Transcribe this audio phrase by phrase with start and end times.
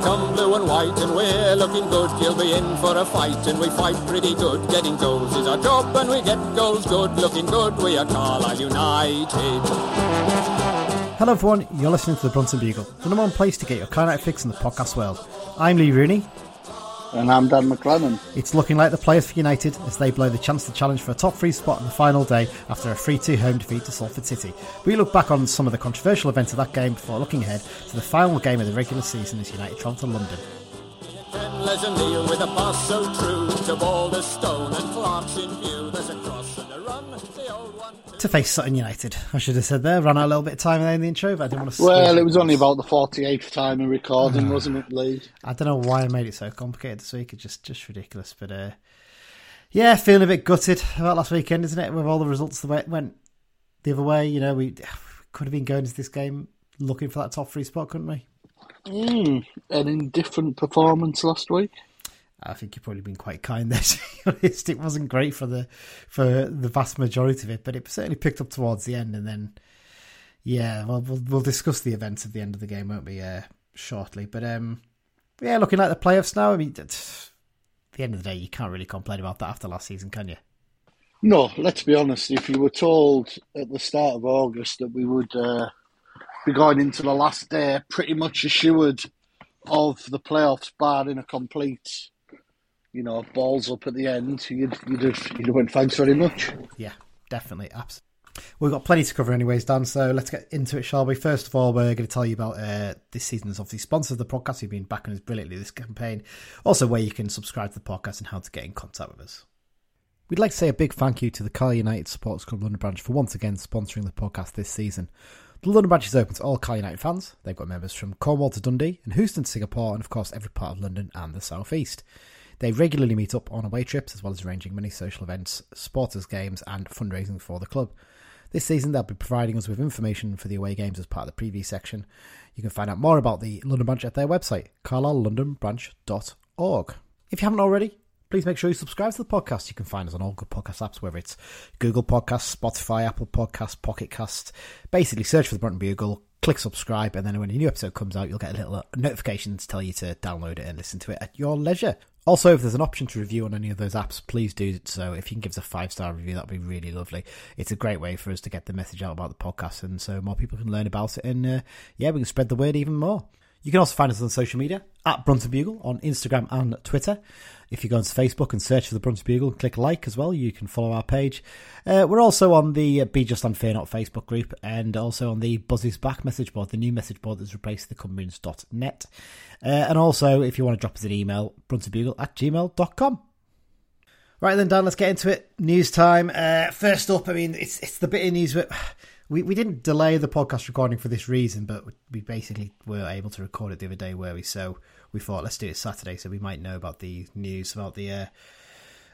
[0.00, 2.10] Come, blue and white, and we're looking good.
[2.22, 4.68] You'll be in for a fight, and we fight pretty good.
[4.70, 7.12] Getting goals is our job, and we get goals good.
[7.16, 9.60] Looking good, we are Carlisle United.
[11.18, 11.66] Hello, everyone.
[11.74, 14.44] You're listening to the Brunton Bugle, the number one place to get your Carlisle fix
[14.44, 15.28] in the podcast world.
[15.58, 16.24] I'm Lee Rooney.
[17.12, 18.20] And I'm Dan MacLennan.
[18.36, 21.10] It's looking like the players for United as they blow the chance to challenge for
[21.10, 23.92] a top three spot on the final day after a 3 2 home defeat to
[23.92, 24.52] Salford City.
[24.84, 27.62] We look back on some of the controversial events of that game before looking ahead
[27.88, 30.38] to the final game of the regular season as United travel to London.
[31.32, 35.79] Les O'Neill with a pass so true to Balderstone and Clark's in view.
[38.18, 40.02] To face Sutton United, I should have said there.
[40.02, 41.72] Ran out a little bit of time there in the intro, but I didn't want
[41.74, 41.82] to.
[41.82, 45.22] Well, it was only about the 48th time in recording, wasn't it, Lee?
[45.42, 47.32] I don't know why I made it so complicated this week.
[47.32, 48.34] It's just just ridiculous.
[48.38, 48.70] But uh,
[49.70, 51.92] yeah, feeling a bit gutted about last weekend, isn't it?
[51.92, 53.16] With all the results the way it went
[53.82, 54.74] the other way, you know, we
[55.32, 58.26] could have been going into this game looking for that top three spot, couldn't we?
[58.86, 61.70] Mm, an indifferent performance last week.
[62.42, 63.80] I think you've probably been quite kind there.
[64.24, 65.66] To be honest, it wasn't great for the
[66.08, 69.14] for the vast majority of it, but it certainly picked up towards the end.
[69.14, 69.54] And then,
[70.44, 73.20] yeah, well, we'll, we'll discuss the events at the end of the game, won't we?
[73.20, 73.42] Uh,
[73.74, 74.82] shortly, but um,
[75.40, 76.52] yeah, looking at the playoffs now.
[76.52, 77.30] I mean, at
[77.92, 80.28] the end of the day, you can't really complain about that after last season, can
[80.28, 80.36] you?
[81.22, 82.30] No, let's be honest.
[82.30, 85.68] If you were told at the start of August that we would uh,
[86.46, 89.02] be going into the last day pretty much assured
[89.66, 92.09] of the playoffs, barring a complete,
[92.92, 96.14] you know, balls up at the end, you'd you'd have you'd have went thanks very
[96.14, 96.50] much.
[96.76, 96.92] Yeah,
[97.28, 98.06] definitely, absolutely.
[98.58, 99.84] We've got plenty to cover, anyways, Dan.
[99.84, 101.14] So let's get into it, shall we?
[101.14, 104.18] First of all, we're going to tell you about uh, this season's obviously sponsor of
[104.18, 104.62] the podcast.
[104.62, 106.22] You've been backing us brilliantly this campaign.
[106.64, 109.20] Also, where you can subscribe to the podcast and how to get in contact with
[109.20, 109.44] us.
[110.28, 112.78] We'd like to say a big thank you to the Carl United Supporters Club London
[112.78, 115.10] branch for once again sponsoring the podcast this season.
[115.62, 117.34] The London branch is open to all Carl United fans.
[117.42, 120.50] They've got members from Cornwall to Dundee and Houston to Singapore, and of course every
[120.50, 122.04] part of London and the South East.
[122.60, 126.26] They regularly meet up on away trips as well as arranging many social events, supporters
[126.26, 127.90] games, and fundraising for the club.
[128.52, 131.34] This season, they'll be providing us with information for the away games as part of
[131.34, 132.04] the preview section.
[132.54, 136.94] You can find out more about the London branch at their website, carlisle.londonbranch.org.
[137.30, 137.96] If you haven't already,
[138.28, 139.68] please make sure you subscribe to the podcast.
[139.68, 141.36] You can find us on all good podcast apps, whether it's
[141.78, 144.52] Google Podcasts, Spotify, Apple Podcasts, Pocket Cast.
[144.90, 148.16] Basically, search for the Brunton Bugle, click subscribe, and then when a new episode comes
[148.16, 151.12] out, you'll get a little notification to tell you to download it and listen to
[151.12, 151.96] it at your leisure.
[152.26, 155.14] Also, if there's an option to review on any of those apps, please do so.
[155.14, 157.24] If you can give us a five star review, that'd be really lovely.
[157.56, 160.00] It's a great way for us to get the message out about the podcast, and
[160.00, 161.24] so more people can learn about it.
[161.24, 161.60] And uh,
[161.96, 163.24] yeah, we can spread the word even more.
[163.62, 167.18] You can also find us on social media at Brunton Bugle on Instagram and Twitter.
[167.70, 170.32] If you go onto Facebook and search for the Brunton Bugle, click like as well.
[170.32, 171.44] You can follow our page.
[171.86, 175.40] Uh, we're also on the Be Just and Fear Not Facebook group and also on
[175.40, 179.06] the Buzzy's Back message board, the new message board that's replaced the Cumbrians.net.
[179.62, 183.20] Uh, and also, if you want to drop us an email, bruntonbugle at gmail.com.
[184.40, 185.50] Right then, Dan, let's get into it.
[185.58, 186.30] News time.
[186.34, 188.70] Uh, first up, I mean, it's it's the bit of news that
[189.30, 193.30] we, we didn't delay the podcast recording for this reason, but we basically were able
[193.30, 194.42] to record it the other day, were we?
[194.42, 194.78] So
[195.12, 198.10] we thought let's do it Saturday, so we might know about the news about the
[198.10, 198.26] uh,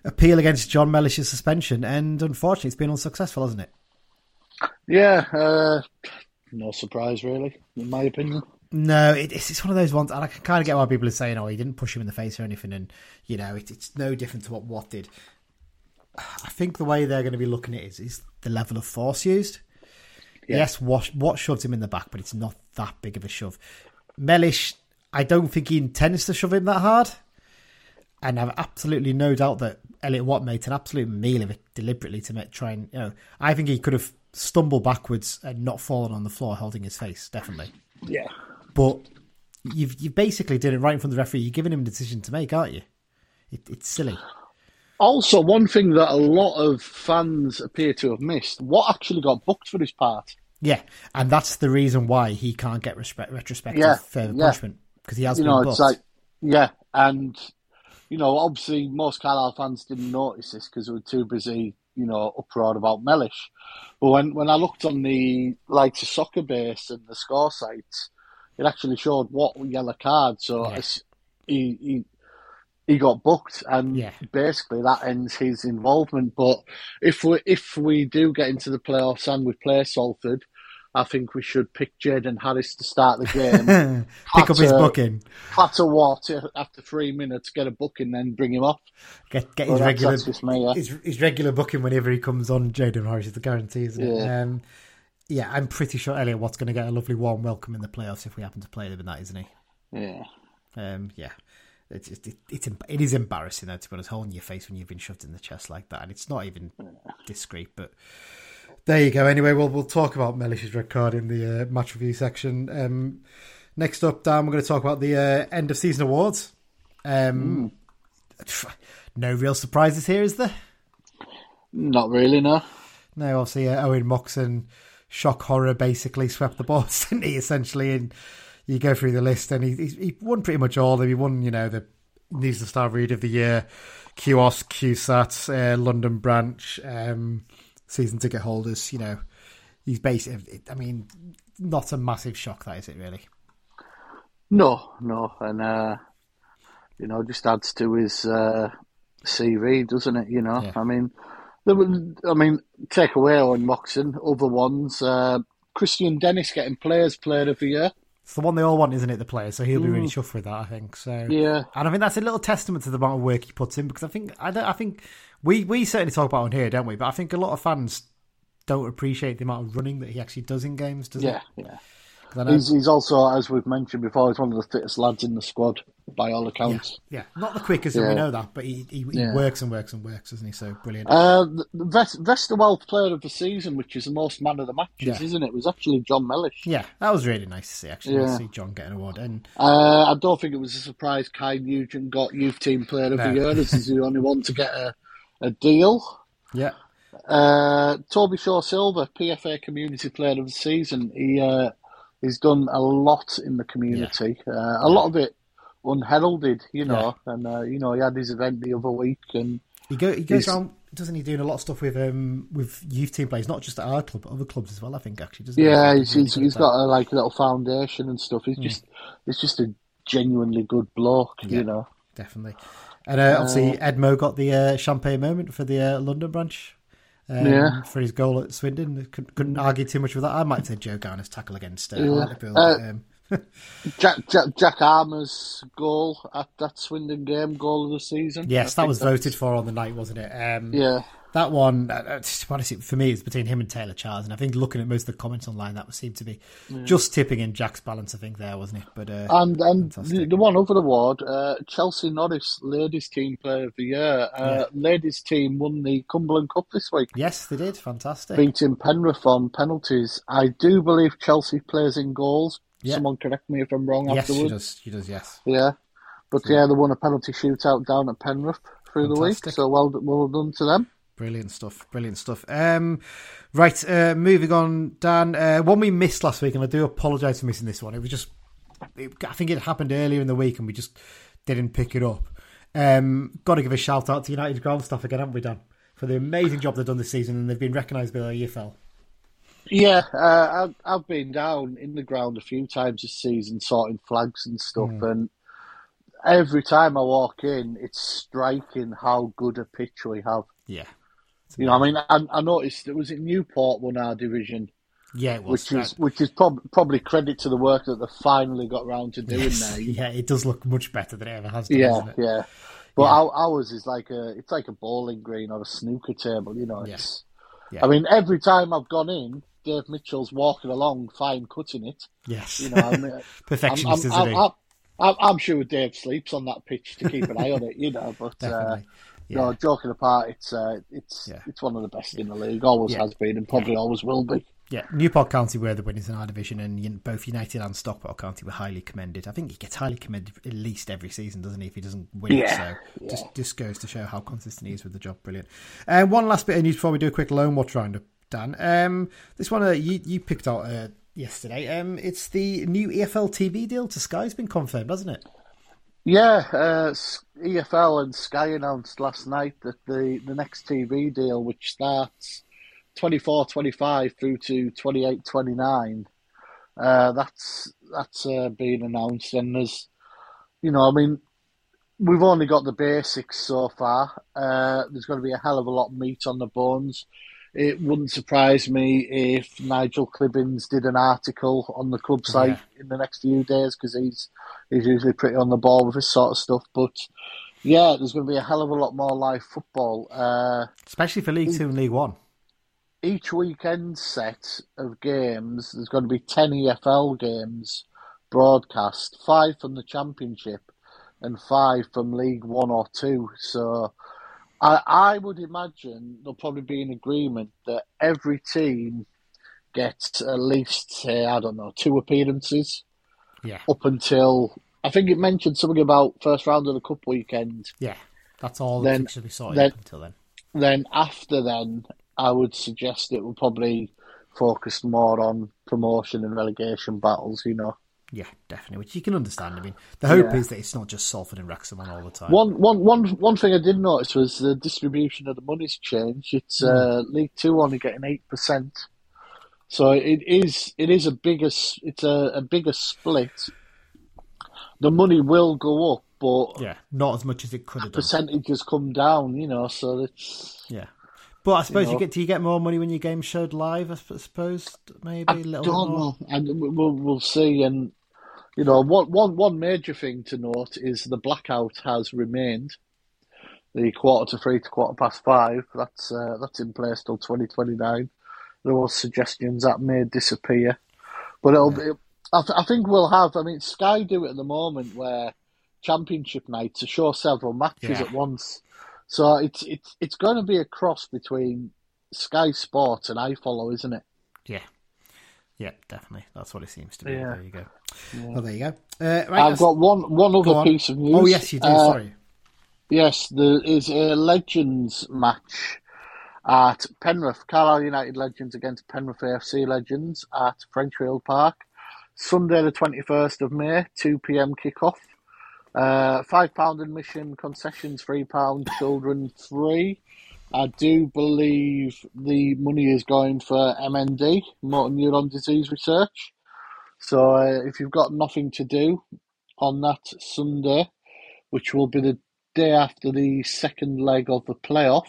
[0.05, 1.85] appeal against John Mellish's suspension.
[1.85, 3.71] And unfortunately, it's been unsuccessful, hasn't it?
[4.89, 5.83] Yeah, uh,
[6.51, 8.43] no surprise really, in my opinion.
[8.73, 10.87] No, it, it's it's one of those ones, and I can kind of get why
[10.87, 12.91] people are saying, "Oh, he didn't push him in the face or anything," and
[13.27, 15.09] you know, it, it's no different to what Watt did.
[16.17, 18.79] I think the way they're going to be looking at it is, is the level
[18.79, 19.59] of force used.
[20.49, 20.59] Yeah.
[20.59, 23.29] Yes, what Watt shoved him in the back, but it's not that big of a
[23.29, 23.59] shove.
[24.17, 24.75] Mellish,
[25.13, 27.11] I don't think he intends to shove him that hard,
[28.23, 32.21] and I've absolutely no doubt that Elliot Watt made an absolute meal of it deliberately
[32.23, 33.13] to make, try and you know.
[33.41, 36.97] I think he could have stumbled backwards and not fallen on the floor holding his
[36.97, 37.73] face, definitely.
[38.07, 38.27] Yeah.
[38.75, 39.01] But
[39.75, 41.41] you've you basically did it right in front of the referee.
[41.41, 42.83] You're giving him a decision to make, aren't you?
[43.51, 44.19] It, it's silly.
[44.99, 49.45] Also, one thing that a lot of fans appear to have missed: Watt actually got
[49.45, 50.25] booked for his part?
[50.61, 50.81] Yeah,
[51.15, 54.41] and that's the reason why he can't get respect, retrospective Yeah, further yeah.
[54.41, 55.79] punishment because he has you been know, booked.
[55.79, 55.99] it's like,
[56.41, 57.37] yeah, and
[58.09, 62.07] you know, obviously most Carlisle fans didn't notice this because they were too busy, you
[62.07, 63.51] know, uproar about Mellish.
[64.01, 68.11] But when when I looked on the likes of soccer base and the score sites,
[68.59, 70.41] it actually showed Watt yellow card.
[70.41, 70.81] So Yeah.
[71.47, 72.05] he he
[72.87, 74.13] he got booked, and Yeah.
[74.33, 76.35] basically that ends his involvement.
[76.37, 76.59] But
[77.03, 80.45] if we if we do get into the playoffs and we play Salford,
[80.95, 84.07] I think we should pick Jaden Harris to start the game.
[84.35, 85.23] Pick up his booking.
[85.53, 88.81] Clatter water after three minutes, get a booking, then bring him off.
[89.29, 90.73] Get get his regular me, yeah.
[90.73, 92.71] his, his regular booking whenever he comes on.
[92.71, 94.17] Jaden Harris is the guarantee, isn't it?
[94.25, 94.41] Yeah.
[94.41, 94.63] Um,
[95.29, 97.89] yeah, I'm pretty sure Elliot Watt's going to get a lovely warm welcome in the
[97.89, 99.47] playoffs if we happen to play them in that, isn't he?
[99.93, 100.23] Yeah.
[100.77, 101.33] Um, yeah,
[101.91, 104.69] it's it's it, it's it is embarrassing though to put a hole in your face
[104.69, 106.73] when you've been shoved in the chest like that, and it's not even
[107.27, 107.69] discreet.
[107.77, 107.93] But
[108.87, 109.27] there you go.
[109.27, 112.69] Anyway, we'll we'll talk about Mellish's red card in the uh, match review section.
[112.71, 113.21] Um,
[113.77, 116.53] next up, Dan, we're going to talk about the uh, end of season awards.
[117.05, 117.73] Um,
[119.17, 120.53] No real surprises here, is there?
[121.73, 122.63] Not really, no.
[123.15, 124.69] No, obviously uh, Owen Moxon,
[125.09, 127.37] shock horror, basically swept the boss, didn't he?
[127.37, 128.13] Essentially, and
[128.67, 131.09] you go through the list, and he he, he won pretty much all of them.
[131.09, 131.87] He won, you know, the
[132.31, 133.67] News the Star Read of the Year,
[134.17, 137.45] QOS, QSAT, uh, London branch, um,
[137.87, 138.93] season ticket holders.
[138.93, 139.21] You know,
[139.85, 140.63] he's basically.
[140.71, 141.07] I mean,
[141.59, 142.97] not a massive shock, that is it?
[142.97, 143.21] Really?
[144.51, 145.33] No, no.
[145.41, 145.97] And, uh,
[146.99, 148.71] you know, just adds to his uh,
[149.25, 150.29] CV, doesn't it?
[150.29, 150.73] You know, Yeah.
[150.77, 151.11] I mean,
[151.65, 151.89] there was,
[152.25, 152.61] I mean,
[152.91, 155.03] take away Owen Moxon, other ones.
[155.03, 155.41] Uh,
[155.75, 157.91] Christian Dennis getting Players Player of the Year.
[158.27, 159.19] It's the one they all want, isn't it?
[159.21, 160.53] The player, so he'll be really chuffed with that.
[160.53, 161.13] I think so.
[161.13, 161.31] Mm.
[161.33, 161.63] Yeah.
[161.77, 163.87] And I think that's a little testament to the amount of work he puts in
[163.87, 165.05] because I think I I think
[165.45, 166.97] we we certainly talk about it on here, don't we?
[166.97, 168.03] But I think a lot of fans
[168.67, 171.07] don't appreciate the amount of running that he actually does in games.
[171.07, 171.63] Does Yeah, he?
[171.63, 171.79] yeah.
[172.49, 175.41] He's, he's also, as we've mentioned before, he's one of the fittest lads in the
[175.43, 175.81] squad,
[176.17, 176.99] by all accounts.
[177.11, 179.35] yeah, not the quickest, and we know that, but he he, he Yeah.
[179.35, 180.53] works and works and works, doesn't he?
[180.53, 181.09] So brilliant.
[181.11, 184.93] Uh, Vest- Vesterwald Player of the Season, which is the most man of the matches,
[185.21, 185.23] Yeah.
[185.23, 185.53] isn't it?
[185.53, 186.63] Was actually John Mellish.
[186.67, 187.89] yeah, that was really nice to see.
[187.89, 190.81] Actually, to see John get an award, and Uh, I don't think it was a
[190.81, 193.29] surprise Kai Nugent got Youth Team Player of No.
[193.33, 193.55] the Year.
[193.55, 194.95] This is the only one to get a,
[195.41, 196.03] a deal.
[196.55, 196.73] yeah,
[197.29, 201.11] Uh, Tobi Sho-Silva, PFA Community Player of the Season.
[201.15, 201.71] He uh,
[202.23, 204.39] he's done a lot in the community.
[204.47, 205.35] Uh, a lot of it
[205.85, 207.17] unheralded, you know.
[207.27, 210.23] And uh, you know, he had his event the other week, and he go he
[210.23, 210.71] goes He's- around.
[210.95, 213.79] Doesn't he doing a lot of stuff with um with youth team players, not just
[213.79, 214.95] at our club, but other clubs as well?
[214.95, 215.99] I think actually, doesn't yeah, he?
[215.99, 216.65] he's, really he's, good he's at that.
[216.65, 218.45] Got a like little foundation and stuff.
[218.47, 218.85] He's just
[219.27, 219.75] he's just a
[220.07, 221.59] genuinely good bloke, Yeah.
[221.59, 221.87] you know.
[222.15, 222.55] definitely.
[223.07, 226.76] And uh, obviously, Edmo got the uh, champagne moment for the uh, London branch.
[227.29, 227.83] Um, Yeah.
[227.83, 229.07] For his goal at Swindon.
[229.11, 230.31] Couldn't, couldn't argue too much with that.
[230.35, 232.51] I might say Joe Garner's tackle against uh, Yeah.
[232.55, 233.05] Uh, um,
[233.99, 238.47] Jack, Jack Jack Armer's goal at that Swindon game, goal of the season.
[238.49, 240.31] yes, I that was that's- voted for on the night, wasn't it?
[240.31, 241.01] Um, Yeah,
[241.37, 244.25] That one, uh, uh, honestly, for me, it's between him and Taylor Charters.
[244.25, 246.41] And I think looking at most of the comments online, that seemed to be
[246.85, 248.89] just tipping in Jack's balance, I think, there, wasn't it?
[248.95, 250.31] But uh, and and the, Fantastic.
[250.31, 254.31] the one other award, uh, Chelsea Norris Ladies Team Player of the Year.
[254.35, 257.77] Uh, Ladies team won the Cumberland Cup this week, yes, they did.
[257.77, 258.39] Fantastic.
[258.39, 260.23] beating Penrith on penalties.
[260.29, 262.61] I do believe Chelsea plays in goals.
[262.81, 262.95] Yeah.
[262.95, 264.53] Someone correct me if I'm wrong Yes, she afterwards.
[264.53, 264.81] does.
[264.83, 265.41] She does, yes.
[265.45, 265.73] Yeah,
[266.31, 268.59] but yeah, they won a penalty shootout down at Penrith
[268.91, 269.37] through the week.
[269.51, 270.91] So well, well done to them.
[271.17, 271.87] Brilliant stuff.
[271.91, 272.45] Brilliant stuff.
[272.47, 273.01] Um,
[273.55, 275.35] right, uh, moving on, Dan.
[275.35, 277.95] Uh, one we missed last week, and I do apologise for missing this one.
[277.95, 278.29] It was just,
[278.97, 280.99] it, I think it happened earlier in the week, and we just
[281.47, 282.29] didn't pick it up.
[282.75, 285.61] Um, Got to give a shout out to United ground staff again, haven't we, Dan?
[285.95, 288.75] For the amazing job they've done this season, and they've been recognised by the EFL.
[289.71, 293.99] Yeah, uh, I've, I've been down in the ground a few times this season, sorting
[294.07, 295.31] flags and stuff, and
[296.25, 300.45] every time I walk in, it's striking how good a pitch we have.
[300.67, 300.85] Yeah,
[301.57, 304.71] You know, I mean, I, I noticed it was in Newport won our division,
[305.15, 305.71] yeah, it was.
[305.71, 309.15] which is which is prob- probably credit to the work that they finally got round
[309.15, 309.81] to doing there.
[309.81, 312.15] yeah, it does look much better than it ever has done, Yeah, it?
[312.19, 312.43] yeah.
[312.95, 313.29] But Yeah.
[313.35, 316.57] Ours is like a it's like a bowling green or a snooker table.
[316.57, 317.25] You know, it's.
[317.73, 317.85] Yeah.
[317.85, 322.05] I mean, every time I've gone in, Dave Mitchell's walking along, fine cutting it.
[322.29, 324.51] Yes, You know, I mean, I'm, perfectionist, I'm, I'm?
[325.01, 327.77] I'm, I'm, sure Dave sleeps on that pitch to keep an eye on it.
[327.77, 328.79] You know, but uh.
[329.29, 329.39] Yeah.
[329.39, 331.41] no, joking apart, it's uh, it's Yeah.
[331.47, 332.65] it's one of the best in the league.
[332.65, 333.03] Always Yeah.
[333.03, 334.45] has been, and probably always will be.
[334.69, 338.45] Yeah, Newport County were the winners in our division, and both United and Stockport County
[338.45, 339.29] were highly commended.
[339.29, 341.69] I think he gets highly commended at least every season, doesn't he?
[341.69, 344.83] If he doesn't win Yeah, so just just goes to show how consistent he is
[344.83, 345.19] with the job.
[345.23, 345.47] Brilliant.
[345.87, 348.57] Uh, one last bit of news before we do a quick loan watch roundup, Dan.
[348.59, 351.79] Um, this one uh, you you picked out uh, yesterday.
[351.79, 355.25] Um, it's the new EFL TV deal to Sky's been confirmed, hasn't it?
[356.09, 356.95] Yeah, uh,
[357.45, 362.45] EFL and Sky announced last night that the, the next TV deal, which starts
[362.95, 366.07] 24 25 through to 28 29,
[366.81, 369.35] uh, that's that's uh, been announced.
[369.35, 369.89] And there's,
[370.63, 371.19] you know, I mean,
[371.99, 374.23] we've only got the basics so far.
[374.37, 377.07] Uh, there's going to be a hell of a lot of meat on the bones.
[377.59, 382.81] It wouldn't surprise me if Nigel Clibbens did an article on the club site Yeah.
[382.83, 384.29] in the next few days because he's
[384.71, 386.65] he's usually pretty on the ball with this sort of stuff.
[386.75, 386.95] But
[387.63, 390.07] yeah, there's going to be a hell of a lot more live football.
[390.11, 392.15] Uh, Especially for League Two and League One.
[393.03, 397.85] each weekend set of games, there's going to be 10 EFL games
[398.31, 400.61] broadcast, five from the Championship
[401.23, 403.31] and five from League One or Two.
[403.39, 403.95] So
[404.61, 409.07] I, I would imagine there'll probably be an agreement that every team
[409.75, 412.85] gets at least, say, I don't know, two appearances
[413.45, 413.61] Yeah.
[413.69, 414.61] up until.
[414.83, 417.71] I think it mentioned something about first round of the cup weekend.
[417.79, 417.97] Yeah.
[418.41, 420.15] That's all Then- that should be sorted then- up until then.
[420.55, 421.87] then after then,
[422.17, 423.93] I would suggest it will probably
[424.39, 427.43] focus more on promotion and relegation battles.
[427.45, 427.77] You know,
[428.17, 428.79] Yeah, definitely.
[428.79, 429.57] Which you can understand.
[429.57, 430.37] I mean, the hope Yeah.
[430.39, 432.31] is that it's not just Salford and Wrexham on all the time.
[432.31, 436.33] one one one one thing I did notice was the distribution of the money's changed.
[436.33, 438.73] It's uh, League Two only getting eight percent,
[439.69, 441.49] so it is it is a bigger
[441.83, 443.31] it's a, a bigger split.
[444.81, 448.01] The money will go up, but Yeah, not as much as it could have done.
[448.01, 449.37] percentages come down.
[449.37, 450.65] You know, so it's.
[450.71, 450.87] Yeah.
[451.45, 451.99] But I suppose you, know.
[452.01, 453.91] get do you get more money when your game showed live?
[453.93, 454.69] I suppose
[455.05, 457.63] maybe I a little don't know, and we'll we'll see.
[457.63, 457.93] And
[458.57, 462.77] you know, one one one major thing to note is the blackout has remained.
[463.75, 465.65] The quarter to three to quarter past five.
[465.75, 468.09] That's uh, that's in place till twenty twenty nine.
[468.65, 470.79] There were suggestions that may disappear,
[471.43, 471.83] but it'll be.
[472.33, 473.37] I, th- I think we'll have.
[473.37, 475.35] I mean, Sky do it at the moment where
[475.83, 478.01] championship nights to show several matches Yeah.
[478.01, 478.63] at once.
[479.07, 481.71] So it's it's it's going to be a cross between
[482.13, 484.03] Sky Sports and iFollow, isn't it?
[484.47, 484.63] Yeah.
[485.59, 486.27] Yeah, definitely.
[486.35, 487.13] That's what it seems to be.
[487.13, 487.35] Yeah.
[487.35, 487.65] There you go.
[488.25, 488.67] Well, there you go.
[489.01, 490.65] Uh, right, I've let's- got one one go other on.
[490.65, 491.15] piece of news.
[491.19, 491.69] Oh, yes, you do.
[491.69, 492.15] Uh, Sorry.
[492.91, 495.81] Yes, there is a Legends match
[496.47, 497.47] at Penrith.
[497.49, 501.57] Carlisle United Legends against Penrith AFC Legends at Frenchfield Park.
[502.15, 504.95] Sunday, the 21st of May, 2 pm kickoff.
[505.75, 510.01] Uh, £5 admission, concessions £3, children free.
[510.53, 516.33] I do believe the money is going for MND, motor neuron disease research.
[517.01, 519.03] So uh, if you've got nothing to do
[519.59, 520.89] on that Sunday,
[521.51, 522.19] which will be the
[522.55, 525.07] day after the second leg of the playoff.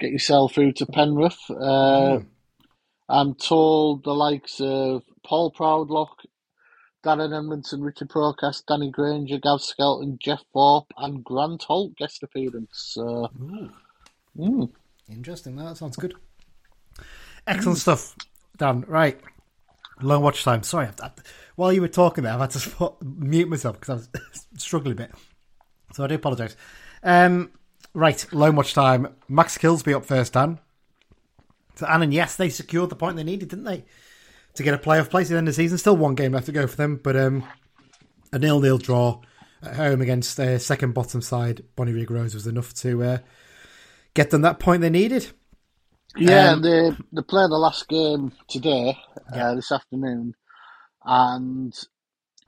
[0.00, 1.38] Get yourself through to Penrith.
[1.50, 2.20] Uh,
[3.08, 6.24] I'm told the likes of Paul Proudlock,
[7.04, 12.70] Darren Edmondson, Richard Prokas, Danny Grainger, Gav Skelton, Jeff Thorpe, and Grant Holt guest appearance.
[12.94, 13.70] So, mm,
[15.08, 15.56] Interesting.
[15.56, 16.14] That sounds good.
[17.46, 18.16] Excellent stuff,
[18.56, 18.84] Dan.
[18.88, 19.20] Right.
[20.00, 20.62] Long watch time.
[20.62, 20.86] Sorry.
[20.86, 21.22] I've, I've-
[21.56, 24.92] while you were talking there, I've had to spot, mute myself because I was struggling
[24.92, 25.12] a bit.
[25.92, 26.56] So I do apologise.
[27.02, 27.50] Um,
[27.92, 28.26] right.
[28.32, 29.14] Long watch time.
[29.28, 30.58] Max Kilsby up first, Dan.
[31.76, 33.84] So, and, and yes, they secured the point they needed, didn't they?
[34.54, 35.78] To get a playoff place at the end of the season.
[35.78, 37.44] Still one game left to go for them, but um,
[38.32, 39.20] a nil-nil draw
[39.62, 43.18] at home against uh, second bottom side Bonnyrigg Rose was enough to uh,
[44.14, 45.32] get them that point they needed.
[46.16, 48.96] yeah, Um, they they play the last game today,
[49.32, 50.34] uh, this afternoon,
[51.04, 51.72] and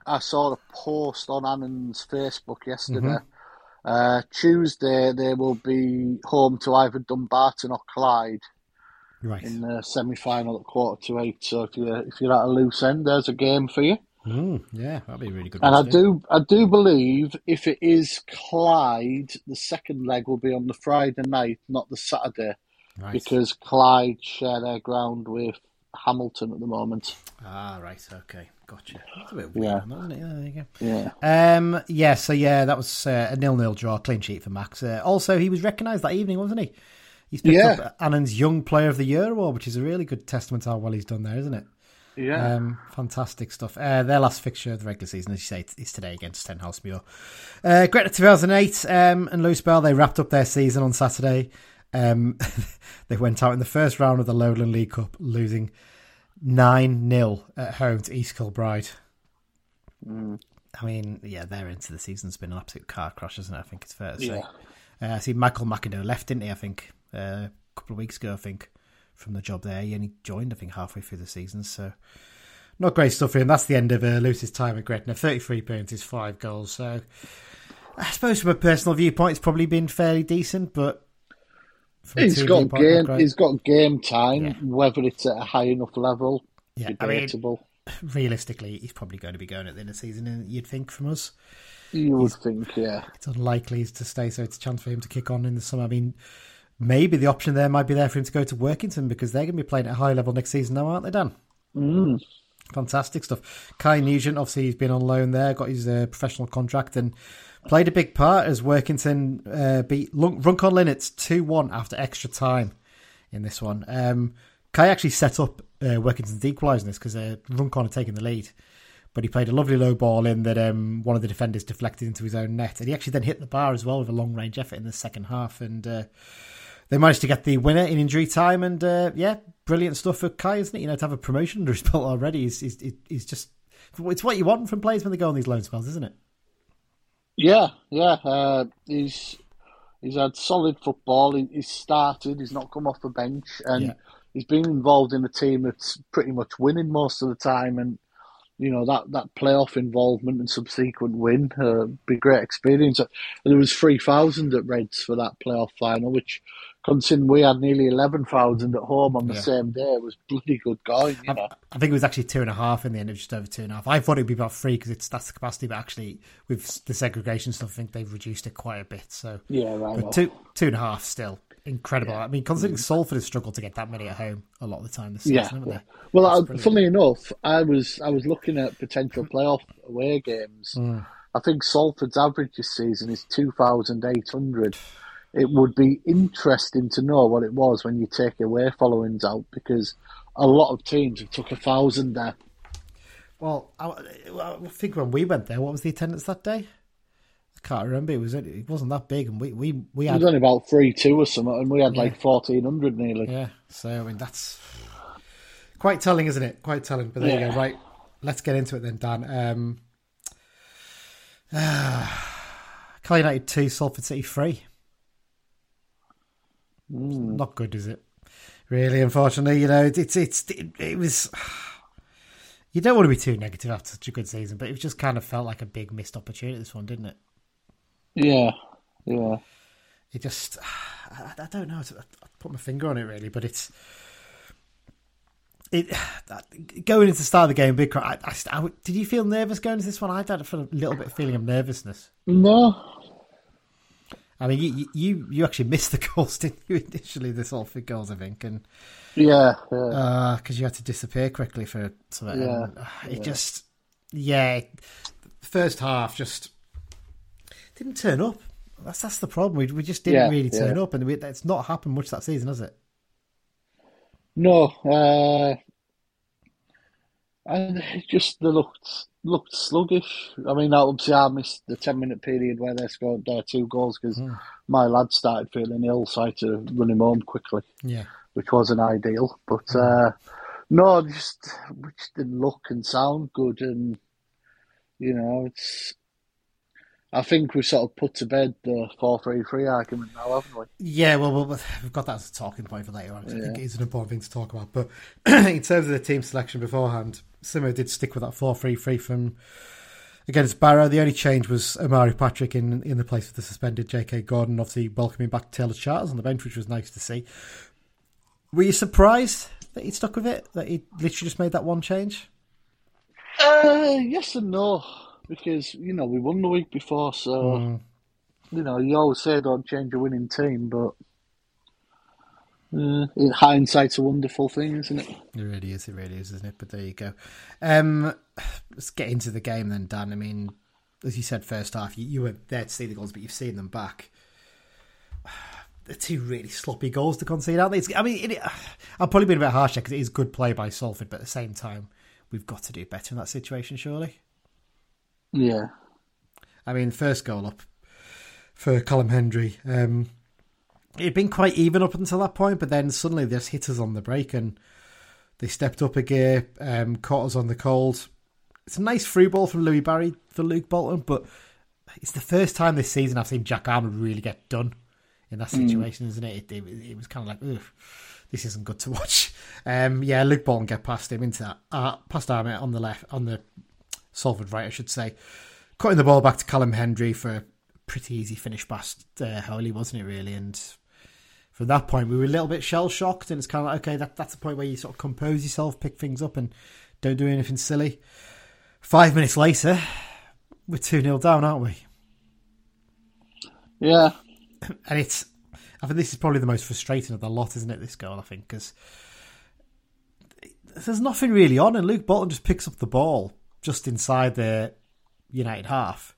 [0.05, 3.17] I saw a post on Annan's Facebook yesterday.
[3.85, 8.41] Uh, Tuesday they will be home to either Dumbarton or Clyde
[9.23, 9.43] Right.
[9.43, 11.43] in the semi-final at quarter to eight.
[11.43, 13.97] So if you if you're at a loose end, there's a game for you.
[14.27, 15.61] Mm, yeah, that'd be a really good.
[15.63, 20.37] And one I do I do believe if it is Clyde, the second leg will
[20.37, 22.53] be on the Friday night, not the Saturday,
[22.99, 23.13] Right.
[23.13, 25.55] because Clyde share their ground with
[26.05, 27.15] Hamilton at the moment.
[27.45, 28.05] Ah, right.
[28.11, 28.95] Okay, gotcha.
[29.17, 29.95] That's a bit weird, Yeah.
[29.97, 30.19] isn't it?
[30.19, 31.11] Yeah, there you go.
[31.21, 31.55] Yeah.
[31.57, 34.83] Um, yeah, so yeah, that was uh, a nil-nil draw, clean sheet for Max.
[34.83, 36.73] Uh, also, he was recognised that evening, wasn't he?
[37.29, 37.71] He's picked Yeah.
[37.81, 40.69] up Annan's Young Player of the Year award, which is a really good testament to
[40.71, 41.65] how well he's done there, isn't it?
[42.17, 42.55] Yeah.
[42.55, 43.77] Um, fantastic stuff.
[43.77, 47.01] Uh, their last fixture of the regular season, as you say, is today against Stenhousemuir.
[47.63, 51.51] Uh, Gretna 2008 um, and Lewis Bell, they wrapped up their season on Saturday.
[51.93, 52.37] Um,
[53.07, 55.71] they went out in the first round of the Lowland League Cup, losing
[56.41, 58.89] 9 0 at home to East Kilbride.
[60.81, 63.59] I mean, yeah, their into the season's been an absolute car crash, isn't it?
[63.59, 64.25] I think it's fair to say.
[64.25, 64.41] Yeah.
[65.01, 66.51] Uh, I see Michael McIndoe left, didn't he?
[66.51, 68.33] I think uh, a couple of weeks ago.
[68.33, 68.71] I think
[69.17, 70.53] from the job there, he only joined.
[70.53, 71.91] I think halfway through the season, so
[72.79, 73.47] not great stuff for him.
[73.47, 75.13] That's the end of uh, Lewis's time at Gretna.
[75.15, 76.71] Thirty-three appearances, five goals.
[76.71, 77.01] So
[77.97, 81.03] I suppose from a personal viewpoint, it's probably been fairly decent, but
[82.15, 83.05] He's got game.
[83.19, 84.45] He's got game time.
[84.45, 84.53] Yeah.
[84.61, 86.45] Whether it's at a high enough level,
[86.77, 87.27] Yeah, I mean,
[88.01, 90.25] realistically, he's probably going to be going at the end of the season.
[90.25, 91.31] and You'd think from us.
[91.91, 93.03] you would think, yeah.
[93.15, 95.55] it's unlikely he's to stay, so it's a chance for him to kick on in
[95.55, 95.83] the summer.
[95.83, 96.13] I mean,
[96.79, 99.43] maybe the option there might be there for him to go to Workington because they're
[99.43, 101.35] going to be playing at a high level next season now, aren't they, Dan?
[101.75, 102.23] Mm.
[102.73, 103.73] Fantastic stuff.
[103.77, 107.13] Kai Nugent, obviously, he's been on loan there, got his uh, professional contract, and
[107.67, 112.73] played a big part as Workington uh, beat Runcorn Linnets 2 1 after extra time
[113.31, 113.85] in this one.
[113.87, 114.33] Um,
[114.73, 118.49] Kai actually set up uh, Workington's equalising this because uh, Runcorn had taken the lead.
[119.13, 122.07] But he played a lovely low ball in that um, one of the defenders deflected
[122.07, 122.79] into his own net.
[122.79, 124.83] And he actually then hit the bar as well with a long range effort in
[124.83, 125.59] the second half.
[125.59, 126.03] And uh,
[126.89, 128.63] they managed to get the winner in injury time.
[128.63, 130.81] And uh, yeah, brilliant stuff for Kai, isn't it?
[130.81, 132.77] You know, to have a promotion under his belt already is, is,
[133.09, 133.49] is just.
[133.99, 136.13] It's what you want from players when they go on these loan spells, isn't it?
[137.35, 138.17] Yeah, yeah.
[138.23, 139.37] Uh, he's
[140.01, 141.35] he's had solid football.
[141.35, 142.39] He, he's started.
[142.39, 143.93] He's not come off the bench, and yeah.
[144.33, 147.77] he's been involved in a team that's pretty much winning most of the time.
[147.77, 147.97] And
[148.57, 152.99] you know that that playoff involvement and subsequent win, uh, be great experience.
[153.45, 156.41] There was three thousand at Reds for that playoff final, which
[156.87, 159.41] considering we had nearly 11,000 at home on the yeah.
[159.41, 161.17] same day, was bloody good going.
[161.27, 161.49] You know?
[161.73, 163.45] I, think it was actually two and a half in the end, of just over
[163.45, 163.87] two and a half.
[163.87, 166.93] I thought it'd be about three because it's that's the capacity, but actually with the
[166.93, 169.11] segregation stuff, I think they've reduced it quite a bit.
[169.11, 170.01] So yeah, right.
[170.01, 172.13] But two two and a half still incredible.
[172.13, 172.23] Yeah.
[172.23, 174.83] I mean, considering Salford has struggled to get that many at home a lot of
[174.83, 175.79] the time this season, yeah.
[176.13, 180.73] Well, I, funnily enough, I was I was looking at potential playoff away games.
[180.75, 181.05] Mm.
[181.35, 184.75] I think Salford's average this season is two thousand eight hundred
[185.33, 189.45] it would be interesting to know what it was when you take away followings out
[189.51, 189.93] because
[190.35, 192.35] a lot of teams have took a thousand there.
[193.39, 193.93] Well, I,
[194.41, 196.67] I, think when we went there, what was the attendance that day?
[197.67, 198.13] I can't remember.
[198.13, 200.69] It was it wasn't that big, and we we, we had it was only about
[200.69, 202.01] three two or something, and we had yeah.
[202.03, 203.29] like fourteen hundred nearly.
[203.29, 204.57] Yeah, so I mean that's
[205.77, 206.63] quite telling, isn't it?
[206.63, 207.09] Quite telling.
[207.09, 207.47] But there yeah.
[207.47, 207.57] you go.
[207.57, 207.75] Right,
[208.21, 209.29] let's get into it then, Dan.
[209.29, 209.79] Um,
[211.51, 212.07] uh,
[213.03, 214.63] Cal United two, Salford City three.
[216.89, 217.35] Mm.
[217.35, 218.01] Not good, is it?
[218.69, 221.29] Really, unfortunately, you know, it's it's it, it, was.
[222.71, 224.97] You don't want to be too negative after such a good season, but it just
[224.97, 226.59] kind of felt like a big missed opportunity.
[226.59, 227.17] This one, didn't it?
[228.17, 228.51] Yeah,
[229.05, 229.37] yeah.
[230.11, 230.57] It just,
[231.11, 231.81] I, I don't know.
[231.81, 233.71] I put my finger on it really, but it's
[235.71, 235.95] it
[236.85, 237.75] going into the start of the game.
[237.75, 238.17] Big cry.
[238.23, 240.09] I, I, did you feel nervous going into this one?
[240.09, 242.09] I had a little bit of feeling of nervousness.
[242.25, 242.75] No,
[244.39, 246.77] I mean, you you, you actually missed the goals, didn't you?
[246.77, 248.61] Initially, the Salford goals, I think, and
[249.15, 250.35] yeah, because yeah.
[250.37, 252.41] uh, you had to disappear quickly for something.
[252.41, 253.23] Yeah, and, uh, it yeah.
[253.23, 253.65] just
[254.11, 254.61] yeah,
[255.41, 256.51] first half just
[257.77, 258.41] didn't turn up.
[258.83, 259.57] That's that's the problem.
[259.57, 262.23] We we just didn't yeah, really turn up, and we, it's not happened much that
[262.23, 262.77] season, has it?
[264.35, 265.55] No, uh,
[267.47, 270.31] and it just the looked looked sluggish.
[270.47, 273.99] I mean, obviously, I missed the 10 minute period where they scored their two goals
[273.99, 274.37] because mm.
[274.67, 277.61] my lad started feeling ill, so I had to run him home quickly.
[277.83, 278.03] Yeah.
[278.33, 279.39] Which wasn't ideal.
[279.47, 280.09] But mm.
[280.09, 280.11] uh,
[280.69, 283.61] no, just, which didn't look and sound good.
[283.61, 283.97] And,
[284.99, 285.93] you know, it's.
[287.13, 290.57] I think we've sort of put to bed the 4 3 3 argument now, haven't
[290.57, 290.65] we?
[290.79, 293.25] Yeah, well, we've got that as a talking point for later on.
[293.25, 294.73] I think it's an important thing to talk about.
[294.73, 294.89] But
[295.25, 298.97] in terms of the team selection beforehand, Simo did stick with that 4 3 3
[298.97, 299.35] from
[300.27, 300.89] against Barrow.
[300.89, 304.23] The only change was Omari Patrick in in the place of the suspended J.K.
[304.23, 307.23] Gordon, obviously welcoming back Taylor Charters on the bench, which was nice to see.
[308.51, 310.47] Were you surprised that he stuck with it?
[310.53, 312.29] That he literally just made that one change?
[313.39, 314.83] Uh, yes and no,
[315.27, 317.79] because you know we won the week before, so mm.
[318.51, 320.93] you know you always say don't change a winning team, but
[322.75, 325.09] uh, hindsight's a wonderful thing, isn't it?
[325.35, 325.87] It really is.
[325.87, 326.55] It really is, isn't it?
[326.57, 327.13] But there you go.
[327.61, 328.13] Um,
[328.71, 330.11] let's get into the game then, Dan.
[330.11, 330.51] I mean,
[331.03, 333.31] as you said, first half, you, you were there to see the goals, but you've
[333.31, 334.11] seen them back.
[335.85, 337.77] They're two really sloppy goals to concede, aren't they?
[337.77, 338.39] It's, I mean, it,
[338.99, 341.21] I've probably been a bit harsh because it is good play by Salford, but at
[341.21, 341.87] the same time,
[342.29, 344.19] we've got to do better in that situation, surely.
[345.33, 345.67] Yeah.
[346.65, 347.61] I mean, first goal up
[348.53, 349.57] for Callum Hendry.
[349.65, 350.07] Um,
[350.97, 353.79] it'd been quite even up until that point, but then suddenly they just hit us
[353.79, 354.59] on the break and
[355.39, 358.07] they stepped up a gear, um, caught us on the cold.
[358.65, 361.25] It's a nice free ball from Louie Barry for Luke Bolton, but
[362.01, 364.73] it's the first time this season I've seen Jack Armer really get done
[365.31, 365.67] in that hmm.
[365.67, 366.09] situation, mm.
[366.09, 366.51] isn't it?
[366.51, 366.91] It, it?
[366.91, 367.61] it, was kind of like,
[368.31, 369.33] this isn't good to watch.
[369.65, 373.03] Um, yeah, Luke Bolton get past him into that, uh, past Armer on the left,
[373.11, 373.41] on the
[374.17, 375.13] Salford right, I should say,
[375.77, 377.43] cutting the ball back to Callum Hendry for a
[377.85, 380.05] pretty easy finish past uh, Holy, wasn't it?
[380.05, 380.59] Really, and
[381.51, 383.81] from that point, we were a little bit shell shocked, and it's kind of like,
[383.81, 386.51] okay, that, that's the point where you sort of compose yourself, pick things up, and
[387.01, 388.01] don't do anything silly.
[388.81, 389.79] Five minutes later,
[390.67, 391.77] we're 2 0 down, aren't we?
[393.79, 394.11] Yeah.
[394.89, 395.23] And it's
[395.83, 397.79] I think this is probably the most frustrating of the lot, isn't it?
[397.79, 398.73] This goal, I think, because
[400.75, 404.73] there's nothing really on, and Luke Bolton just picks up the ball just inside the
[405.31, 406.15] United half.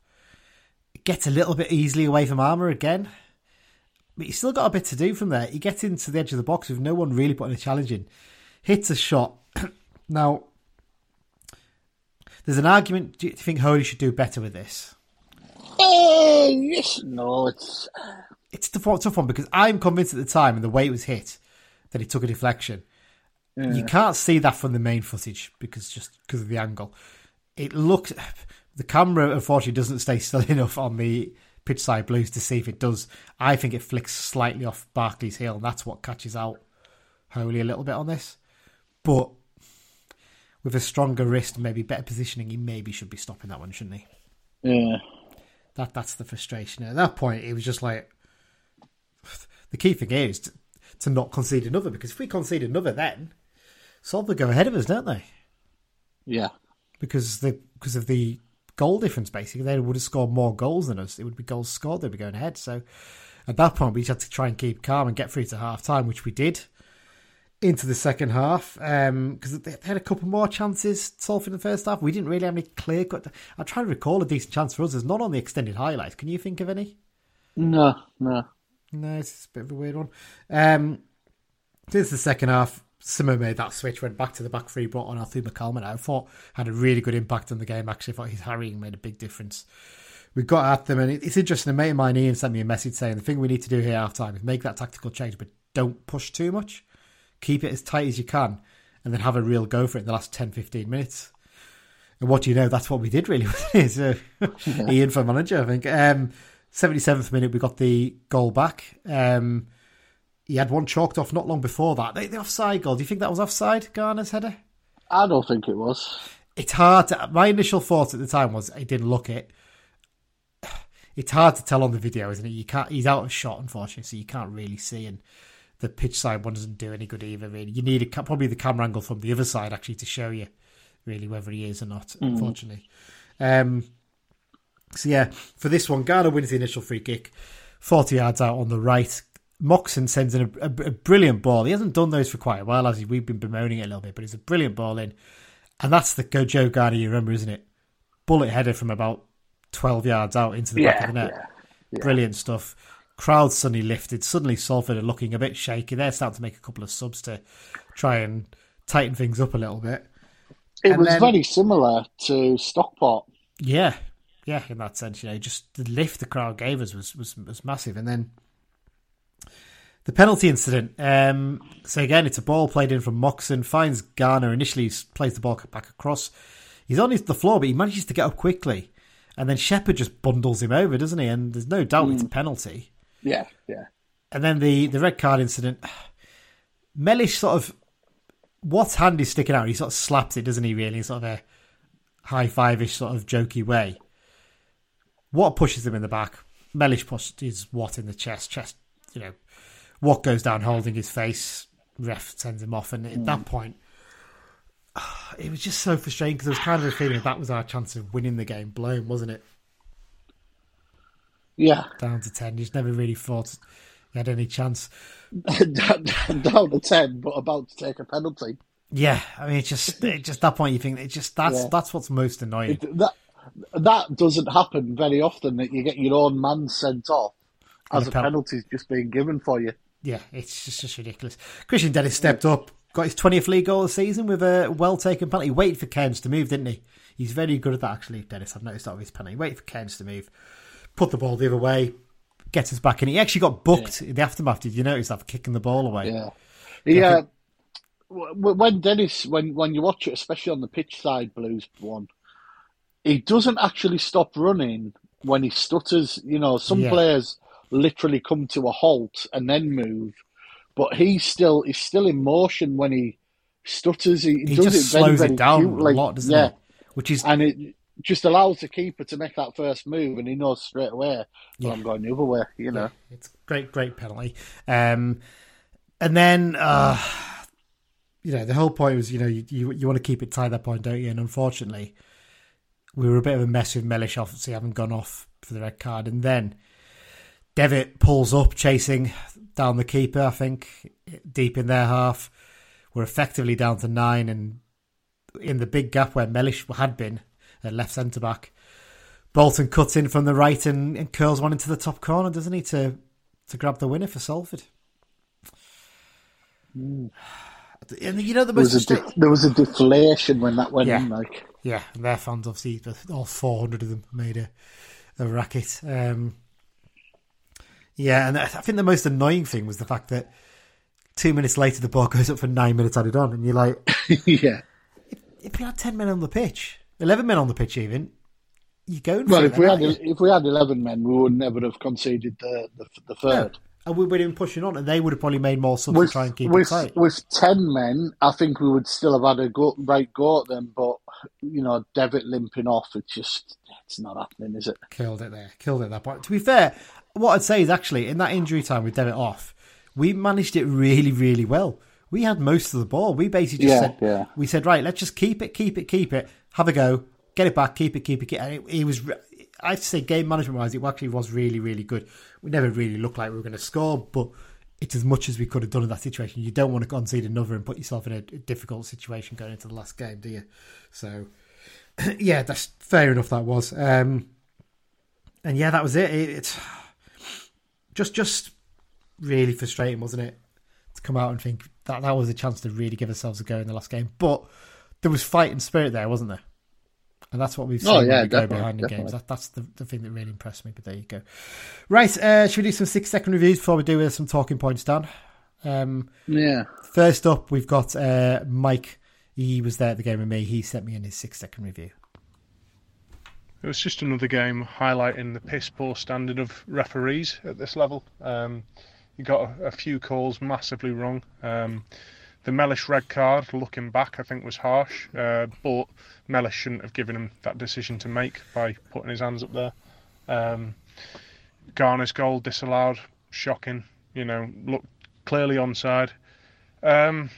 [0.93, 3.09] It gets a little bit easily away from Armer again,
[4.17, 5.47] but he's still got a bit to do from there.
[5.47, 7.91] He gets into the edge of the box with no one really putting a challenge
[7.91, 8.05] in,
[8.61, 9.35] hits a shot.
[10.09, 10.45] now,
[12.45, 13.17] there's an argument.
[13.17, 14.95] Do you think Holy should do better with this?
[15.79, 17.87] Uh, yes, no, it's
[18.51, 21.05] It's the tough one because I'm convinced at the time, and the way it was
[21.05, 21.37] hit,
[21.91, 22.83] that he took a deflection.
[23.55, 26.93] You can't see that from the main footage because just because of the angle.
[27.59, 28.13] It looks
[28.77, 31.33] the camera unfortunately doesn't stay still enough on the
[31.65, 33.07] pitch side blues to see if it does.
[33.37, 36.61] I think it flicks slightly off Barclays heel, and that's what catches out
[37.31, 38.37] Holy a little bit on this.
[39.03, 39.29] But
[40.63, 43.97] with a stronger wrist, maybe better positioning, he maybe should be stopping that one, shouldn't
[43.97, 44.07] he?
[44.63, 44.97] yeah.
[45.75, 46.85] That that's the frustration.
[46.85, 48.09] At that point, it was just like
[49.71, 50.51] the key thing is to,
[50.99, 53.33] to not concede another because if we concede another, then
[54.01, 55.25] Salford go ahead of us, don't they?
[56.25, 56.49] Yeah.
[56.99, 58.39] Because the because of the
[58.75, 61.19] goal difference, basically, they would have scored more goals than us.
[61.19, 62.57] It would be goals scored; they'd be going ahead.
[62.57, 62.81] So
[63.47, 65.57] at that point, we just had to try and keep calm and get through to
[65.57, 66.61] half time, which we did.
[67.61, 71.11] Into the second half, because they had a couple more chances.
[71.17, 73.27] Salford in the first half, we didn't really have any clear cut.
[73.57, 74.93] I'm trying to recall a decent chance for us.
[74.93, 76.15] There's not on the extended highlights.
[76.15, 76.99] Can you think of any?
[77.57, 78.43] No, no.
[78.93, 80.09] No, it's a bit of a weird one.
[80.49, 80.99] Um,
[81.89, 85.07] since the second half, Simo made that switch, went back to the back three, brought
[85.07, 85.83] on Arthur Kalman.
[85.83, 87.87] I thought had a really good impact on the game.
[87.87, 89.65] Actually, I thought his harrying made a big difference.
[90.35, 91.71] We got at them, and it's interesting.
[91.71, 93.69] A mate of mine, Ian, sent me a message saying the thing we need to
[93.69, 96.85] do here half time is make that tactical change, but don't push too much.
[97.41, 98.59] Keep it as tight as you can,
[99.03, 101.31] and then have a real go for it in the last 10, 15 minutes.
[102.19, 102.67] And what do you know?
[102.67, 103.45] That's what we did really.
[103.87, 104.13] so,
[104.89, 105.85] Ian for manager, I think.
[105.85, 106.31] Um,
[106.73, 108.99] 77th minute, we got the goal back.
[109.05, 109.67] Um,
[110.49, 112.15] he had one chalked off not long before that.
[112.15, 112.95] The, the offside goal.
[112.95, 114.57] Do you think that was offside, Garner's header?
[115.09, 116.19] I don't think it was.
[116.55, 117.09] It's hard.
[117.09, 119.51] To, my initial thought at the time was I didn't look it.
[121.15, 122.49] It's hard to tell on the video, isn't it?
[122.49, 122.89] You can't.
[122.89, 125.05] He's out of shot, unfortunately, so you can't really see.
[125.05, 125.19] And
[125.79, 127.47] the pitch side one doesn't do any good either.
[127.47, 130.31] Really, you need a, probably the camera angle from the other side actually to show
[130.31, 130.47] you
[131.05, 132.07] really whether he is or not.
[132.07, 132.29] Mm.
[132.29, 132.89] Unfortunately.
[133.39, 133.83] Um,
[134.95, 137.31] so yeah, for this one, Garner wins the initial free kick,
[137.79, 139.21] forty yards out on the right.
[139.61, 141.65] Moxon sends in a, a, a brilliant ball.
[141.65, 143.05] He hasn't done those for quite a while, as?
[143.05, 145.13] We've been bemoaning it a little bit, but it's a brilliant ball in,
[145.79, 147.65] and that's the go Joe Garner you remember, isn't it?
[148.25, 149.25] Bullet header from about
[149.71, 151.31] twelve yards out into the back of the net.
[151.33, 151.45] yeah,
[151.91, 151.99] yeah.
[152.03, 152.75] Brilliant stuff.
[153.17, 154.23] Crowd suddenly lifted.
[154.23, 155.95] Suddenly Salford are looking a bit shaky.
[155.95, 157.41] They're starting to make a couple of subs to
[157.95, 158.47] try and
[158.87, 160.05] tighten things up a little bit.
[160.83, 163.25] It And was then- very similar to Stockport.
[163.59, 163.95] Yeah,
[164.45, 167.35] yeah, in that sense, you know, just the lift the crowd gave us was was,
[167.35, 167.97] was massive.
[167.97, 168.31] And then
[170.09, 170.95] the penalty incident.
[170.97, 174.51] Um, so again, it's a ball played in from Moxon, finds Garner.
[174.51, 176.31] Initially, he plays the ball back across.
[176.87, 178.91] He's on his- the floor, but he manages to get up quickly.
[179.37, 181.27] And then Shephard just bundles him over, doesn't he?
[181.27, 182.91] And there's no doubt it's a penalty.
[183.21, 183.85] Yeah, yeah.
[184.31, 185.77] And then the, the red card incident.
[186.95, 187.75] Mellish sort of,
[188.63, 189.67] Watt's hand is sticking out?
[189.67, 190.73] He sort of slaps it, doesn't he?
[190.73, 191.41] Really, in sort of a
[192.23, 193.99] high five ish sort of jokey way.
[195.31, 196.39] Watt pushes him in the back?
[196.73, 198.49] Mellish pushes Watt in the chest?
[198.49, 198.75] Chest,
[199.13, 199.33] you know.
[200.01, 201.67] Watt goes down holding his face?
[201.97, 203.45] Ref sends him off, and at that mm.
[203.45, 203.75] point,
[205.37, 207.49] it was just so frustrating because there was kind of a feeling that, that was
[207.49, 209.43] our chance of winning the game blown, wasn't it?
[211.57, 211.85] Yeah.
[211.99, 212.57] Down to ten.
[212.57, 213.57] You just never really thought
[214.13, 214.89] you had any chance.
[215.33, 216.05] down
[216.69, 218.57] to 10, but about to take a penalty.
[218.91, 221.67] Yeah, I mean, it's just it just that point you think it just that's Yeah.
[221.71, 222.71] that's what's most annoying.
[222.71, 223.13] It, that
[223.73, 227.33] that doesn't happen very often that you get your own man sent off
[227.91, 229.73] as a a pen- penalty's just being given for you.
[230.03, 231.37] Yeah, it's just, just ridiculous.
[231.67, 234.97] Christian Dennis stepped up, got his twentieth league goal of the season with a well
[234.97, 235.47] taken penalty.
[235.47, 236.83] He waited for Cairns to move, didn't he?
[237.17, 238.55] He's very good at that actually, Dennis.
[238.55, 239.33] I've noticed that with his penalty.
[239.33, 240.29] He waited for Cairns to move,
[240.95, 241.93] put the ball the other way,
[242.51, 243.09] gets us back in.
[243.09, 244.61] He actually got booked in the aftermath.
[244.61, 246.11] Did you notice that for kicking the ball away?
[246.11, 246.29] Yeah,
[246.85, 247.21] yeah.
[248.09, 252.07] When Dennis, when when you watch it, especially on the pitch side Blues one,
[253.03, 256.19] he doesn't actually stop running when he stutters.
[256.23, 256.89] You know, some Yeah.
[256.89, 257.37] players
[257.71, 260.13] literally come to a halt and then move,
[260.75, 263.17] but he's still he's still in motion when he
[263.65, 264.23] stutters.
[264.23, 265.93] He, He does just it very, slows very it down cutely.
[265.93, 266.49] a lot, doesn't yeah.
[266.49, 266.55] he?
[266.93, 270.35] Which is and it just allows the keeper to make that first move, and he
[270.35, 271.17] knows straight away.
[271.17, 271.25] Well,
[271.59, 271.71] Yeah.
[271.71, 272.43] I'm going the other way.
[272.57, 272.89] You know.
[273.11, 274.35] It's great, great penalty.
[274.67, 275.19] Um,
[276.01, 276.97] and then, uh,
[278.23, 280.31] you know, the whole point was, you know, you, you you want to keep it
[280.31, 281.09] tight at that point, don't you?
[281.09, 281.93] And unfortunately,
[282.95, 285.61] we were a bit of a mess with Mellish, obviously having gone off for the
[285.61, 286.55] red card, and then
[287.59, 289.11] Devitt pulls up, chasing
[289.53, 290.21] down the keeper.
[290.21, 290.93] I think
[291.29, 292.31] deep in their half,
[292.93, 294.61] we're effectively down to nine, and
[295.41, 297.19] in the big gap where Mellish had been
[297.61, 298.53] at left centre back,
[299.33, 302.53] Bolton cuts in from the right and, and curls one into the top corner, doesn't
[302.53, 302.95] he, to
[303.49, 304.63] to grab the winner for Salford.
[306.77, 307.09] Mm.
[308.01, 310.87] And you know the There was, a de- there was a deflation when that went
[310.87, 310.99] Yeah.
[311.01, 311.09] in.
[311.09, 314.49] Like, Yeah, and their fans obviously, all 400 of them made a,
[315.17, 315.81] a racket.
[315.83, 316.35] Um,
[317.99, 320.31] yeah, and I think the most annoying thing was the fact that
[321.15, 323.77] two minutes later the ball goes up for nine minutes added on, and you're like,
[324.25, 324.61] yeah.
[325.41, 328.11] if you had 10 men on the pitch, 11 men on the pitch even,
[328.87, 329.51] you're going for Well, it.
[329.51, 329.95] if we had you?
[329.99, 333.57] if we had eleven men, we would never have conceded the the, the third.
[333.85, 335.99] And we would have been pushing on, and they would have probably made more subs
[335.99, 336.95] to try and keep with, it tight.
[336.95, 340.47] with ten men, I think we would still have had a go, right go at
[340.47, 340.71] them.
[340.75, 340.95] But
[341.41, 344.77] you know, Devitt limping off, it's just it's not happening, is it?
[344.89, 345.51] Killed it there.
[345.59, 346.23] Killed it at that point.
[346.23, 346.75] To be fair,
[347.13, 349.53] what I'd say is actually in that injury time with Devitt off,
[349.95, 351.79] we managed it really, really well.
[352.11, 353.13] We had most of the ball.
[353.13, 354.25] We basically just Yeah, said, yeah.
[354.35, 357.03] we said, right, let's just keep it, keep it, keep it, have a go,
[357.35, 358.27] get it back, keep it, keep it.
[358.27, 358.43] Keep it.
[358.43, 359.15] And it, it was, re-
[359.61, 362.07] I'd say game management wise, it actually was really, really good.
[362.41, 364.29] We never really looked like we were going to score, but
[364.81, 366.41] it's as much as we could have done in that situation.
[366.41, 369.67] You don't want to concede another and put yourself in a, difficult situation going into
[369.67, 370.43] the last game, do you?
[370.91, 371.27] So,
[372.17, 373.29] yeah, that's fair enough.
[373.29, 373.73] That was.
[373.73, 374.29] Um,
[375.43, 376.09] and yeah, that was it.
[376.11, 376.29] it.
[376.29, 376.57] It's
[377.99, 378.51] just just
[379.19, 380.39] really frustrating, wasn't it?
[380.95, 383.43] To come out and think that that was a chance to really give ourselves a
[383.43, 384.43] go in the last game, but
[385.01, 386.39] there was fight and spirit there, wasn't there?
[387.31, 388.97] And that's what we've seen Oh, when yeah, we go behind the definitely.
[389.03, 389.11] games.
[389.11, 390.71] That, that's the, the thing that really impressed me.
[390.73, 391.21] But there you go.
[391.89, 394.57] Right, uh, should we do some six second reviews before we do uh, some talking
[394.57, 395.07] points, Dan?
[395.63, 396.63] Um, Yeah.
[396.93, 398.99] first up, we've got uh, Mike.
[399.35, 400.43] He was there at the game with me.
[400.43, 401.91] He sent me in his six second review.
[403.61, 408.03] It was just another game highlighting the piss poor standard of referees at this level.
[408.21, 408.63] Um,
[409.17, 411.23] you got a, a few calls massively wrong.
[411.43, 411.83] Um,
[412.45, 415.85] the Mellish red card, looking back, I think was harsh, uh, but
[416.29, 419.73] Mellish shouldn't have given him that decision to make by putting his hands up there.
[420.29, 420.73] Um,
[421.75, 422.97] Garner's goal disallowed,
[423.29, 423.83] shocking.
[424.13, 424.87] You know, looked
[425.25, 426.11] clearly onside.
[426.81, 427.29] Um,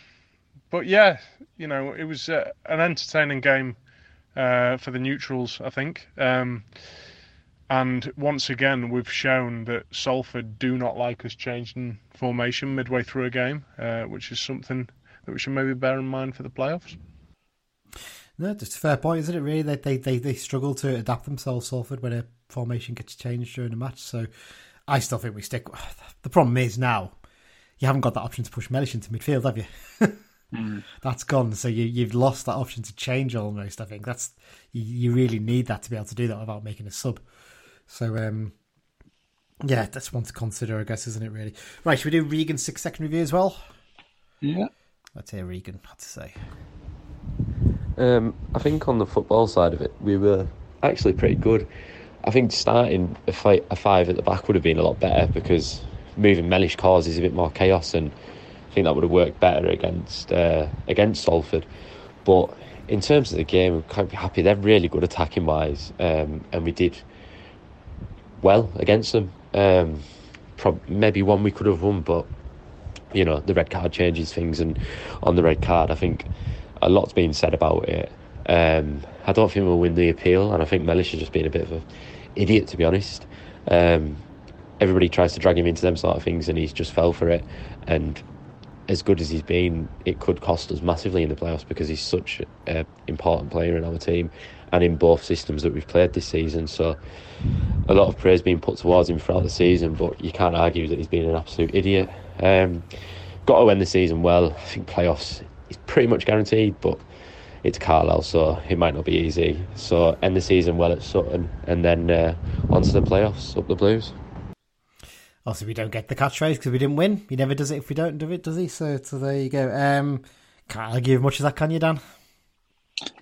[0.70, 1.18] but yeah,
[1.58, 3.76] you know, it was uh, an entertaining game
[4.36, 6.08] uh, for the neutrals, I think.
[6.18, 6.64] Um,
[7.70, 13.26] and once again, we've shown that Salford do not like us changing formation midway through
[13.26, 14.90] a game, uh, which is something
[15.26, 16.98] that we should maybe bear in mind for the playoffs.
[18.38, 19.40] No, just a fair point, isn't it?
[19.40, 23.56] Really, they they they, they struggle to adapt themselves, Salford, when a formation gets changed
[23.56, 24.00] during a match.
[24.00, 24.26] So,
[24.88, 25.68] I still think we stick.
[26.24, 27.14] The problem is now
[27.80, 29.66] you haven't got that option to push Mellish into midfield, have you?
[31.02, 31.54] That's gone.
[31.54, 33.82] So you you've lost that option to change almost.
[33.82, 34.32] I think that's
[34.72, 37.20] you, you really need that to be able to do that without making a sub.
[37.88, 38.54] So um,
[39.66, 41.32] yeah, that's one to consider, I guess, isn't it?
[41.32, 41.54] Really.
[41.84, 43.58] Right, should we do Regan's six second review as well?
[44.40, 44.68] Yeah.
[45.16, 46.34] Let's hear Regan had to say.
[47.98, 50.48] Um, I think on the football side of it, we were
[50.84, 51.68] actually pretty good.
[52.24, 55.00] I think starting a, fight, a five at the back would have been a lot
[55.00, 55.82] better because
[56.18, 58.12] moving Mellish causes a bit more chaos, and
[58.72, 61.68] I think that would have worked better against uh, against Salford.
[62.24, 62.58] But
[62.88, 64.42] in terms of the game, I'm quite happy.
[64.42, 67.04] They're really good attacking wise, um, and we did
[68.42, 69.34] well against them.
[69.54, 70.04] Um,
[70.56, 72.28] prob- maybe one we could have won, but
[73.14, 74.80] you know the red card changes things, and
[75.22, 76.30] on the red card, I think
[76.82, 78.18] a lot's been said about it.
[78.46, 81.46] Um, I don't think we'll win the appeal, and I think Mellish has just been
[81.46, 81.84] a bit of an
[82.36, 83.28] idiot, to be honest.
[83.68, 84.24] Um,
[84.80, 87.28] everybody tries to drag him into them sort of things, and he's just fell for
[87.28, 87.46] it.
[87.86, 88.24] And
[88.92, 92.02] as good as he's been, it could cost us massively in the playoffs because he's
[92.02, 94.30] such an important player in our team
[94.74, 96.68] and in both systems that we've played this season.
[96.68, 96.98] So
[97.88, 100.90] a lot of praise being put towards him throughout the season, but you can't argue
[100.90, 102.10] that he's been an absolute idiot.
[102.42, 102.84] Um,
[103.46, 104.52] got to end the season well.
[104.52, 107.00] I think playoffs is pretty much guaranteed, but
[107.64, 109.66] it's Carlisle, so it might not be easy.
[109.76, 112.36] So end the season well at Sutton, and then uh,
[112.70, 114.12] on to the playoffs, up the Blues.
[115.46, 117.26] Also, we don't get the catchphrase because we didn't win.
[117.28, 118.68] He never does it if we don't do it, does he?
[118.68, 119.72] So, so there you go.
[119.74, 120.22] Um,
[120.70, 122.00] can't argue as much as that, can you, Dan?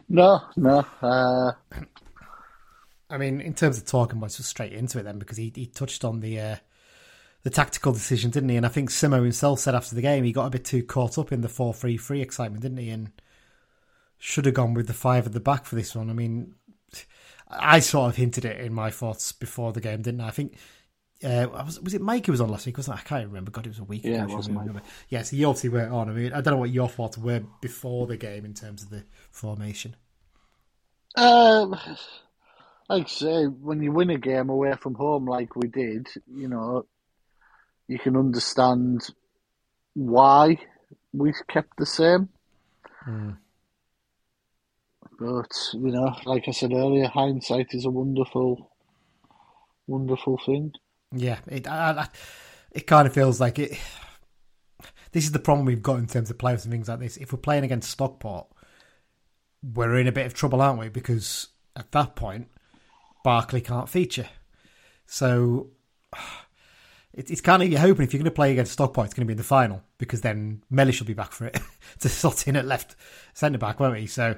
[0.10, 0.86] No, no.
[1.02, 1.54] Uh,
[3.10, 5.66] I mean, in terms of talking, let's just straight into it then, because he, he
[5.66, 6.56] touched on the uh,
[7.44, 8.58] the tactical decision, didn't he?
[8.58, 11.18] And I think Simo himself said after the game he got a bit too caught
[11.18, 12.90] up in the 4 3 3 excitement, didn't he?
[12.90, 13.12] And
[14.18, 16.10] should have gone with the five at the back for this one.
[16.10, 16.54] I mean,
[17.50, 20.28] I sort of hinted it in my thoughts before the game, didn't I?
[20.28, 20.56] I think.
[21.24, 22.78] Uh, was, was it Mike who was on last week?
[22.78, 23.02] Wasn't it?
[23.02, 23.52] I can't remember.
[23.52, 24.34] God, it was a week Yeah, ago.
[24.34, 24.60] it was Mike.
[24.68, 24.82] remember.
[25.10, 26.10] Yes, you obviously weren't on.
[26.10, 28.90] I mean, I don't know what your thoughts were before the game in terms of
[28.90, 29.96] the formation.
[31.18, 31.72] um,
[32.90, 36.48] like I say, when you win a game away from home like we did, you
[36.48, 36.86] know,
[37.88, 39.02] you can understand
[39.96, 40.58] why
[41.12, 42.30] we kept the same.
[43.04, 43.32] Hmm.
[45.20, 48.72] But you know, like I said earlier, hindsight is a wonderful,
[49.88, 50.72] wonderful thing.
[51.12, 52.08] Yeah, it I, I,
[52.72, 53.78] it kind of feels like it.
[55.12, 57.18] This is the problem we've got in terms of players and things like this.
[57.18, 58.48] If we're playing against Stockport,
[59.64, 60.90] we're in a bit of trouble, aren't we?
[60.90, 62.48] Because at that point,
[63.24, 64.30] Barclay can't feature.
[65.08, 65.72] So
[67.14, 69.26] it, it's kind of you're hoping if you're going to play against Stockport, it's going
[69.26, 71.60] to be in the final because then Mellish will be back for it
[72.00, 72.96] to slot in at left
[73.34, 74.08] centre back, won't he?
[74.08, 74.38] So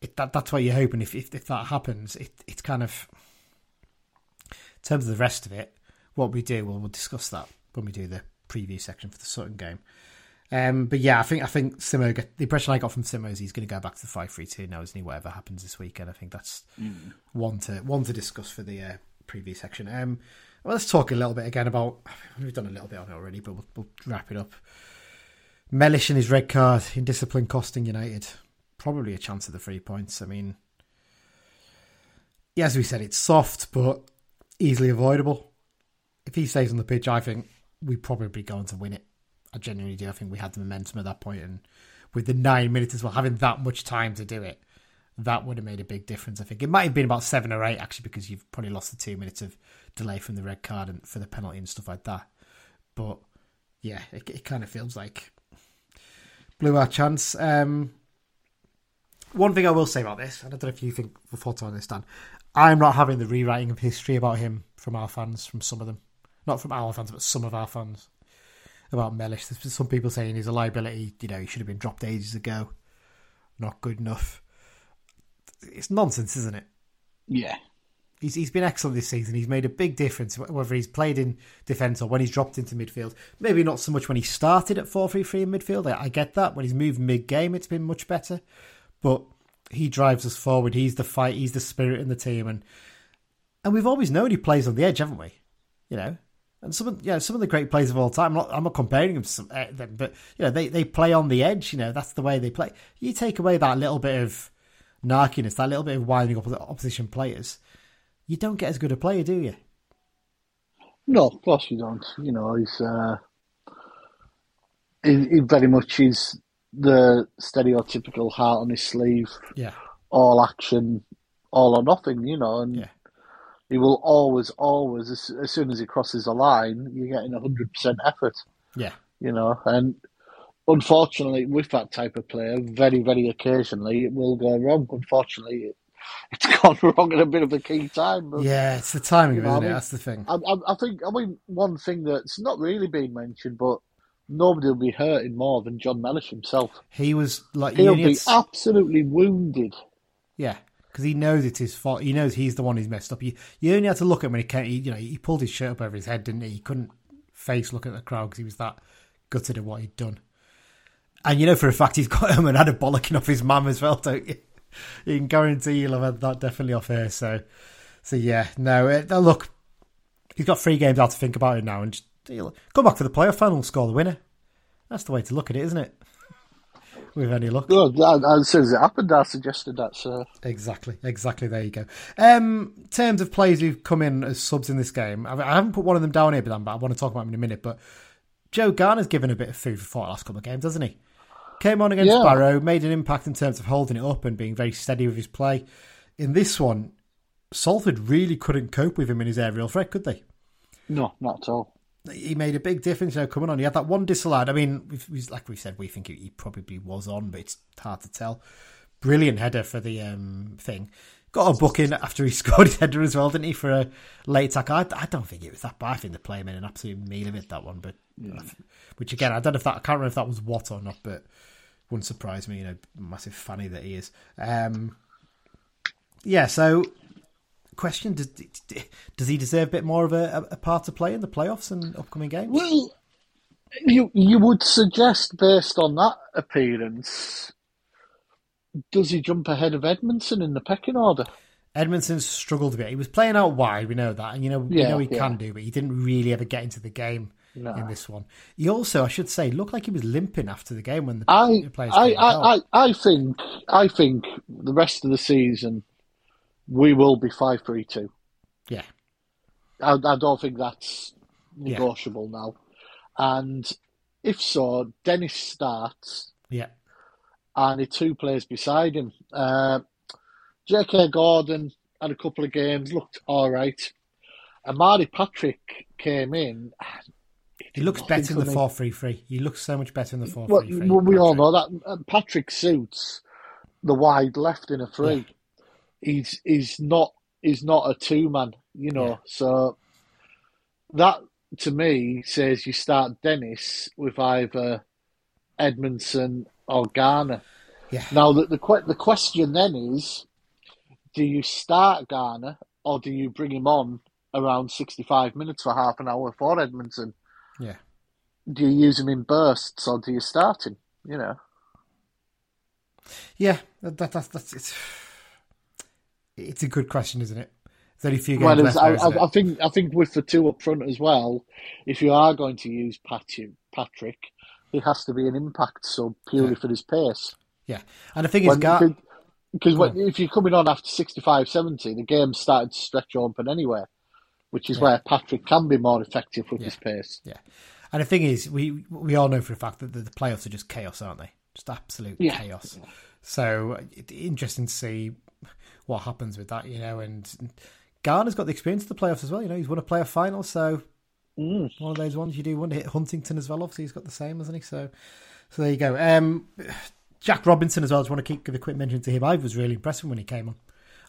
[0.00, 1.02] it, that that's what you're hoping.
[1.02, 3.08] If if, if that happens, it, it's kind of
[4.50, 5.76] in terms of the rest of it.
[6.14, 9.24] What we do, well, we'll discuss that when we do the preview section for the
[9.24, 9.78] Sutton game.
[10.52, 12.14] Um, but yeah, I think I think Simo.
[12.14, 14.30] The impression I got from Simo is he's going to go back to the five
[14.30, 15.02] three two now, isn't he?
[15.02, 16.62] Whatever happens this weekend, I think that's
[17.32, 18.92] one to one to discuss for the uh,
[19.26, 19.88] preview section.
[19.88, 20.20] Um,
[20.62, 21.98] well, let's talk a little bit again about.
[22.40, 24.52] We've done a little bit on it already, but we'll, we'll wrap it up.
[25.70, 28.28] Mellish and his red card in discipline costing United
[28.78, 30.20] probably a chance of the three points.
[30.20, 30.56] I mean,
[32.54, 34.02] yeah, as we said, it's soft but
[34.58, 35.53] easily avoidable.
[36.34, 37.48] If he stays on the pitch, I think
[37.80, 39.04] we probably going to win it.
[39.54, 40.08] I genuinely do.
[40.08, 41.60] I think we had the momentum at that point, and
[42.12, 44.60] with the nine minutes as well, having that much time to do it,
[45.16, 46.40] that would have made a big difference.
[46.40, 48.90] I think it might have been about seven or eight actually, because you've probably lost
[48.90, 49.56] the two minutes of
[49.94, 52.26] delay from the red card and for the penalty and stuff like that.
[52.96, 53.18] But
[53.80, 55.30] yeah, it, it kind of feels like
[56.58, 57.36] blew our chance.
[57.36, 57.92] Um,
[59.34, 61.36] one thing I will say about this, and I don't know if you think the
[61.36, 62.04] thoughts on this, Dan.
[62.56, 65.86] I'm not having the rewriting of history about him from our fans, from some of
[65.86, 66.00] them,
[66.46, 68.08] not from our fans, but some of our fans
[68.92, 69.46] about Mellish.
[69.46, 71.14] There's some people saying he's a liability.
[71.20, 72.70] You know, he should have been dropped ages ago.
[73.58, 74.42] Not good enough.
[75.62, 76.64] It's nonsense, isn't it?
[77.26, 77.56] Yeah.
[78.20, 79.34] He's he's been excellent this season.
[79.34, 82.74] He's made a big difference whether he's played in defence or when he's dropped into
[82.74, 83.14] midfield.
[83.38, 85.90] Maybe not so much when he started at four three three in midfield.
[85.92, 86.54] I, I get that.
[86.54, 88.40] When he's moved mid game, it's been much better.
[89.02, 89.22] But
[89.70, 90.74] he drives us forward.
[90.74, 91.34] He's the fight.
[91.34, 92.64] He's the spirit in the team, and
[93.64, 95.34] and we've always known he plays on the edge, haven't we?
[95.90, 96.16] You know,
[96.64, 98.32] and some of yeah some of the great players of all time.
[98.32, 100.84] I'm not, I'm not comparing them, to some, uh, them, but you know they they
[100.84, 101.72] play on the edge.
[101.72, 102.72] You know that's the way they play.
[102.98, 104.50] You take away that little bit of
[105.04, 107.58] narkiness, that little bit of winding up opposition players,
[108.26, 109.54] you don't get as good a player, do you?
[111.06, 112.04] No, of course you don't.
[112.18, 113.16] You know, he's uh,
[115.02, 116.40] he, he very much is
[116.72, 119.72] the stereotypical heart on his sleeve, Yeah,
[120.08, 121.04] all action,
[121.50, 122.26] all or nothing.
[122.26, 122.88] You know, and yeah,
[123.74, 127.72] he will always, always, as, as soon as he crosses the line, you're getting hundred
[127.72, 128.34] percent effort.
[128.76, 129.94] yeah, You know, and
[130.68, 134.86] unfortunately, with that type of player, very, very occasionally it will go wrong.
[134.90, 135.76] Unfortunately, it,
[136.32, 138.30] it's gone wrong at a bit of a key time.
[138.30, 138.76] But yeah.
[138.78, 139.68] It's the timing, You know, isn't I it?
[139.68, 140.24] mean- That's the thing.
[140.28, 143.78] I, I, I think, I mean, one thing that's not really being mentioned, but
[144.28, 146.70] nobody will be hurting more than John Mellish himself.
[146.90, 149.74] He was like He'll be absolutely wounded.
[150.36, 150.56] Yeah,
[150.94, 152.02] because he knows it's his fault.
[152.02, 153.20] He knows he's the one who's messed up.
[153.20, 154.64] You, you only had to look at him when he came.
[154.64, 156.50] He, you know, he pulled his shirt up over his head, didn't he?
[156.50, 156.92] He couldn't
[157.32, 158.78] face look at the crowd because he was that
[159.28, 160.20] gutted at what he'd done.
[161.24, 163.42] And you know for a fact he's got him and had a bollocking off his
[163.42, 164.36] mum as well, don't you?
[165.04, 167.08] You can guarantee you'll have had that definitely off her.
[167.08, 167.42] So,
[168.02, 168.88] so yeah, no.
[168.88, 169.48] Uh, it, look,
[170.34, 172.06] he's got three games out to think about it now, and just
[172.72, 174.16] come back for the playoff final and score the winner.
[174.88, 176.02] That's the way to look at it, isn't it?
[177.14, 177.68] With any luck.
[177.68, 181.46] Well, that- soon as it happened, I suggested that, so Exactly, exactly.
[181.46, 181.84] There you go.
[182.18, 185.54] Um, in terms of players who've come in as subs in this game, I, I
[185.54, 187.34] haven't put one of them down here, but I want to talk about him in
[187.34, 187.62] a minute.
[187.62, 187.78] But
[188.50, 190.98] Joe Garner's given a bit of food for thought last couple of games, hasn't he?
[191.60, 192.22] Came on against Yeah.
[192.22, 195.16] Barrow, made an impact in terms of holding it up and being very steady with
[195.16, 195.64] his play.
[196.18, 196.92] In this one,
[197.52, 200.24] Salford really couldn't cope with him in his aerial threat, could they?
[200.88, 201.72] no, not at all.
[202.12, 203.58] He made a big difference, you know, coming on.
[203.58, 204.48] He had that one disallowed.
[204.48, 208.12] I mean, like we said, we think he, probably was on, but it's hard to
[208.12, 208.42] tell.
[209.00, 210.90] Brilliant header for the um, thing.
[211.32, 213.90] Got a booking after he scored his header as well, didn't he, for a
[214.26, 214.70] late attack?
[214.70, 215.92] I, I don't think it was that bad.
[215.92, 217.80] I think the player made an absolute meal of it, that one.
[217.80, 217.94] But
[218.98, 220.82] Which, again, I don't know if that, I can't remember if that was what or
[220.82, 221.24] not, but
[221.90, 224.10] wouldn't surprise me, you know, massive fanny that he is.
[224.36, 224.96] Um,
[226.22, 226.84] yeah, so
[227.76, 228.28] question does,
[229.16, 231.70] does he deserve a bit more of a, a part to play in the playoffs
[231.70, 232.74] and upcoming games?
[232.74, 232.94] Well,
[233.86, 237.52] you you would suggest based on that appearance,
[238.92, 241.26] does he jump ahead of Edmondson in the pecking order?
[241.74, 242.88] Edmondson struggled a bit.
[242.88, 245.08] He was playing out wide, we know that, and you know we Yeah, know he
[245.08, 245.08] yeah.
[245.08, 247.74] can do, but he didn't really ever get into the game No.
[247.74, 248.24] in this one.
[248.56, 251.26] He also, I should say, looked like he was limping after the game when the
[251.26, 252.48] I the players I, I.
[252.56, 253.36] I, I think
[253.68, 255.82] I think the rest of the season
[256.68, 258.10] we will be five three two.
[258.68, 258.82] Yeah,
[259.80, 261.12] I, I don't think that's
[261.56, 262.54] negotiable now.
[263.18, 263.70] And
[264.22, 266.66] if so, Dennis starts Yeah.
[267.54, 269.12] and the two players beside him.
[269.32, 269.80] Uh,
[270.66, 271.08] J.K.
[271.10, 273.80] Gordon had a couple of games, looked all right.
[274.64, 276.72] And Omari Patrick came in.
[277.74, 279.24] He looks better in the four three three.
[279.28, 280.88] He looks so much better in the four Well, three three.
[280.90, 283.20] well, we all know that Patrick suits
[283.82, 285.26] the wide left in a three.
[286.04, 289.08] He's he's not he's not a two man, you know.
[289.08, 289.16] Yeah.
[289.24, 289.78] So
[290.92, 291.20] that
[291.60, 294.84] to me says you start Dennis with either
[295.58, 297.40] Edmondson or Garner.
[297.90, 298.04] Yeah.
[298.12, 300.26] Now the the, the question then is,
[301.14, 304.00] do you start Garner or do you bring him on
[304.34, 307.14] around sixty five minutes for half an hour for Edmondson?
[307.58, 307.76] Yeah.
[308.52, 310.76] Do you use him in bursts or do you start him?
[311.06, 311.36] You know.
[313.38, 313.60] Yeah.
[313.80, 314.74] That, that, that's that's it's.
[316.36, 317.52] It's a good question, isn't it?
[318.00, 318.76] There's only few games Well, left.
[318.76, 321.44] I, I, I think I think with the two up front as well,
[321.86, 324.18] if you are going to use Patrick,
[324.72, 326.54] he has to be an impact sub purely Yeah.
[326.56, 327.34] for his pace.
[327.66, 327.80] yeah.
[328.14, 328.94] And the thing is, Gar-
[329.52, 333.84] Because if you're coming on after 65, 70, the game started to stretch open anyway,
[334.50, 334.82] which is Yeah.
[334.82, 336.64] where Patrick can be more effective with Yeah.
[336.66, 337.20] his pace.
[337.24, 337.38] Yeah,
[337.92, 340.44] and the thing is, we we all know for a fact that the, the playoffs
[340.44, 341.30] are just chaos, aren't they?
[341.54, 342.36] Just absolute Yeah.
[342.36, 342.80] chaos.
[343.22, 345.12] So it, interesting to see
[345.86, 347.00] what happens with that, you know.
[347.00, 347.28] And
[348.02, 349.42] Garner's got the experience of the playoffs as well.
[349.42, 350.82] You know, he's won a playoff final, so
[351.38, 351.70] Mm.
[351.80, 353.62] one of those ones you do want to hit Huntington as well.
[353.62, 354.62] Obviously, he's got the same, hasn't he?
[354.62, 354.88] So,
[355.50, 355.96] so there you go.
[355.98, 356.46] Um,
[357.20, 358.00] Jack Robinson as well.
[358.00, 359.24] I just want to keep, give a quick mention to him.
[359.24, 360.54] I was really impressed when he came on.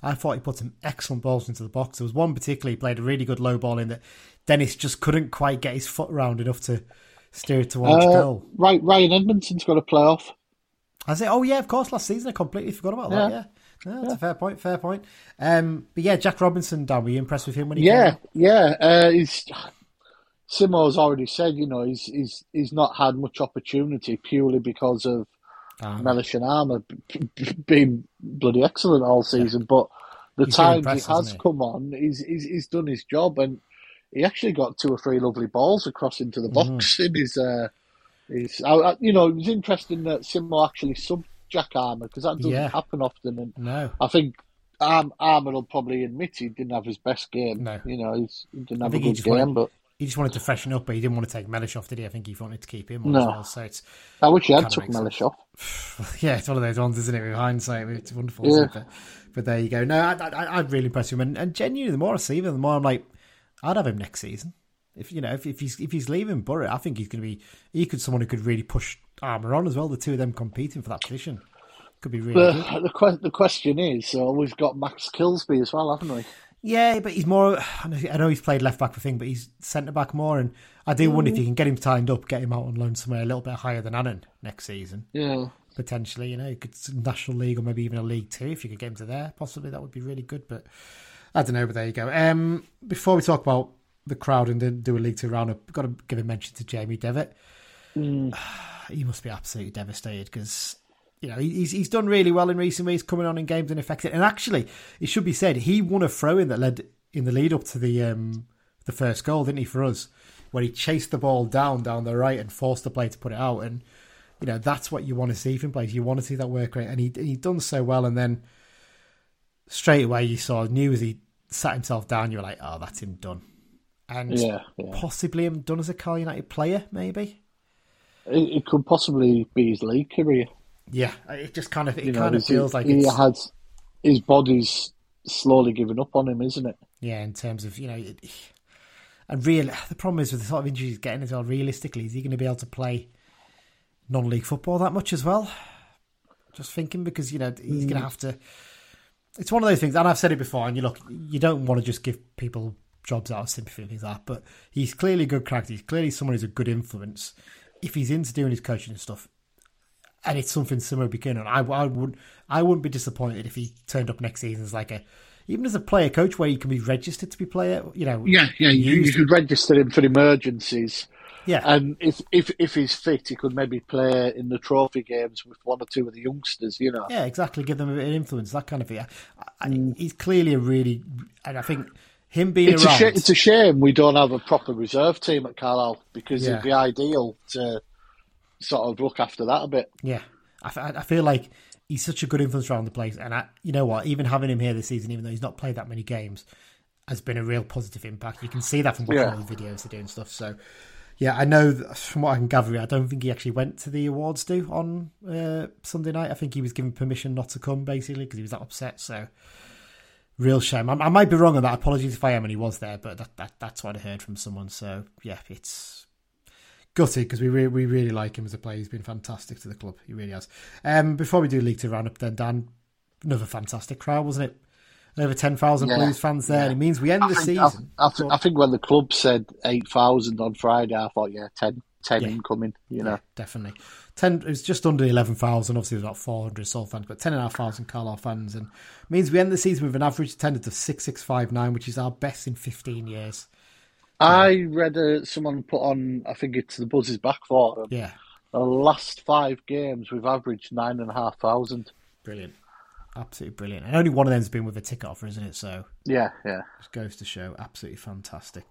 [0.02, 1.98] I thought he put some excellent balls into the box.
[2.00, 4.02] There was one particularly he played a really good low ball in that
[4.46, 6.84] Dennis just couldn't quite get his foot around enough to
[7.32, 8.46] steer it towards Uh, goal.
[8.58, 10.32] right, Ryan Edmondson's got a playoff.
[11.08, 11.92] I say, oh yeah, of course.
[11.92, 13.32] Last season, I completely forgot about that.
[13.32, 13.44] Yeah.
[13.86, 14.60] Yeah, yeah that's a fair point.
[14.60, 15.04] Fair point.
[15.40, 18.18] Um, but yeah, Jack Robinson, Dan, were you impressed with him when he Yeah, came?
[18.34, 18.76] yeah.
[18.80, 19.46] Uh, he's
[20.50, 25.28] Simo's already said, you know, he's he's he's not had much opportunity purely because of?
[25.82, 26.84] Um, Mellish and Armer
[27.68, 29.66] being bloody excellent all season.
[29.66, 29.88] But
[30.38, 31.38] the He's times he has he?
[31.42, 33.60] come on, he's, he's he's done his job, and
[34.14, 37.38] he actually got two or three lovely balls across into the box in his.
[37.38, 37.70] Uh,
[38.30, 42.24] his I, I, you know, it was interesting that Simo actually sub Jack Armer because
[42.24, 42.70] that doesn't Yeah.
[42.70, 44.36] happen often, and no, I think.
[44.82, 47.64] Arm, Armer will probably admit he didn't have his best game.
[47.64, 47.80] No.
[47.86, 50.41] You know, he's, he didn't have a good game, wanted- but he just wanted to
[50.41, 52.06] freshen up, but he didn't want to take Mellish off, did he?
[52.06, 53.20] I think he wanted to keep him on No.
[53.22, 53.43] as well.
[53.46, 53.84] So it's
[54.22, 56.18] I wish he had took Mellish off.
[56.22, 57.22] yeah, it's one of those ones, isn't it?
[57.22, 58.46] With hindsight, it's wonderful.
[58.50, 58.66] Yeah.
[58.74, 58.88] But,
[59.34, 59.86] but there you go.
[59.86, 62.39] No, I, I, I'm really impressed with him, and, and genuinely, the more I see
[62.39, 63.06] him, the more I'm like,
[63.64, 64.52] I'd have him next season.
[64.98, 67.28] If you know, if, if he's if he's leaving Borough, I think he's going to
[67.30, 67.41] be
[67.72, 69.88] he could someone who could really push Ah, Armer on as well.
[69.88, 71.41] The two of them competing for that position
[72.01, 72.55] could be really good.
[72.55, 76.26] The, the, que- the question is, so we've got Max Kilsby as well, haven't we?
[76.61, 77.59] Yeah, but he's more.
[77.84, 80.39] I know- he's played left back for thing, but he's centre back more.
[80.39, 80.51] And
[80.88, 81.39] I do wonder if mm.
[81.39, 83.53] you can get him tied up, get him out on loan somewhere a little bit
[83.53, 85.47] higher than Annan next season, Yeah.
[85.76, 86.30] potentially.
[86.30, 88.80] You know, you could National League or maybe even a League Two if you could
[88.80, 89.34] get him to there.
[89.38, 90.47] Possibly that would be really good.
[90.47, 90.66] But
[91.34, 91.66] I don't know.
[91.66, 92.11] But there you go.
[92.11, 93.72] Um, before we talk about
[94.07, 96.97] the crowd and do a League Two roundup, got to give a mention to Jamie
[96.97, 97.34] Devitt.
[97.95, 98.36] Mm.
[98.90, 100.78] he must be absolutely devastated because
[101.22, 103.80] you know he's he's done really well in recent weeks, coming on in games and
[103.80, 104.12] affected.
[104.12, 104.68] And actually,
[105.00, 107.64] it should be said he won a throw in that led in the lead up
[107.66, 108.48] to the um,
[108.86, 109.66] the first goal, didn't he?
[109.66, 110.08] For us,
[110.52, 113.32] where he chased the ball down down the right and forced the play to put
[113.32, 113.60] it out.
[113.60, 113.84] And
[114.42, 115.94] you know that's what you want to see from players.
[115.94, 118.06] You want to see that work rate, and he he done so well.
[118.06, 118.44] And then
[119.68, 121.20] straight away you saw knew as he
[121.50, 123.42] sat himself down, you were like, oh, that's him done.
[124.08, 124.92] And Yeah, yeah.
[124.94, 127.42] possibly him done as a Carlisle United player, maybe.
[128.26, 130.46] It, it could possibly be his league career.
[130.92, 133.16] Yeah, it just kind of it You know, kind of he's- feels like he it's
[133.16, 133.52] has
[134.04, 134.94] his body's
[135.26, 136.78] slowly giving up on him, isn't it?
[137.02, 138.20] yeah in terms of you know, it,
[139.28, 141.44] and real the problem is with the sort of injuries he's getting as well.
[141.44, 143.10] Realistically, is he going to be able to play
[144.10, 145.52] non-league football that much as well?
[146.54, 148.02] Just thinking because you know he's going to mm.
[148.02, 148.38] have to.
[149.38, 150.68] It's one of those things, and I've said it before.
[150.68, 153.90] And you look, you don't want to just give people jobs out of sympathy and
[153.90, 154.26] things like that.
[154.26, 155.74] But he's clearly a good character.
[155.74, 157.34] He's clearly someone who's a good influence.
[157.86, 159.28] If he's into doing his coaching and stuff,
[160.26, 161.46] and it's something similar beginning.
[161.46, 162.18] I, I would
[162.50, 165.04] I wouldn't be disappointed if he turned up next season as like a
[165.48, 167.84] even as a player coach where he can be registered to be player.
[167.94, 168.70] You know, Yeah, yeah.
[168.70, 171.08] You, you could register him for emergencies,
[171.46, 175.46] yeah, and if if if he's fit, he could maybe play in the trophy games
[175.46, 176.80] with one or two of the youngsters.
[176.80, 177.06] You know.
[177.10, 177.64] yeah, exactly.
[177.64, 179.00] Give them a bit of influence, that kind of thing.
[179.00, 179.08] I,
[179.60, 179.96] I, mm.
[179.98, 181.04] he's clearly a really,
[181.46, 181.88] and I think
[182.36, 185.46] him being It's a, sh- it's a shame we don't have a proper reserve team
[185.46, 186.52] at Carlisle because Yeah.
[186.52, 187.82] it'd be ideal to
[188.60, 189.90] sort of look after that a bit.
[190.04, 190.22] Yeah,
[190.62, 191.50] I, f- I feel like
[191.88, 194.06] he's such a good influence around the place, and I, you know what?
[194.06, 196.46] Even having him here this season, even though he's not played that many games,
[197.08, 198.42] has been a real positive impact.
[198.44, 199.36] You can see that from watching Yeah.
[199.36, 200.30] all the videos they're doing stuff.
[200.30, 200.56] So,
[201.18, 203.78] Yeah, I know that from what I can gather, I don't think he actually went
[203.80, 206.30] to the awards do on uh, Sunday night.
[206.30, 209.00] I think he was given permission not to come, basically, because he was that upset.
[209.00, 209.28] So,
[210.38, 210.90] real shame.
[210.90, 211.74] I, I, might be wrong on that.
[211.74, 214.22] Apologies if I am and he was there, but that, that that's what I heard
[214.22, 214.70] from someone.
[214.70, 216.06] So, yeah, it's
[216.94, 218.78] gutted because we, re- we really like him as a player.
[218.78, 219.98] He's been fantastic to the club.
[220.08, 220.48] He really has.
[220.84, 222.70] Um, before we do League to round up, then, Dan,
[223.24, 224.58] another fantastic crowd, wasn't it?
[225.18, 226.66] over 10,000 yeah, Blues fans there.
[226.66, 226.72] Yeah.
[226.72, 227.92] It means we end I the think, season.
[227.98, 231.82] I, I, I, think when the club said 8,000 on Friday, I thought, yeah, 10,
[232.04, 232.28] 10 yeah.
[232.28, 233.20] incoming, you know.
[233.36, 233.80] definitely.
[234.16, 235.76] 10, it was just under 11,000.
[235.76, 238.55] Obviously, it was about 400 Sol fans, but 10,500 Carlisle fans.
[238.55, 238.68] And
[239.09, 242.47] means we end the season with an average attendance of 6,659, which is our best
[242.47, 243.47] in 15 years.
[244.20, 247.88] I read uh, someone put on, I think it's the Buzz's back forum.
[247.91, 248.11] Yeah.
[248.51, 251.91] The last five games, we've averaged 9,500.
[252.24, 252.53] Brilliant
[253.16, 253.86] absolutely brilliant.
[253.86, 255.55] And only one of them's been with a ticket offer, isn't it?
[255.55, 258.66] So yeah, yeah, just goes to show, absolutely fantastic.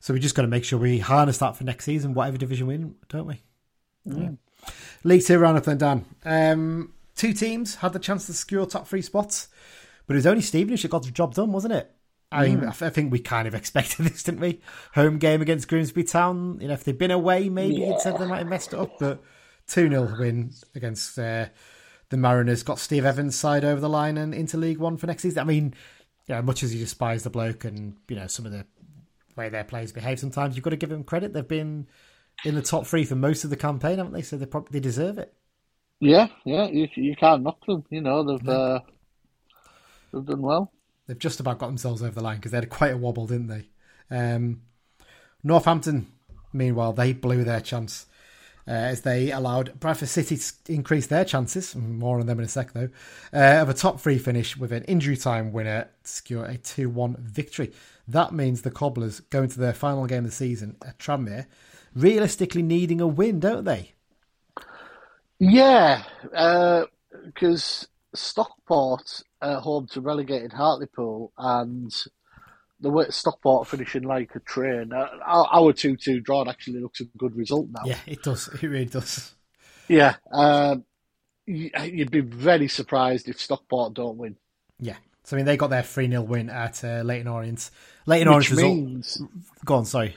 [0.00, 2.66] So we just got to make sure we harness that for next season, whatever division
[2.66, 3.40] we're in, don't we?
[4.06, 4.38] Mm.
[5.04, 6.04] League two round up then, Dan.
[6.24, 9.48] Um, two teams had the chance to secure top three spots,
[10.06, 11.90] but it was only Stevenage that got the job done, wasn't it?
[12.32, 12.82] I mean, mm.
[12.82, 14.60] I think we kind of expected this, didn't we?
[14.94, 16.58] Home game against Grimsby Town.
[16.60, 17.88] You know, if they'd been away, maybe yeah.
[17.88, 19.22] you'd said they might have messed it up, but
[19.68, 21.46] 2 0 win against uh,
[22.10, 25.22] the Mariners got Steve Evans' side over the line and into League One for next
[25.22, 25.38] season.
[25.38, 25.74] I mean,
[26.26, 28.66] yeah, much as you despise the bloke and you know some of the
[29.36, 31.32] way their players behave, sometimes you've got to give them credit.
[31.32, 31.86] They've been
[32.44, 34.22] in the top three for most of the campaign, haven't they?
[34.22, 35.34] So they probably deserve it.
[36.00, 37.84] Yeah, yeah, you, you can't knock them.
[37.90, 38.80] You know they've uh,
[40.12, 40.72] they've done well.
[41.06, 43.46] They've just about got themselves over the line because they had quite a wobble, didn't
[43.46, 43.68] they?
[44.10, 44.62] Um,
[45.42, 46.12] Northampton,
[46.52, 48.06] meanwhile, they blew their chance
[48.68, 52.48] uh, as they allowed Bradford City to increase their chances, more on them in a
[52.48, 52.88] sec though,
[53.32, 56.90] uh, of a top three finish with an injury time winner to secure a 2
[56.90, 57.72] 1 victory.
[58.08, 61.46] That means the Cobblers go into their final game of the season at Tranmere,
[61.96, 63.92] realistically needing a win, don't they?
[65.38, 66.04] Yeah,
[67.24, 71.92] because uh, Stockport home to relegated Hartlepool and
[72.80, 74.92] the way Stockport finishing like a train.
[74.92, 77.82] Uh, our two-two draw actually looks a good result now.
[77.84, 78.48] Yeah, it does.
[78.48, 79.34] It really does.
[79.88, 80.84] Yeah, um,
[81.46, 84.36] you'd be very surprised if Stockport don't win.
[84.80, 87.70] Yeah, so I mean they got their three 0 win at uh, Leyton Orient.
[88.06, 89.30] Leyton Orient means, result.
[89.64, 90.16] Go on, sorry.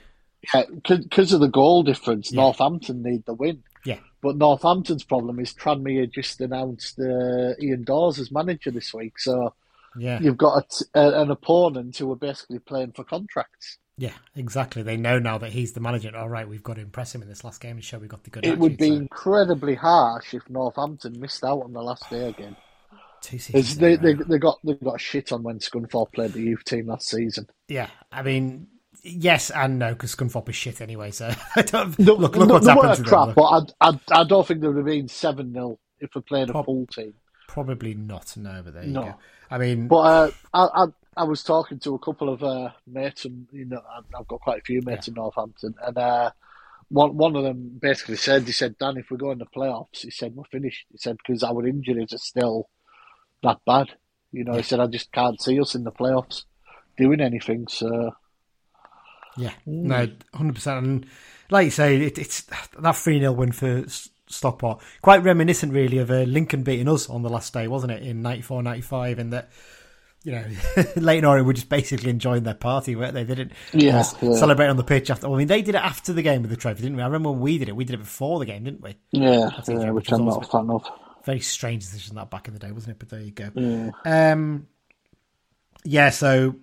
[0.54, 2.42] Yeah, because of the goal difference, yeah.
[2.42, 3.64] Northampton need the win.
[3.86, 4.00] Yeah.
[4.22, 9.54] But Northampton's problem is Tranmere just announced uh, Ian Dawes as manager this week, so
[9.98, 10.20] yeah.
[10.22, 13.78] You've got a, a, an opponent who are basically playing for contracts.
[13.98, 14.82] Yeah, exactly.
[14.82, 16.16] They know now that he's the manager.
[16.16, 18.24] All right, we've got to impress him in this last game and show we've got
[18.24, 18.46] the good.
[18.46, 18.96] It attitude, would be so.
[18.96, 22.56] incredibly harsh if Northampton missed out on the last day again.
[23.22, 23.78] Two seasons.
[23.78, 27.10] They, they, they, got they got shit on when Scunthorpe played the youth team last
[27.10, 27.48] season.
[27.68, 28.68] Yeah, I mean,
[29.04, 31.12] yes and no because Scunthorpe is shit anyway.
[31.12, 32.36] So I don't the, look.
[32.36, 33.36] Look the, what's the happened to crap, them.
[33.36, 36.50] But I, I, I don't think there would have been seven 0 if we played
[36.50, 37.14] a full team.
[37.48, 38.36] Probably not.
[38.38, 39.02] No, but there you no.
[39.04, 39.16] go.
[39.52, 40.86] I mean, but uh, I, I,
[41.18, 43.82] I was talking to a couple of uh, mates, and you know,
[44.18, 45.12] I've got quite a few mates yeah.
[45.12, 46.32] in Northampton, and uh,
[46.90, 50.02] one one of them basically said, he said, Dan, if we go in the playoffs,
[50.02, 50.86] he said we're finished.
[50.92, 52.70] He said because our injuries are still
[53.44, 53.90] that bad.
[54.32, 54.58] You know, yeah.
[54.58, 56.44] he said I just can't see us in the playoffs
[56.98, 57.68] doing anything.
[57.68, 58.12] So
[59.40, 59.84] yeah, mm.
[59.84, 60.86] no, hundred percent.
[60.86, 61.06] And
[61.50, 62.44] like you say, it, it's
[62.80, 63.86] that three 0 win for
[64.28, 64.82] Stockport.
[65.02, 68.22] Quite reminiscent, really, of uh, Lincoln beating us on the last day, wasn't it, in
[68.22, 69.20] 94 95?
[69.20, 69.50] And that,
[70.24, 70.46] you know,
[70.96, 73.24] Leyton Orient were just basically enjoying their party, weren't they?
[73.24, 74.36] They didn't yeah, yeah.
[74.36, 75.28] celebrate on the pitch after.
[75.28, 77.04] I mean, they did it after the game with the trophy, didn't we?
[77.04, 78.96] I remember when we did it, we did it before the game, didn't we?
[79.12, 80.86] Yeah, yeah which, which I'm not a fan of.
[81.26, 83.00] Very strange decision that back in the day, wasn't it?
[83.00, 83.50] But there you go.
[83.54, 84.68] Yeah, um,
[85.84, 86.56] yeah so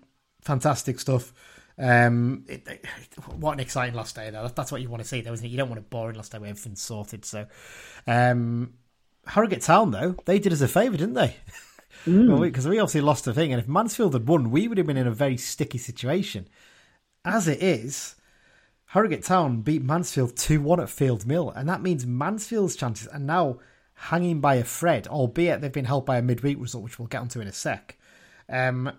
[0.42, 1.32] fantastic stuff.
[1.78, 2.86] Um, it, it,
[3.36, 4.48] what an exciting last day, though.
[4.48, 5.50] That's what you want to see, though, isn't it?
[5.50, 7.24] You don't want a boring last day where everything's sorted.
[7.24, 7.46] So,
[8.06, 8.74] um,
[9.26, 11.36] Harrogate Town, though, they did us a favour, didn't they?
[12.04, 12.28] Because mm.
[12.28, 14.86] well, we, we, obviously lost the thing, and if Mansfield had won, we would have
[14.86, 16.48] been in a very sticky situation.
[17.24, 18.14] As it is,
[18.86, 23.18] Harrogate Town beat Mansfield 2 1 at Field Mill, and that means Mansfield's chances are
[23.18, 23.58] now
[23.94, 27.20] hanging by a thread, albeit they've been helped by a midweek result, which we'll get
[27.20, 27.96] onto in a sec.
[28.46, 28.92] Because um,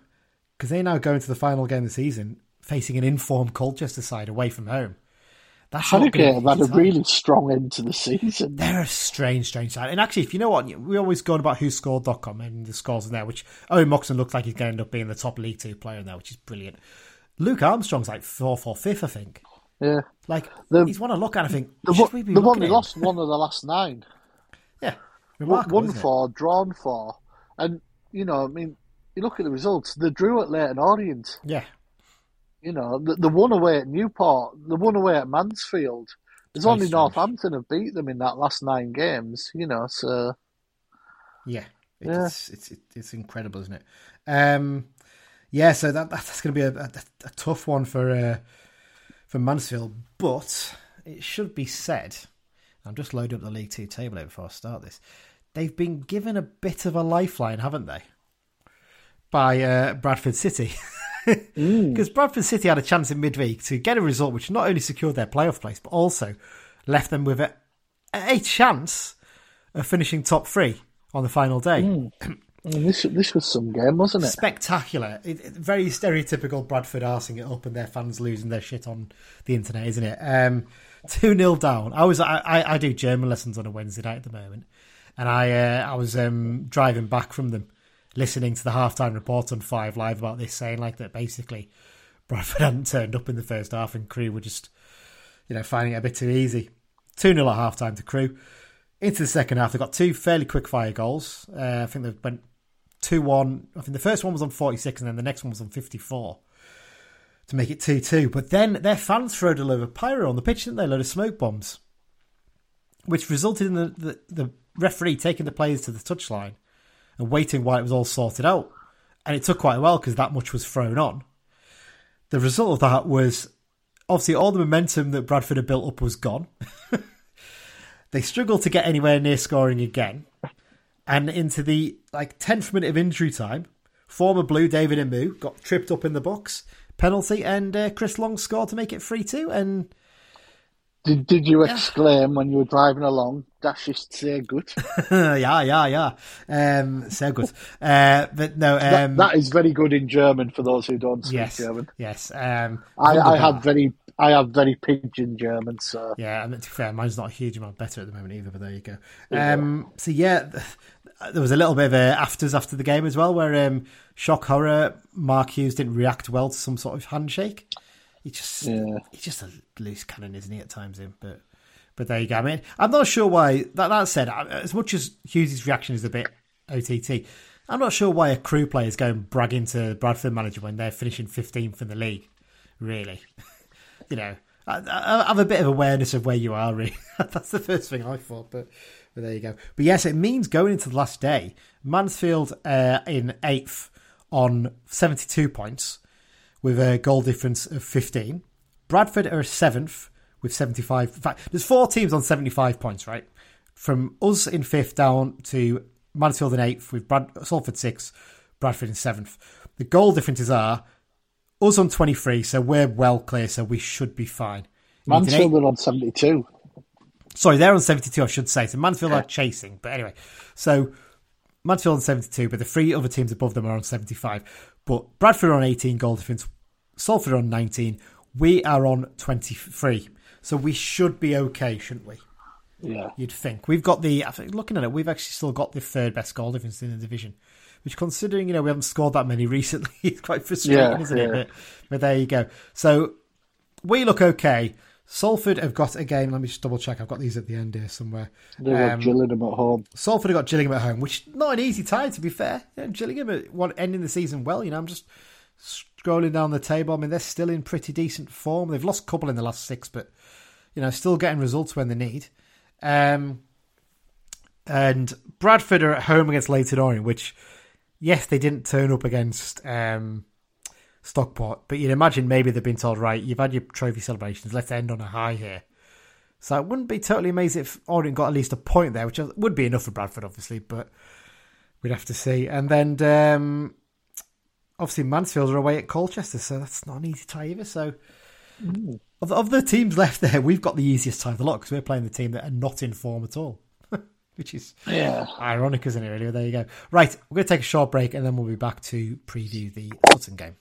[0.60, 4.28] they now go into the final game of the season facing an informed Colchester side
[4.28, 4.96] away from home.
[5.70, 8.56] That's Harrogate have had a really strong end to the season.
[8.56, 9.90] They're a strange, strange side.
[9.90, 13.06] And actually, if you know what, we're always going about who scored.com and the scores
[13.06, 15.38] in there, which Owen Moxon looks like he's going to end up being the top
[15.38, 16.76] League Two player in there, which is brilliant.
[17.38, 19.42] Luke Armstrong's like fourth or fifth, I think.
[19.80, 20.00] Yeah.
[20.26, 21.68] Like, the, he's one to look at, I think.
[21.84, 24.04] The, the one he lost one of the last nine.
[24.82, 24.94] Yeah.
[25.38, 27.14] One for, drawn for.
[27.58, 28.76] And, you know, I mean,
[29.14, 31.38] you look at the results, they drew at Leyton Orient.
[31.44, 31.64] Yeah.
[32.60, 36.08] You know, the, the one away at Newport, the one away at Mansfield.
[36.52, 36.92] There's only strange.
[36.92, 39.50] Northampton have beat them in that last nine games.
[39.54, 40.34] You know, so
[41.46, 41.64] Yeah,
[42.00, 42.26] Yeah.
[42.26, 43.84] it's it's it's incredible, isn't it?
[44.26, 44.86] Um,
[45.50, 46.90] yeah, so that that's going to be a, a,
[47.26, 48.38] a tough one for uh,
[49.26, 52.16] for Mansfield, but it should be said.
[52.84, 55.00] I'm just loading up the League Two table here before I start this.
[55.54, 58.02] They've been given a bit of a lifeline, haven't they?
[59.30, 60.72] By uh, Bradford City.
[61.54, 64.80] Because Bradford City had a chance in midweek to get a result which not only
[64.80, 66.34] secured their playoff place, but also
[66.86, 67.52] left them with a,
[68.14, 69.14] a chance
[69.74, 70.80] of finishing top three
[71.14, 71.82] on the final day.
[72.64, 74.28] Mean, this this was some game, wasn't it?
[74.28, 75.20] Spectacular.
[75.24, 79.12] It, it- very stereotypical Bradford arsing it up and their fans losing their shit on
[79.44, 80.18] the internet, isn't it?
[80.20, 80.66] Um,
[81.08, 81.92] 2 0 down.
[81.92, 84.64] I was I, I, I do German lessons on a Wednesday night at the moment.
[85.16, 87.68] And I uh, I was um, driving back from them,
[88.18, 91.70] listening to the halftime report on Five Live about this, saying like that basically
[92.26, 94.68] Bradford hadn't turned up in the first half and Crewe were just,
[95.48, 96.70] you know, finding it a bit too easy.
[97.16, 98.36] 2 0 at halftime to Crewe.
[99.00, 101.48] Into the second half, they got two fairly quick fire goals.
[101.56, 102.42] Uh, I think they went
[103.02, 103.68] 2 1.
[103.76, 105.68] I think the first one was on 46 and then the next one was on
[105.68, 106.38] 54
[107.48, 108.28] to make it 2 2.
[108.30, 110.84] But then their fans throwed a load of pyro on the pitch, didn't they?
[110.84, 111.78] A load of smoke bombs,
[113.06, 116.54] which resulted in the, the, the referee taking the players to the touchline
[117.18, 118.70] and waiting while it was all sorted out.
[119.26, 121.22] And it took quite a while because that much was thrown on.
[122.30, 123.50] The result of that was
[124.08, 126.46] obviously all the momentum that Bradford had built up was gone.
[128.10, 130.26] they struggled to get anywhere near scoring again.
[131.06, 133.66] And into the like tenth minute of injury time,
[134.06, 136.64] former Blue David Imu got tripped up in the box,
[136.98, 139.50] penalty, and uh, Chris Long scored to make it three two.
[139.50, 139.94] And
[141.04, 144.74] Did, did you exclaim when you were driving along, "Dash is sehr gut?
[145.10, 146.10] yeah, yeah, yeah,
[146.48, 147.50] um, so good.
[147.80, 151.24] Uh, but no, That- um, that is very good in German for those who don't
[151.24, 151.88] speak yes, German.
[151.96, 152.30] yes.
[152.34, 156.66] Um, I, I have very, I have very pidgin German, so Yeah, and to be
[156.66, 158.98] fair, mine's not a huge amount better at the moment either, but there you go.
[159.30, 160.50] Um, so yeah,
[161.32, 163.84] there was a little bit of a afters after the game as well, where um,
[164.14, 167.72] shock horror Mark Hughes didn't react well to some sort of handshake.
[168.22, 168.84] He just, Yeah.
[169.12, 170.60] he's just a loose cannon, isn't he?
[170.60, 171.40] At times, him, but
[171.96, 172.36] but there you go.
[172.36, 173.64] I mean, I'm not sure why.
[173.74, 176.28] That that said, as much as Hughes' reaction is a bit
[176.68, 177.26] OTT,
[177.68, 180.90] I'm not sure why a Crewe player is going bragging to Bradford manager when they're
[180.92, 182.28] finishing 15th in the league.
[182.80, 183.20] Really,
[184.10, 186.72] you know, I, I have a bit of awareness of where you are.
[186.74, 188.50] Really, that's the first thing I thought.
[188.50, 188.68] But,
[189.14, 189.54] but there you go.
[189.74, 193.90] But yes, it means going into the last day, Mansfield uh, in eighth
[194.30, 195.98] on seventy-two points
[196.62, 198.42] with a goal difference of fifteen.
[198.88, 200.10] Bradford are seventh
[200.42, 201.14] with seventy-five.
[201.14, 203.28] In fact, there's four teams on seventy-five points, right?
[203.74, 205.84] From us in fifth down to
[206.14, 208.12] Mansfield in eighth with Brad, Salford sixth,
[208.60, 209.38] Bradford in seventh.
[209.76, 210.84] The goal differences are
[211.60, 214.60] us on 23, so we're well clear, so we should be fine.
[214.60, 216.46] It means in Mansfield are on seventy-two.
[217.34, 218.66] Sorry, they're on 72, I should say.
[218.66, 219.78] So Mansfield are chasing.
[219.80, 220.14] But anyway,
[220.56, 220.92] so
[221.62, 224.74] Mansfield on 72, but the three other teams above them are on 75.
[224.88, 226.48] But Bradford are on 18 goal difference,
[226.96, 228.00] Salford are on 19.
[228.38, 230.08] We are on 23.
[230.40, 232.16] So we should be okay, shouldn't we?
[232.80, 233.68] Yeah, You'd think.
[233.68, 236.80] We've got the, looking at it, we've actually still got the third best goal difference
[236.80, 237.34] in the division.
[237.82, 241.18] Which, considering, you know, we haven't scored that many recently, it's quite frustrating, Yeah, isn't
[241.18, 241.32] it?
[241.32, 241.48] But,
[241.90, 242.46] but there you go.
[242.72, 243.12] So
[243.84, 244.74] we look okay.
[245.10, 246.30] Salford have got a game.
[246.30, 247.00] Let me just double check.
[247.00, 248.30] I've got these at the end here somewhere.
[248.58, 249.84] they were Um, Gillingham at home.
[249.94, 252.64] Salford have got Gillingham at home, which not an easy tie to be fair.
[252.76, 254.62] You know, Gillingham one ending the season well.
[254.62, 255.06] You know, I'm just
[255.58, 256.92] scrolling down the table.
[256.92, 258.68] I mean, they're still in pretty decent form.
[258.68, 260.10] They've lost a couple in the last six, but
[260.74, 262.26] you know, still getting results when they need.
[262.82, 263.40] Um,
[264.66, 267.34] and Bradford are at home against Leyton Orient, which
[267.98, 270.26] yes, they didn't turn up against um,
[271.08, 274.70] Stockport, but you'd imagine maybe they've been told, right, you've had your trophy celebrations, let's
[274.70, 275.62] end on a high here.
[276.38, 279.18] So I wouldn't be totally amazed if Orient got at least a point there, which
[279.18, 280.90] would be enough for Bradford, obviously, but
[281.82, 282.46] we'd have to see.
[282.46, 283.74] And then um,
[284.78, 287.64] obviously Mansfield are away at Colchester, so that's not an easy tie either.
[287.64, 287.94] So
[289.22, 291.70] of, of the teams left there, we've got the easiest tie of the lot because
[291.70, 293.62] we're playing the team that are not in form at all,
[294.36, 296.08] which is Yeah, ironic, isn't it?
[296.10, 296.66] Really, there you go.
[296.90, 299.72] Right, we're going to take a short break and then we'll be back to preview
[299.72, 300.56] the Sutton game.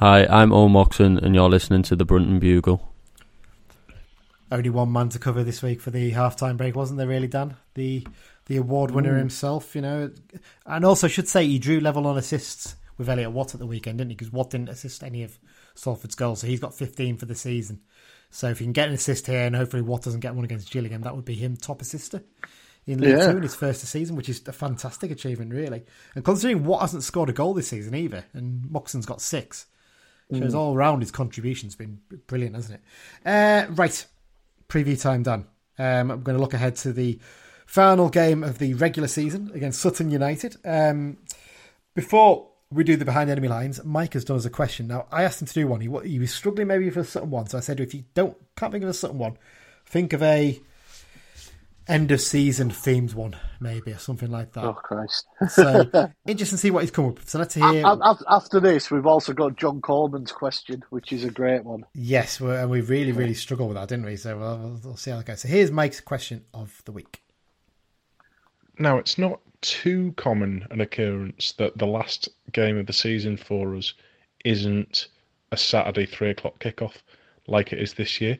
[0.00, 2.88] Hi, I'm Owen Moxon, and you're listening to the Brunton Bugle.
[4.48, 7.08] Only one man to cover this week for the halftime break, wasn't there?
[7.08, 8.06] Really, Dan, the
[8.46, 10.12] the award winner himself, you know,
[10.66, 13.98] and also should say he drew level on assists with Elliot Watt at the weekend,
[13.98, 14.14] didn't he?
[14.14, 15.36] Because Watt didn't assist any of
[15.74, 17.80] Salford's goals, so he's got 15 for the season.
[18.30, 20.70] So if he can get an assist here, and hopefully Watt doesn't get one against
[20.70, 22.22] Gillingham, that would be him top assister
[22.86, 23.32] in League Yeah.
[23.32, 25.82] Two in his first season, which is a fantastic achievement, really.
[26.14, 29.66] And considering Watt hasn't scored a goal this season either, and Moxon's got six,
[30.32, 33.26] Shows all round his contribution's been brilliant, hasn't it?
[33.26, 34.06] Uh, right,
[34.68, 35.46] preview time done.
[35.78, 37.18] Um, I'm going to look ahead to the
[37.66, 40.56] final game of the regular season against Sutton United.
[40.64, 41.18] Um,
[41.94, 44.86] before we do the behind enemy lines, Mike has done us a question.
[44.86, 45.80] Now, I asked him to do one.
[45.80, 48.36] He, he was struggling maybe for a Sutton one, so I said, if you don't
[48.56, 49.38] can't think of a Sutton one,
[49.86, 50.60] think of a
[51.88, 54.64] end of season themed one, maybe, or something like that.
[54.64, 55.26] Oh Christ!
[55.48, 55.84] So
[56.26, 57.28] interesting to see what he's come up with.
[57.28, 57.64] So let's hear.
[57.84, 61.84] A- a- After this, we've also got John Coleman's question, which is a great one.
[61.94, 64.16] Yes, we and we really, really struggled with that, didn't we?
[64.16, 65.40] So we'll, we'll, we'll see how that goes.
[65.40, 67.22] So here's Mike's question of the week.
[68.78, 73.74] Now, it's not too common an occurrence that the last game of the season for
[73.74, 73.92] us
[74.44, 75.08] isn't
[75.50, 76.94] a Saturday three o'clock kickoff
[77.48, 78.38] like it is this year.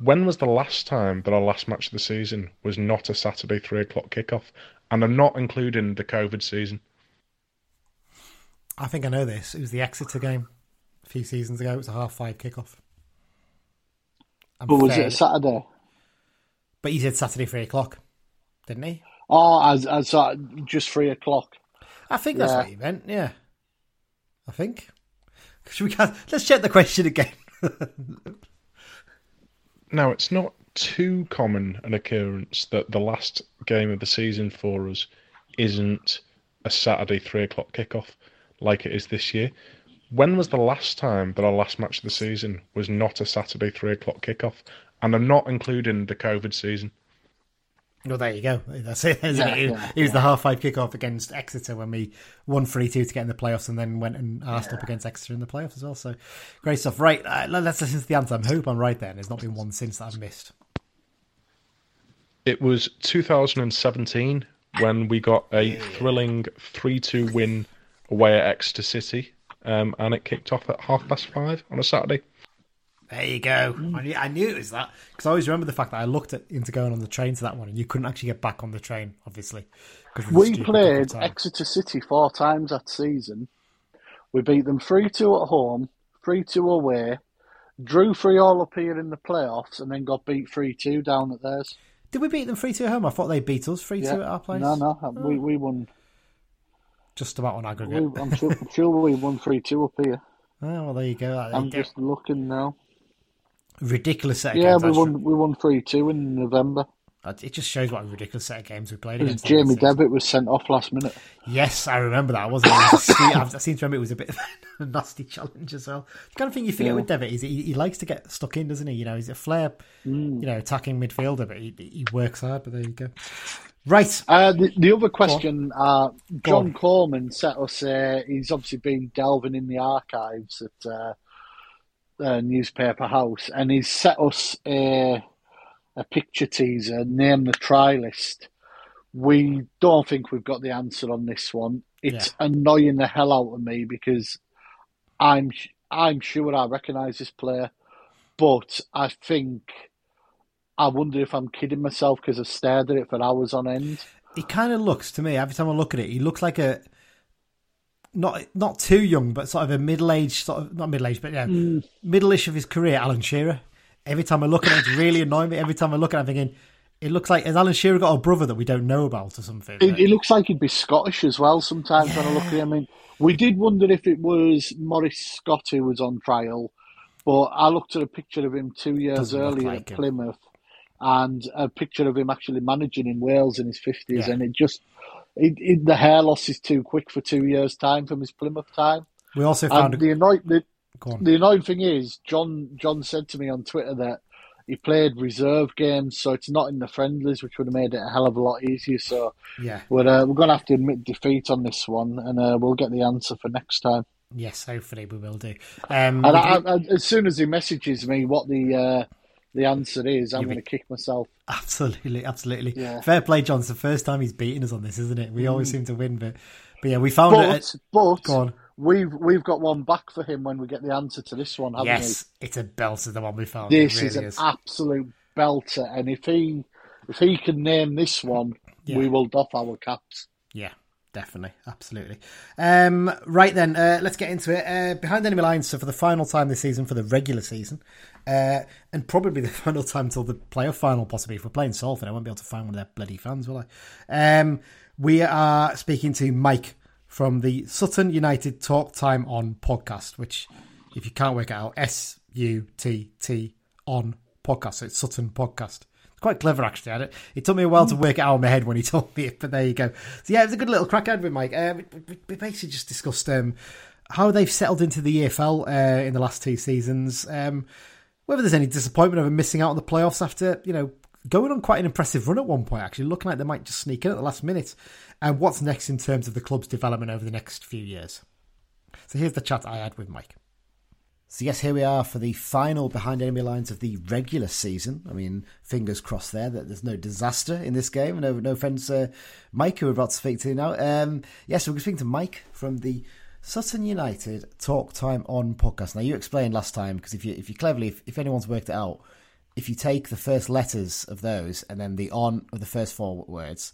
[0.00, 3.14] When was the last time that our last match of the season was not a
[3.14, 4.44] Saturday three o'clock kickoff?
[4.90, 6.80] And I'm not including the COVID season.
[8.78, 9.54] I think I know this.
[9.54, 10.48] It was the Exeter game
[11.04, 11.74] a few seasons ago.
[11.74, 12.76] It was a half five kickoff.
[14.58, 15.66] I'm But was it a Saturday?
[16.82, 17.98] But he said Saturday three o'clock,
[18.66, 19.02] didn't he?
[19.28, 20.34] Oh, as, as uh,
[20.64, 21.56] just three o'clock.
[22.08, 22.56] I think that's Yeah.
[22.58, 23.04] what he meant.
[23.06, 23.32] Yeah,
[24.48, 24.88] I think.
[25.70, 26.04] Should we?
[26.32, 27.32] Let's check the question again.
[29.92, 34.88] Now, it's not too common an occurrence that the last game of the season for
[34.88, 35.06] us
[35.58, 36.20] isn't
[36.64, 38.14] a Saturday three o'clock kickoff
[38.60, 39.50] like it is this year.
[40.10, 43.26] When was the last time that our last match of the season was not a
[43.26, 44.62] Saturday three o'clock kickoff?
[45.02, 46.92] And I'm not including the COVID season.
[48.06, 48.62] Well, there you go.
[48.66, 49.22] That's it.
[49.22, 49.64] Isn't Yeah, it?
[49.64, 52.12] It- yeah, it was the half five kickoff against Exeter when we
[52.46, 55.04] won 3 2 to get in the playoffs and then went and asked up against
[55.04, 55.94] Exeter in the playoffs as well.
[55.94, 56.14] So
[56.62, 56.98] great stuff.
[56.98, 58.40] Right, uh, let- let's listen to the answer.
[58.42, 59.16] I hope I'm right then.
[59.16, 60.52] There's not been one since that I've missed.
[62.46, 64.46] It was 2017
[64.78, 67.66] when we got a thrilling 3 2 win
[68.10, 69.32] away at Exeter City.
[69.62, 72.22] Um, and it kicked off at half past five on a Saturday.
[73.10, 73.74] There you go.
[73.76, 73.96] Mm.
[73.96, 76.04] I, knew, I knew it was that because I always remember the fact that I
[76.04, 78.40] looked at, into going on the train to that one and you couldn't actually get
[78.40, 79.66] back on the train, obviously.
[80.14, 81.14] 'cause of We played.
[81.14, 83.48] Exeter City four times that season.
[84.32, 85.88] We beat them 3 2 at home,
[86.24, 87.18] 3 2 away,
[87.82, 91.32] drew 3 all up here in the playoffs, and then got beat 3 2 down
[91.32, 91.76] at theirs.
[92.12, 93.06] Did we beat them 3 2 at home?
[93.06, 94.60] I thought they beat us 3 2 at our place.
[94.62, 95.40] No, no, we, oh.
[95.40, 95.88] we won.
[97.16, 98.18] Just about on We, aggregate.
[98.18, 100.20] I'm, sure, I'm sure we won 3 2 up here.
[100.62, 101.30] Oh, well, there you go.
[101.32, 101.78] There I'm go.
[101.78, 102.76] just looking now.
[103.80, 104.82] Ridiculous set of Yeah, games.
[104.84, 106.84] we won we won 3 2 in November.
[107.22, 109.44] Uh, It just shows what a ridiculous set of games we played against.
[109.44, 109.74] Jamie.
[109.74, 111.14] Devitt was sent off last minute.
[111.46, 112.42] Yes, I remember that.
[112.44, 112.76] I Wasn't it?
[112.76, 114.38] It was a I seem to remember it was a bit of
[114.78, 116.06] a nasty challenge as well.
[116.30, 116.92] The kind of thing you forget Yeah.
[116.94, 118.94] with Devitt is he, he likes to get stuck in, doesn't he?
[118.94, 119.72] You know, he's a flair,
[120.06, 120.40] Mm.
[120.40, 122.62] you know, attacking midfielder, but he, he works hard.
[122.62, 123.08] But there you go.
[123.86, 124.22] Right.
[124.28, 126.10] Uh, the, the other question, uh,
[126.44, 126.72] John.
[126.72, 127.82] Coleman set us.
[127.82, 130.90] Uh, he's obviously been delving in the archives at
[132.20, 135.24] uh, Newspaper House, and he's set us a
[135.96, 137.04] a picture teaser.
[137.04, 138.48] Name the try list.
[139.12, 141.82] We don't think we've got the answer on this one.
[142.02, 144.38] It's annoying the hell out of me because
[145.18, 145.50] I'm
[145.90, 147.70] I'm sure I recognise this player,
[148.36, 149.62] but I think.
[150.78, 154.02] I wonder if I'm kidding myself because I've stared at it for hours on end.
[154.34, 156.08] He kind of looks to me every time I look at it.
[156.08, 156.80] He looks like a
[158.14, 161.22] not not too young, but sort of a middle aged, sort of not middle aged,
[161.22, 161.84] but yeah, Mm.
[162.02, 162.96] middle-ish of his career.
[162.96, 163.60] Alan Shearer.
[164.06, 165.58] Every time I look at it, it's really annoying me.
[165.58, 166.54] Every time I look at it, I'm thinking,
[167.00, 169.42] it looks like has Alan Shearer got a brother that we don't know about or
[169.42, 169.78] something?
[169.80, 172.72] It, it looks like he'd be Scottish as well sometimes when I look at him.
[172.72, 172.88] I mean,
[173.18, 176.72] we did wonder if it was Morris Scott who was on trial,
[177.24, 179.96] but I looked at a picture of him two years Doesn't earlier like at him.
[179.96, 180.38] Plymouth
[181.02, 184.30] and a picture of him actually managing in Wales in his 50s, Yeah.
[184.30, 184.80] and it just.
[185.36, 188.72] It, it, the hair loss is too quick for two years' time from his Plymouth
[188.74, 189.06] time.
[189.36, 190.64] we also found a, the annoying, the,
[191.20, 194.20] the annoying thing is, John John said to me on Twitter that
[194.66, 198.00] he played reserve games, so it's not in the friendlies, which would have made it
[198.04, 198.98] a hell of a lot easier.
[198.98, 202.38] So yeah, we're uh, we're going to have to admit defeat on this one, and
[202.38, 204.04] uh, we'll get the answer for next time.
[204.34, 205.54] yes, hopefully we will do.
[205.88, 209.04] Um, And I, I, as soon as he messages me what the uh,
[209.54, 211.28] the answer is, I'm going to kick myself.
[211.48, 212.72] absolutely, absolutely.
[212.76, 213.00] Yeah.
[213.00, 213.60] Fair play, John.
[213.60, 215.32] It's the first time he's beaten us on this, isn't it?
[215.32, 215.72] We always mm.
[215.72, 216.34] seem to win, but
[216.82, 217.74] but yeah, we found it.
[217.92, 218.52] But but Go on.
[218.76, 221.74] we've we've got one back for him when we get the answer to this one,
[221.74, 223.70] haven't Yes, it's a belter, the one we found.
[223.70, 223.80] we?
[223.80, 224.38] This it is really an is.
[224.38, 226.64] absolute belter, and if he
[227.08, 228.98] if he can name this one, Yeah.
[228.98, 230.28] we will doff our caps.
[230.52, 230.72] Yeah,
[231.12, 232.18] definitely, absolutely.
[232.58, 234.64] Um, right then, uh, let's get into it.
[234.66, 235.68] Uh, behind enemy lines.
[235.68, 237.82] So for the final time this season, for the regular season,
[238.26, 238.60] uh,
[238.92, 241.36] and probably the final time till the playoff final, possibly.
[241.36, 243.48] If we're playing Salford, I won't be able to find one of their bloody fans,
[243.48, 243.64] will
[244.08, 244.40] I?
[244.40, 244.60] Um,
[244.98, 250.48] we are speaking to Mike from the Sutton United Talk Time On podcast, which
[250.94, 253.54] if you can't work it out, S U T T
[253.86, 254.74] on podcast.
[254.74, 255.80] So it's Sutton Podcast.
[256.20, 257.04] Quite clever, actually.
[257.04, 257.12] It.
[257.34, 259.16] it took me a while to work it out in my head when he told
[259.16, 259.88] me it, but there you go.
[260.24, 261.54] So yeah, it was a good little crack with Mike.
[261.54, 263.54] Uh, we, we, basically just discussed um,
[264.10, 267.26] how they've settled into the EFL uh, in the last two seasons.
[267.28, 267.66] Um,
[268.26, 270.92] whether there's any disappointment over missing out on the playoffs after you know
[271.28, 273.80] going on quite an impressive run at one point, actually looking like they might just
[273.80, 274.74] sneak in at the last minute.
[275.20, 278.22] And what's next in terms of the club's development over the next few years?
[279.06, 280.34] So here's the chat I had with Mike.
[281.32, 285.06] So yes, here we are for the final behind enemy lines of the regular season.
[285.08, 288.18] I mean, fingers crossed there that there's no disaster in this game.
[288.18, 289.06] No, no offence, uh,
[289.52, 290.74] Mike, who we're about to speak to now.
[290.74, 293.04] Um, yes, we're speaking to Mike from the
[293.42, 295.94] Sutton United Talk Time On podcast.
[295.94, 298.68] Now, you explained last time because if you if you cleverly, if, if anyone's worked
[298.68, 299.00] it out,
[299.54, 302.92] if you take the first letters of those and then the on of the first
[302.92, 303.72] four words,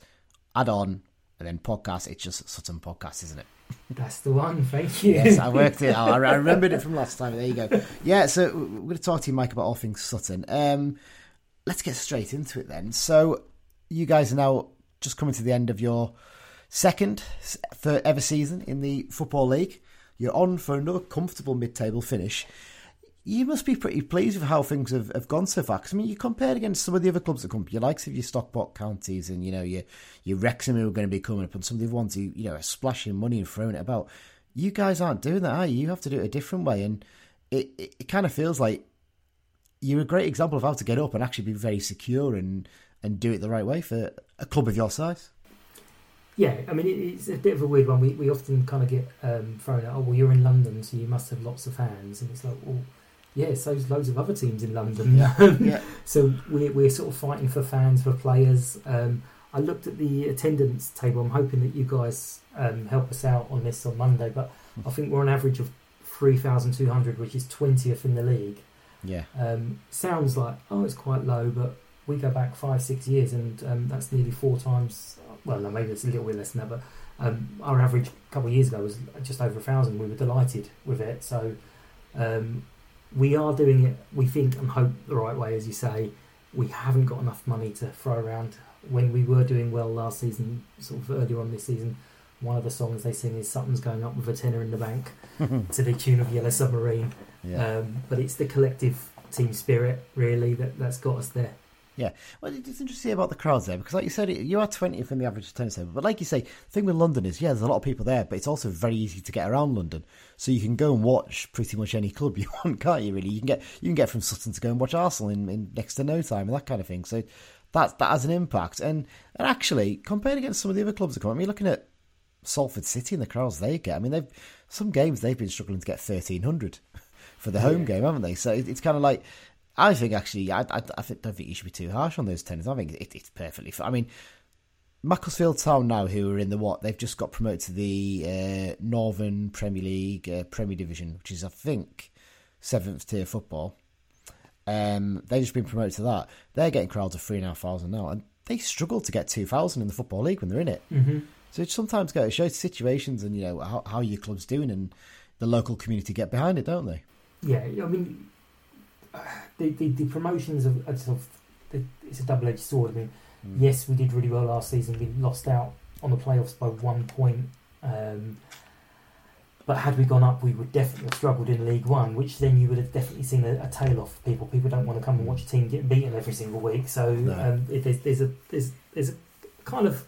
[0.54, 1.00] add on,
[1.38, 3.46] and then podcast, it's just Sutton Podcast, isn't it?
[3.90, 4.64] That's the one.
[4.64, 5.14] Thank you.
[5.14, 6.10] Yes, I worked it out.
[6.10, 7.36] I remembered it from last time.
[7.36, 7.82] There you go.
[8.04, 10.44] Yeah, so we're going to talk to you, Mike, about all things Sutton.
[10.48, 10.98] Um,
[11.66, 12.92] let's get straight into it then.
[12.92, 13.42] So,
[13.88, 14.68] you guys are now
[15.00, 16.14] just coming to the end of your
[16.68, 17.22] second
[17.84, 19.80] ever season in the Football League.
[20.18, 22.46] You're on for another comfortable mid-table finish
[23.28, 25.78] you must be pretty pleased with how things have, have gone so far.
[25.78, 28.06] Because I mean, you compared against some of the other clubs that come, your likes
[28.06, 29.82] of your Stockport counties and you know your
[30.22, 32.20] your Wrexham who are going to be coming up, and some of the ones who
[32.20, 34.08] you know are splashing money and throwing it about.
[34.54, 35.76] You guys aren't doing that, are you?
[35.76, 37.04] You have to do it a different way, and
[37.50, 38.86] it it, it kind of feels like
[39.80, 42.68] you're a great example of how to get up and actually be very secure and
[43.02, 45.30] and do it the right way for a club of your size.
[46.36, 47.98] Yeah, I mean it's a bit of a weird one.
[47.98, 49.96] We we often kind of get um, thrown out.
[49.96, 52.54] Oh well, you're in London, so you must have lots of fans, and it's like,
[52.64, 52.78] well
[53.36, 55.18] yeah, so loads of other teams in London.
[55.18, 55.34] Yeah.
[55.60, 55.80] yeah.
[56.06, 58.78] so we're, we're sort of fighting for fans, for players.
[58.86, 59.22] Um,
[59.52, 61.20] I looked at the attendance table.
[61.20, 64.50] I'm hoping that you guys um, help us out on this on Monday, but
[64.86, 65.70] I think we're on average of
[66.04, 68.58] 3,200, which is 20th in the league.
[69.04, 69.24] Yeah.
[69.38, 71.76] Um, sounds like, oh, it's quite low, but
[72.06, 75.18] we go back five, six years, and um, that's nearly four times.
[75.44, 76.80] Well, no, maybe it's a little bit less than that,
[77.18, 79.98] but um, our average a couple of years ago was just over a thousand.
[79.98, 81.22] We were delighted with it.
[81.22, 81.54] So
[82.14, 82.64] um,
[83.14, 86.10] we are doing it, we think and hope the right way, as you say.
[86.54, 88.56] We haven't got enough money to throw around.
[88.88, 91.96] When we were doing well last season, sort of earlier on this season,
[92.40, 94.76] one of the songs they sing is Something's going up with a tenner in the
[94.76, 95.10] bank
[95.72, 97.12] to the tune of Yellow Submarine.
[97.42, 97.78] Yeah.
[97.78, 101.54] Um, but it's the collective team spirit, really, that, that's got us there.
[101.96, 102.10] Yeah,
[102.42, 105.18] well, it's interesting about the crowds there because, like you said, you are 20th in
[105.18, 105.92] the average attendance table.
[105.94, 108.04] But like you say, the thing with London is, yeah, there's a lot of people
[108.04, 110.04] there, but it's also very easy to get around London.
[110.36, 113.14] So you can go and watch pretty much any club you want, can't you?
[113.14, 115.48] Really, you can get you can get from Sutton to go and watch Arsenal in,
[115.48, 117.04] in next to no time and that kind of thing.
[117.04, 117.22] So
[117.72, 118.80] that that has an impact.
[118.80, 121.66] And and actually, compared against some of the other clubs that come, I mean, looking
[121.66, 121.88] at
[122.42, 124.28] Salford City and the crowds they get, I mean, they've
[124.68, 126.78] some games they've been struggling to get 1300
[127.38, 127.86] for the home yeah.
[127.86, 128.34] game, haven't they?
[128.34, 129.22] So it's kind of like
[129.78, 132.42] I think actually, I, I, I don't think you should be too harsh on those
[132.42, 132.66] tenants.
[132.66, 133.72] I think it, it's perfectly.
[133.80, 134.06] I mean,
[135.02, 136.82] Macclesfield Town now, who are in the what?
[136.82, 141.44] They've just got promoted to the uh, Northern Premier League uh, Premier Division, which is
[141.44, 142.10] I think
[142.60, 143.76] seventh tier football.
[144.66, 146.28] Um, they've just been promoted to that.
[146.54, 149.28] They're getting crowds of three and a half thousand now, and they struggle to get
[149.28, 150.82] two thousand in the football league when they're in it.
[150.92, 151.18] Mm-hmm.
[151.52, 154.94] So it sometimes goes shows situations and you know how, how your club's doing and
[155.38, 157.02] the local community get behind it, don't they?
[157.42, 158.28] Yeah, I mean
[159.58, 161.26] the, the, the promotions of, sort of
[162.08, 162.92] it's a double edged sword.
[162.92, 163.10] I mean,
[163.46, 163.60] mm.
[163.60, 164.98] yes, we did really well last season.
[164.98, 167.48] We lost out on the playoffs by one point.
[167.82, 168.36] Um,
[169.66, 172.60] but had we gone up, we would definitely have struggled in League One, which then
[172.60, 174.46] you would have definitely seen a, a tail off people.
[174.46, 176.86] People don't want to come and watch a team get beaten every single week.
[176.88, 177.32] So no.
[177.32, 179.14] um, there's, there's a there's there's a
[179.64, 180.06] kind of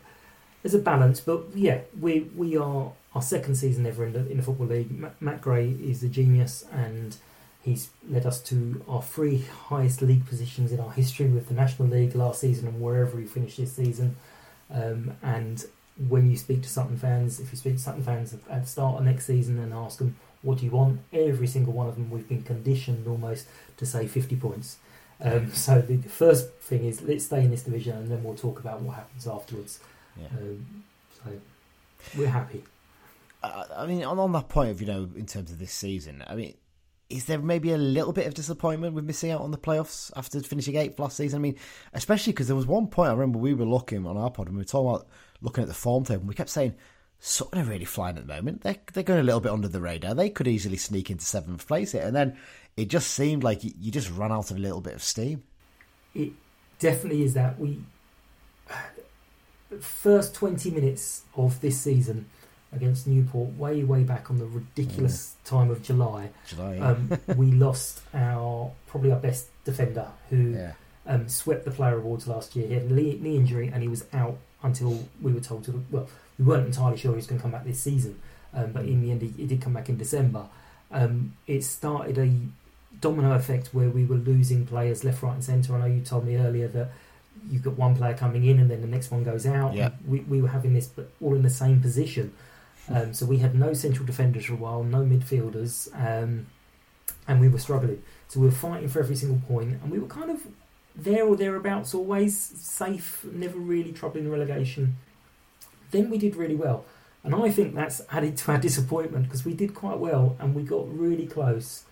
[0.62, 1.18] there's a balance.
[1.18, 4.92] But yeah, we we are our second season ever in the in the football league.
[5.20, 7.16] Matt Gray is a genius and
[7.68, 11.86] He's led us to our three highest league positions in our history with the National
[11.88, 14.16] League last season and wherever he finished this season.
[14.70, 15.62] Um, and
[16.08, 18.98] when you speak to Sutton fans, if you speak to Sutton fans at the start
[18.98, 21.00] of next season and ask them, what do you want?
[21.12, 23.46] Every single one of them, we've been conditioned almost
[23.76, 24.78] to say 50 points.
[25.20, 28.34] Um, so the, the, first thing is let's stay in this division and then we'll
[28.34, 29.80] talk about what happens afterwards.
[30.18, 30.28] Yeah.
[30.38, 30.84] Um,
[31.22, 31.32] so
[32.16, 32.64] we're happy.
[33.42, 36.34] I mean, on, on that point of, you know, in terms of this season, I
[36.34, 36.54] mean,
[37.10, 40.40] is there maybe a little bit of disappointment with missing out on the playoffs after
[40.40, 41.38] finishing eighth last season?
[41.38, 41.56] I mean,
[41.94, 44.56] especially because there was one point I remember we were looking on our pod and
[44.56, 45.08] we were talking about
[45.40, 46.74] looking at the form table and we kept saying
[47.20, 48.60] Sutton are really flying at the moment.
[48.60, 50.14] They're they're going a little bit under the radar.
[50.14, 52.36] They could easily sneak into seventh place here, and then
[52.76, 55.42] it just seemed like you just ran out of a little bit of steam.
[56.14, 56.32] It
[56.78, 57.80] definitely is that we
[59.80, 62.26] first twenty minutes of this season
[62.72, 66.30] against Newport way, way back on the ridiculous time of July.
[66.46, 66.76] July.
[66.76, 66.90] yeah.
[66.90, 70.72] Um, we lost our probably our best defender who yeah.
[71.06, 72.66] um, swept the player awards last year.
[72.66, 75.84] He had a knee, knee injury and he was out until we were told to.
[75.90, 76.08] Well,
[76.38, 78.20] we weren't entirely sure he was going to come back this season,
[78.54, 80.46] um, but in the end, he, he did come back in December.
[80.90, 82.32] Um, it started a
[83.00, 85.74] domino effect where we were losing players left, right, and centre.
[85.74, 86.90] I know you told me earlier that
[87.50, 89.74] you've got one player coming in and then the next one goes out.
[89.74, 89.90] Yeah.
[90.06, 92.32] We, we were having this, but all in the same position.
[92.90, 96.46] Um, so we had no central defenders for a while, no midfielders, um,
[97.26, 98.02] and we were struggling.
[98.28, 100.46] So we were fighting for every single point, and we were kind of
[100.96, 104.96] there or thereabouts, always safe, never really troubling the relegation.
[105.90, 106.84] Then we did really well,
[107.22, 110.62] and I think that's added to our disappointment because we did quite well and we
[110.62, 111.84] got really close.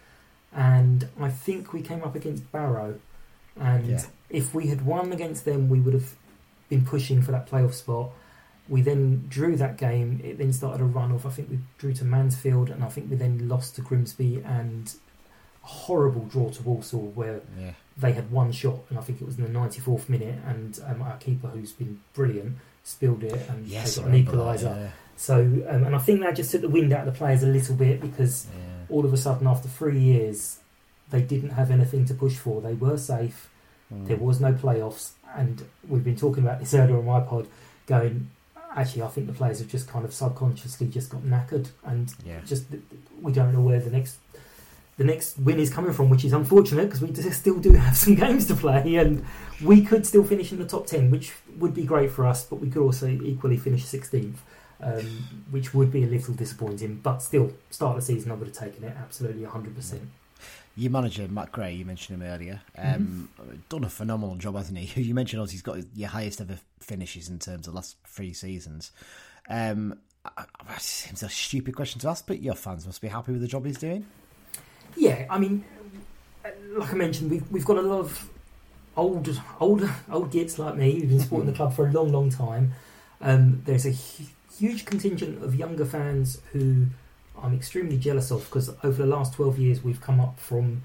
[0.53, 2.99] And I think we came up against Barrow,
[3.59, 4.03] and Yeah.
[4.31, 6.15] if we had won against them, we would have
[6.71, 8.11] been pushing for that playoff spot.
[8.69, 10.21] We then drew that game.
[10.25, 11.25] It then started a run off.
[11.25, 14.93] I think we drew to Mansfield, and I think we then lost to Grimsby and
[15.62, 17.73] a horrible draw to Walsall, where yeah.
[17.97, 20.39] they had one shot, and I think it was in the 94th minute.
[20.47, 24.91] And um, our keeper, who's been brilliant, spilled it, and Yes, got an equaliser.
[25.17, 27.47] So, um, and I think that just took the wind out of the players a
[27.47, 28.59] little bit because Yeah.
[28.61, 28.95] yeah.
[28.95, 30.59] all of a sudden, after three years,
[31.11, 32.61] they didn't have anything to push for.
[32.61, 33.49] They were safe.
[33.93, 34.09] Mm.
[34.09, 37.47] There was no playoffs, and we've been talking about this earlier on my pod.
[37.87, 38.31] Going,
[38.77, 42.41] actually, I think the players have just kind of subconsciously just got knackered, and Yeah.
[42.47, 42.64] just
[43.20, 44.18] we don't know where the next
[44.99, 48.14] the next win is coming from, which is unfortunate because we still do have some
[48.14, 49.24] games to play, and
[49.62, 52.45] we could still finish in the top ten, which would be great for us.
[52.45, 54.41] But we could also equally finish sixteenth,
[54.81, 57.01] um, which would be a little disappointing.
[57.03, 60.09] But still, start of the season, I would have taken it absolutely hundred percent.
[60.77, 63.31] Your manager, Matt Gray, you mentioned him earlier, um,
[63.70, 65.03] done a phenomenal job, hasn't he?
[65.03, 68.35] You mentioned obviously he's got your highest ever finishes in terms of the last three
[68.35, 68.93] seasons.
[69.49, 69.99] Um,
[70.37, 73.47] it seems a stupid question to ask, but your fans must be happy with the
[73.47, 74.05] job he's doing.
[74.97, 75.64] Yeah, I mean,
[76.77, 78.29] like I mentioned, we've we've got a lot of
[78.97, 82.31] old old old gits like me who've been supporting the club for a long, long
[82.31, 82.72] time.
[83.20, 84.27] Um, there's a hu-
[84.59, 86.87] huge contingent of younger fans who
[87.43, 90.82] I'm extremely jealous of because over the last 12 years we've come up from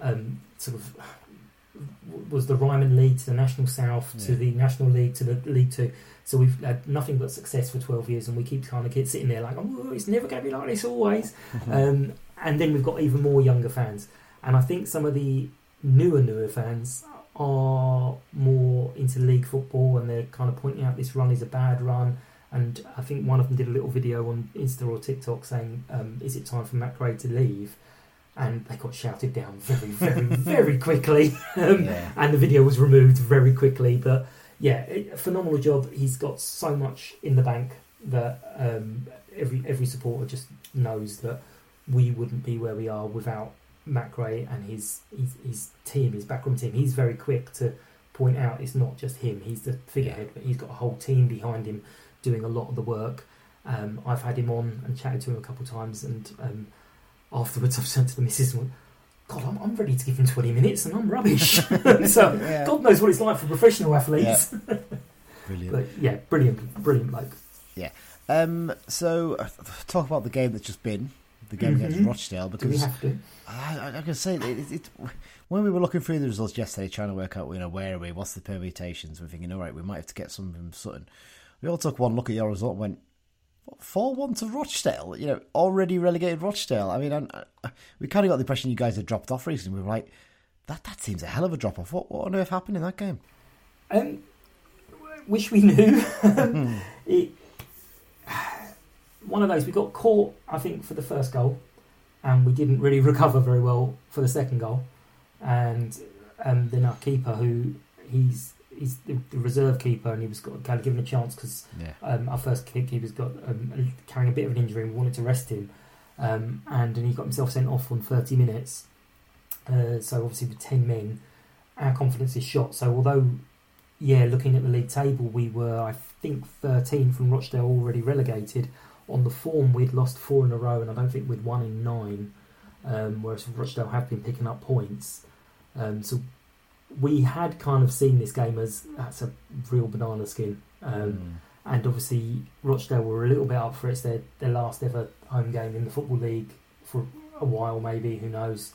[0.00, 0.96] um, sort of
[2.30, 5.72] was the Ryman League to the National South to the National League to the League
[5.72, 5.90] Two.
[6.24, 9.08] So we've had nothing but success for 12 years, and we keep kind of get
[9.08, 11.34] sitting there like, oh, it's never going to be like this always.
[11.70, 14.08] Um, and then we've got even more younger fans,
[14.42, 15.48] and I think some of the
[15.82, 17.04] newer newer fans
[17.36, 21.46] are more into league football, and they're kind of pointing out this run is a
[21.46, 22.18] bad run.
[22.54, 25.82] And I think one of them did a little video on Insta or TikTok saying,
[25.90, 27.74] um, "Is it time for Matt Gray to leave?"
[28.36, 32.12] And they got shouted down very, very, very quickly, um, Yeah.
[32.16, 33.96] and the video was removed very quickly.
[33.96, 34.26] But
[34.60, 34.86] yeah,
[35.16, 35.92] phenomenal job.
[35.92, 37.72] He's got so much in the bank
[38.04, 41.42] that um, every every supporter just knows that
[41.92, 43.50] we wouldn't be where we are without
[43.84, 46.72] Matt Gray and his his, his team, his backroom team.
[46.72, 47.72] He's very quick to
[48.12, 51.26] point out it's not just him; he's the figurehead, but he's got a whole team
[51.26, 51.82] behind him
[52.24, 53.24] doing a lot of the work.
[53.66, 56.66] Um, I've had him on and chatted to him a couple of times, and um,
[57.32, 58.68] afterwards I've said to the missus, "Well,
[59.28, 61.52] "God, I'm, I'm ready to give him 20 minutes, and I'm rubbish."
[62.06, 62.66] so Yeah.
[62.66, 64.54] God knows what it's like for professional athletes.
[65.46, 65.72] Brilliant.
[65.72, 67.36] But yeah, brilliant, brilliant bloke.
[67.76, 67.90] Yeah.
[68.28, 69.48] Um, so, uh,
[69.86, 71.10] talk about the game that's just been,
[71.50, 72.06] the game against Mhm.
[72.06, 72.82] Rochdale, because?
[72.82, 72.98] I,
[73.48, 74.90] I, I can say it, it, it,
[75.48, 77.96] when we were looking through the results yesterday, trying to work out, you know, where
[77.96, 80.54] are we, what's the permutations, we're thinking, all right, we might have to get some
[80.54, 81.06] from Sutton.
[81.64, 82.98] We all took one look at your result and went,
[83.78, 86.90] four one to Rochdale, you know, already relegated Rochdale.
[86.90, 89.46] I mean, I, I, we kind of got the impression you guys had dropped off
[89.46, 89.78] recently.
[89.78, 90.08] We were like,
[90.66, 91.90] that that seems a hell of a drop off.
[91.90, 93.18] What, what on earth happened in that game?
[93.90, 94.22] Um,
[95.26, 96.04] wish we knew.
[97.06, 97.30] it,
[99.26, 101.58] one of those we got caught, I think, for the first goal,
[102.22, 104.84] and we didn't really recover very well for the second goal.
[105.40, 105.98] And
[106.44, 107.74] um, then our keeper, who
[108.10, 111.34] he's he's the, the reserve keeper, and he was got, kind of given a chance
[111.34, 111.92] because Yeah.
[112.02, 115.14] um, our first keeper's got um, carrying a bit of an injury, and we wanted
[115.14, 115.70] to rest him,
[116.18, 118.86] um, and then he got himself sent off on thirty minutes.
[119.66, 121.20] Uh, so obviously with ten men,
[121.78, 122.74] our confidence is shot.
[122.74, 123.26] So although,
[124.00, 128.68] yeah, looking at the league table, we were I think thirteen from Rochdale already relegated.
[129.08, 131.62] On the form, we'd lost four in a row, and I don't think we'd won
[131.62, 132.32] in nine.
[132.86, 135.24] Um, whereas Rochdale have been picking up points.
[135.74, 136.20] Um, so
[137.00, 139.30] we had kind of seen this game as that's a
[139.70, 140.60] real banana skin.
[140.82, 143.92] Um, and obviously Rochdale were a little bit up for it.
[143.92, 146.50] It's their, their last ever home game in the Football League
[146.84, 147.06] for
[147.40, 148.72] a while, maybe, who knows.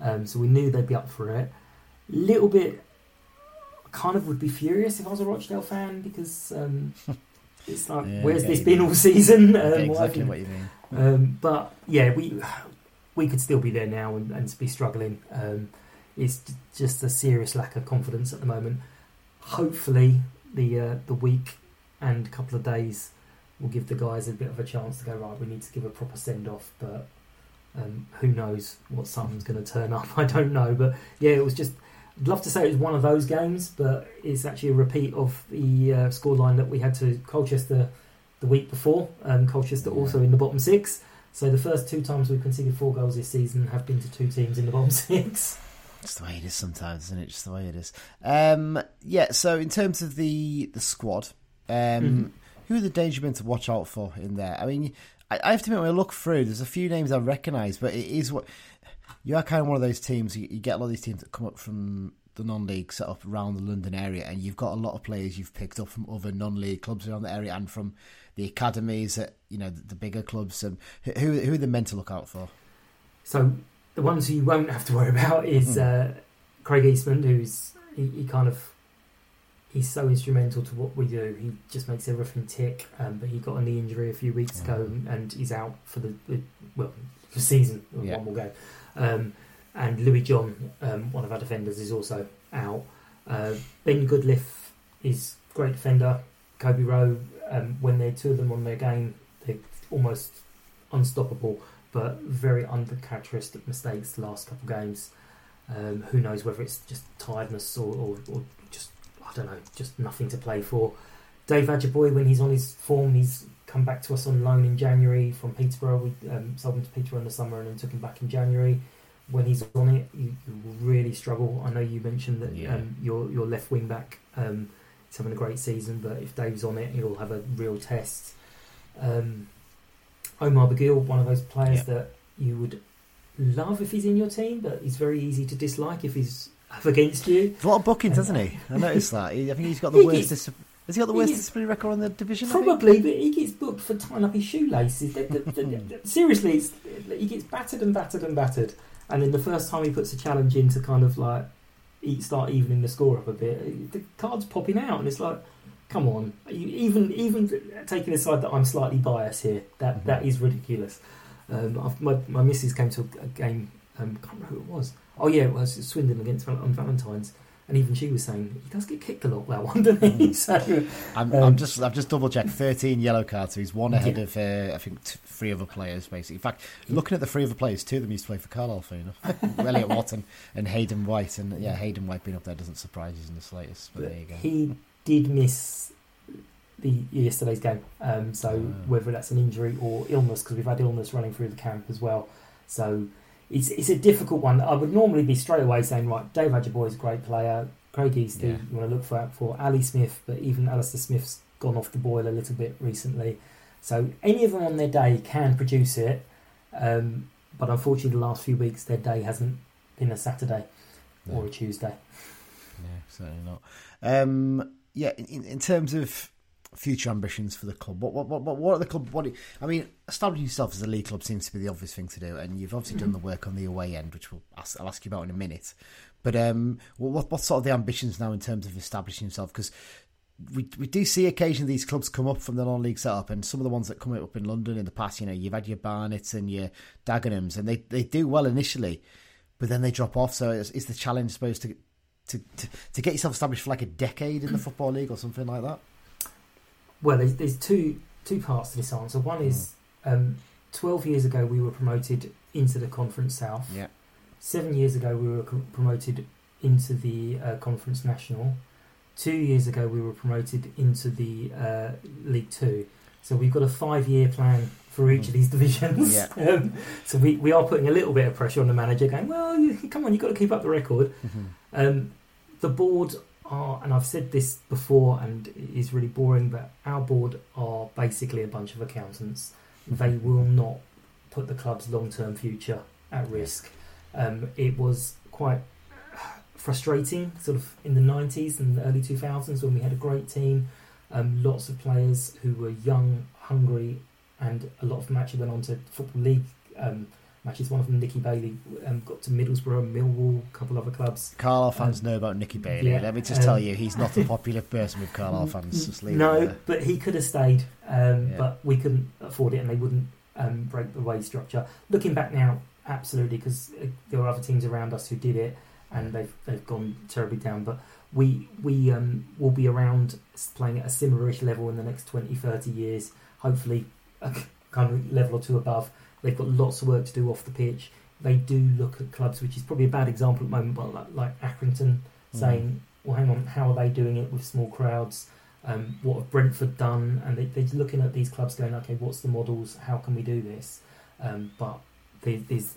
[0.00, 1.52] Um, so we knew they'd be up for it.
[2.08, 2.82] Little bit,
[3.92, 6.94] kind of would be furious if I was a Rochdale fan because um,
[7.68, 8.88] It's like, Yeah, where's this been mean.
[8.88, 9.54] all season?
[9.54, 10.68] Um, exactly what you mean.
[10.96, 12.42] um, but yeah, we
[13.14, 15.20] we could still be there now and, and be struggling.
[16.16, 16.40] It's
[16.76, 18.80] just a serious lack of confidence at the moment.
[19.40, 20.20] Hopefully,
[20.54, 21.58] the uh, the week
[22.00, 23.10] and a couple of days
[23.60, 25.38] will give the guys a bit of a chance to go right.
[25.40, 27.06] We need to give a proper send off, but
[27.76, 30.06] um, who knows what something's going to turn up?
[30.18, 31.72] I don't know, but yeah, it was just.
[32.20, 35.14] I'd love to say it was one of those games, but it's actually a repeat
[35.14, 37.88] of the uh, scoreline that we had to Colchester
[38.40, 39.08] the week before.
[39.24, 39.96] Um, Colchester Yeah.
[39.96, 41.02] also in the bottom six.
[41.32, 44.28] So the first two times we've conceded four goals this season have been to two
[44.28, 45.58] teams in the bottom six.
[46.02, 47.26] It's the way it is sometimes, isn't it?
[47.28, 47.92] Just the way it is.
[48.24, 49.30] Um, yeah.
[49.32, 51.28] So in terms of the the squad,
[51.68, 52.30] um, Mhm.
[52.68, 54.58] who are the danger men to watch out for in there?
[54.60, 54.92] I mean,
[55.30, 57.78] I, I have to admit, when I look through, there's a few names I recognise,
[57.78, 58.44] but it is what
[59.24, 60.36] you are kind of one of those teams.
[60.36, 63.08] You, you get a lot of these teams that come up from the non-league set
[63.08, 65.88] up around the London area, and you've got a lot of players you've picked up
[65.88, 67.94] from other non-league clubs around the area and from
[68.34, 70.62] the academies at you know the, the bigger clubs.
[70.64, 72.48] And who who are the men to look out for?
[73.22, 73.52] So
[73.94, 76.14] the ones who you won't have to worry about is uh,
[76.64, 78.72] Craig Eastmond, who's he, he kind of
[79.72, 81.36] he's so instrumental to what we do.
[81.40, 82.86] He just makes everything tick.
[82.98, 86.00] Um, but he got a knee injury a few weeks ago, and he's out for
[86.00, 86.40] the, the
[86.76, 86.92] well
[87.32, 87.84] the season.
[88.02, 88.16] Yeah.
[88.16, 88.50] One more go.
[88.96, 89.32] Um,
[89.74, 92.84] and Louis John, um, one of our defenders, is also out.
[93.26, 94.70] Uh, ben Goodliffe
[95.02, 96.20] is a great defender.
[96.58, 97.18] Coby Rowe,
[97.50, 99.14] um, when they're two of them on their game,
[99.46, 99.56] they're
[99.90, 100.32] almost
[100.92, 101.60] unstoppable
[101.92, 105.10] but very uncharacteristic mistakes the last couple of games.
[105.74, 108.90] Um, who knows whether it's just tiredness or, or, or just
[109.24, 110.92] I don't know, just nothing to play for.
[111.46, 114.76] Dave Ajiboye, when he's on his form, he's come back to us on loan in
[114.76, 115.98] January from Peterborough.
[116.22, 118.28] We um, sold him to Peterborough in the summer and then took him back in
[118.28, 118.80] January.
[119.30, 121.62] When he's on it, you, you really struggle.
[121.64, 122.74] I know you mentioned that Yeah.
[122.74, 124.68] um, your your left wing back um,
[125.10, 128.32] is having a great season, but if Dave's on it, he'll have a real test.
[129.00, 129.48] Um,
[130.42, 131.94] Omar Bugiel, one of those players Yeah.
[131.94, 132.80] that you would
[133.38, 136.84] love if he's in your team, but he's very easy to dislike if he's up
[136.84, 137.50] against you.
[137.50, 138.58] There's a lot of bookings, doesn't he?
[138.70, 139.32] I noticed that.
[139.32, 140.28] I think he's got the He worst.
[140.30, 140.54] gets- Dis-
[140.86, 142.48] has he got the worst gets- disciplinary record in the division?
[142.48, 145.14] Probably, but he gets booked for tying up his shoelaces.
[146.04, 146.72] Seriously, it's,
[147.08, 148.74] he gets battered and battered and battered.
[149.08, 151.44] And then the first time he puts a challenge in to kind of like
[152.20, 155.38] start evening the score up a bit, the card's popping out, and it's like,
[155.92, 157.50] come on, even even
[157.86, 160.04] taking aside that I'm slightly biased here, that Mhm.
[160.06, 161.00] that is ridiculous.
[161.50, 163.70] Um, I've, my my missus came to a, game.
[163.98, 164.92] Um, I can't remember who it was.
[165.18, 167.32] Oh yeah, it was Swindon against Val- on Valentine's.
[167.68, 170.32] And even she was saying he does get kicked a lot, that one, doesn't he?
[170.34, 170.54] So,
[171.14, 172.50] I'm, Um, I'm just I've just double checked.
[172.50, 173.54] Thirteen yellow cards.
[173.54, 174.24] So he's one ahead Yeah.
[174.24, 176.08] of uh, I think t- three other players.
[176.08, 178.38] Basically, in fact, looking at the three other players, two of them used to play
[178.38, 178.82] for Carlisle.
[178.82, 179.18] Fair enough.
[179.58, 180.24] Elliot Watson
[180.56, 183.40] and Hayden White, and yeah, Hayden White being up there doesn't surprise you in the
[183.40, 183.90] slightest.
[183.94, 184.34] But there you go.
[184.34, 184.74] He
[185.04, 185.92] did miss
[186.78, 188.88] the yesterday's game, um, so Ah.
[188.88, 192.00] whether that's an injury or illness, because we've had illness running through the camp as
[192.00, 192.28] well.
[192.66, 193.06] So
[193.50, 194.60] it's it's a difficult one.
[194.60, 197.68] I would normally be straight away saying, right, Dave Ajiboye is a great player.
[197.92, 198.56] Craig Easty, Yeah.
[198.70, 201.98] you want to look for for Ali Smith, but even Alistair Smith's gone off the
[201.98, 203.38] boil a little bit recently.
[203.80, 206.24] So any of them on their day can produce it,
[206.72, 207.28] um,
[207.58, 209.58] but unfortunately, the last few weeks their day hasn't
[209.98, 210.64] been a Saturday
[211.30, 211.94] or a Tuesday.
[212.82, 213.60] No, certainly not.
[214.02, 216.30] Um, yeah, in, in terms of
[216.74, 219.08] future ambitions for the club, what what what, what are the club?
[219.10, 219.26] What
[219.60, 222.20] I mean, establishing yourself as a league club seems to be the obvious thing to
[222.20, 224.88] do, and you've obviously done the work on the away end, which we'll ask, I'll
[224.88, 225.74] ask you about in a minute.
[226.22, 229.52] But um, what what sort of the ambitions now in terms of establishing yourself?
[229.52, 229.70] Because
[230.54, 233.60] we we do see occasionally these clubs come up from the non-league setup, and some
[233.60, 235.68] of the ones that come up in London in the past, you know, you've had
[235.68, 236.70] your Barnets and your
[237.06, 239.02] Dagenhams, and they, they do well initially,
[239.58, 240.34] but then they drop off.
[240.34, 241.76] So it's, it's the challenge, I suppose, to,
[242.32, 245.16] to to to get yourself established for like a decade in the football league or
[245.16, 245.78] something like that.
[247.02, 249.18] Well, there's, there's two two parts to this answer.
[249.18, 250.36] One is um,
[250.72, 253.68] 12 years ago we were promoted into the Conference South.
[253.74, 253.88] Yeah.
[254.38, 256.26] Seven years ago we were co- promoted
[256.62, 258.54] into the uh, Conference National.
[259.16, 261.90] Two years ago we were promoted into the uh,
[262.24, 262.86] League Two.
[263.22, 266.14] So we've got a five year plan for each of these divisions.
[266.14, 266.26] Yeah.
[266.48, 269.28] um, so we, we are putting a little bit of pressure on the manager, going,
[269.28, 271.14] well, you, come on, you've got to keep up the record.
[271.72, 272.12] Um,
[272.62, 273.14] the board
[273.44, 277.90] are, and I've said this before, and it is really boring, but our board are
[277.94, 279.52] basically a bunch of accountants.
[279.86, 280.78] They will not
[281.30, 282.80] put the club's long term future
[283.10, 283.68] at risk.
[284.14, 285.60] Um, it was quite
[286.54, 290.28] frustrating, sort of in the 90s and the early 2000s when we had a great
[290.28, 290.68] team,
[291.10, 294.00] um, lots of players who were young, hungry,
[294.38, 296.44] and a lot of them actually went on to Football League
[296.76, 297.08] um,
[297.44, 297.70] matches.
[297.70, 298.56] One of them, Nicky Bailey,
[298.86, 301.34] um, got to Middlesbrough, Millwall, a couple other clubs.
[301.38, 302.92] Carlisle fans um, know about Nicky Bailey.
[302.92, 305.86] Yeah, Let me just um, tell you, he's not a popular person with Carlisle fans.
[305.86, 308.36] Just no, but he could have stayed, um, yeah.
[308.38, 310.06] but we couldn't afford it, and they wouldn't
[310.36, 311.66] um, break the wage structure.
[311.90, 315.56] Looking back now, absolutely, because uh, there were other teams around us who did it,
[315.90, 317.64] and they've they've gone terribly down.
[317.64, 317.80] But
[318.12, 320.18] we we um, will be around
[320.54, 323.12] playing at a similar-ish level in the next 20, 30 years.
[323.38, 323.84] Hopefully,
[324.20, 324.34] a
[324.70, 325.90] kind of level or two above.
[326.22, 327.90] They've got lots of work to do off the pitch.
[328.20, 330.94] They do look at clubs, which is probably a bad example at the moment, but
[330.94, 331.98] like, like Accrington mm.
[332.32, 335.28] saying, "Well, hang on, how are they doing it with small crowds?
[335.64, 339.20] Um, what have Brentford done?" And they, they're looking at these clubs, going, "Okay, what's
[339.20, 339.76] the models?
[339.76, 340.80] How can we do this?"
[341.20, 341.80] Um, but
[342.22, 342.76] there's,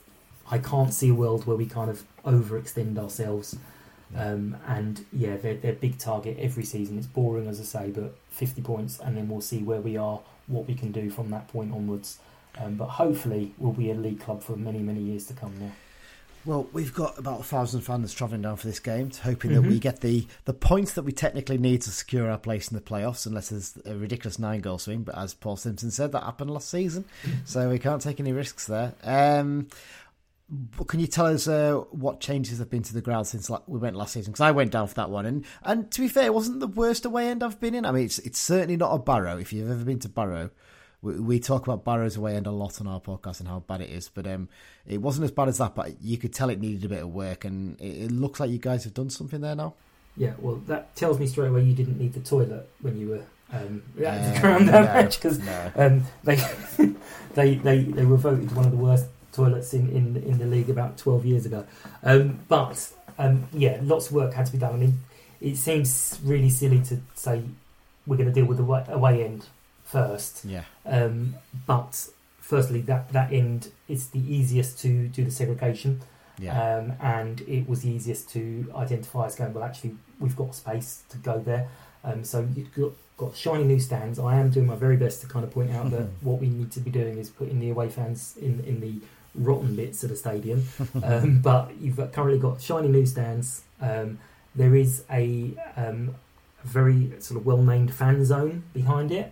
[0.49, 3.57] I can't see a world where we kind of overextend ourselves.
[4.15, 6.97] Um, and yeah, they're, they're a big target every season.
[6.97, 10.21] It's boring, as I say, but 50 points, and then we'll see where we are,
[10.47, 12.19] what we can do from that point onwards.
[12.57, 15.71] Um, but hopefully, we'll be a league club for many, many years to come now.
[16.45, 19.69] Well, we've got about a thousand fans travelling down for this game, hoping that mm-hmm.
[19.71, 22.83] we get the, the points that we technically need to secure our place in the
[22.83, 25.01] playoffs, unless there's a ridiculous nine goal swing.
[25.01, 27.05] But as Paul Simpson said, that happened last season,
[27.45, 28.93] so we can't take any risks there.
[29.03, 29.69] Um,
[30.85, 33.95] can you tell us uh, what changes have been to the ground since we went
[33.95, 34.31] last season?
[34.31, 36.67] Because I went down for that one, and and to be fair, it wasn't the
[36.67, 37.85] worst away end I've been in.
[37.85, 39.39] I mean, it's it's certainly not a Barrow.
[39.39, 40.51] If you've ever been to Barrow,
[41.05, 43.81] we, we talk about Barrow's away end a lot on our podcast and how bad
[43.81, 44.49] it is, but um,
[44.87, 45.75] it wasn't as bad as that.
[45.75, 48.49] But you could tell it needed a bit of work, and it, it looks like
[48.49, 49.75] you guys have done something there now.
[50.17, 53.23] Yeah, well, that tells me straight away you didn't need the toilet when you were
[53.53, 55.71] um, at the ground no, match because no.
[55.75, 56.35] um, they,
[57.35, 60.69] they they they were voted one of the worst toilets in, in, in the league
[60.69, 61.65] about 12 years ago.
[62.01, 64.73] Um, but um, yeah, lots of work had to be done.
[64.73, 64.99] I mean,
[65.41, 67.43] it seems really silly to say
[68.07, 69.45] we're going to deal with the away end
[69.95, 70.45] first.
[70.45, 70.63] Yeah.
[70.85, 71.35] Um,
[71.65, 72.09] but
[72.39, 76.01] firstly, that that end is the easiest to do the segregation.
[76.37, 76.53] Yeah.
[76.61, 79.53] Um, and it was the easiest to identify as going.
[79.53, 81.69] Well, actually, we've got space to go there.
[82.03, 84.19] Um, so you've got, got shiny new stands.
[84.19, 86.71] I am doing my very best to kind of point out that what we need
[86.73, 88.95] to be doing is putting the away fans in in the
[89.33, 90.67] rotten bits of the stadium.
[91.03, 93.63] um, but you've currently got shiny new stands.
[93.81, 94.19] Um,
[94.55, 96.15] there is a um,
[96.63, 99.31] very sort of well named fan zone behind it.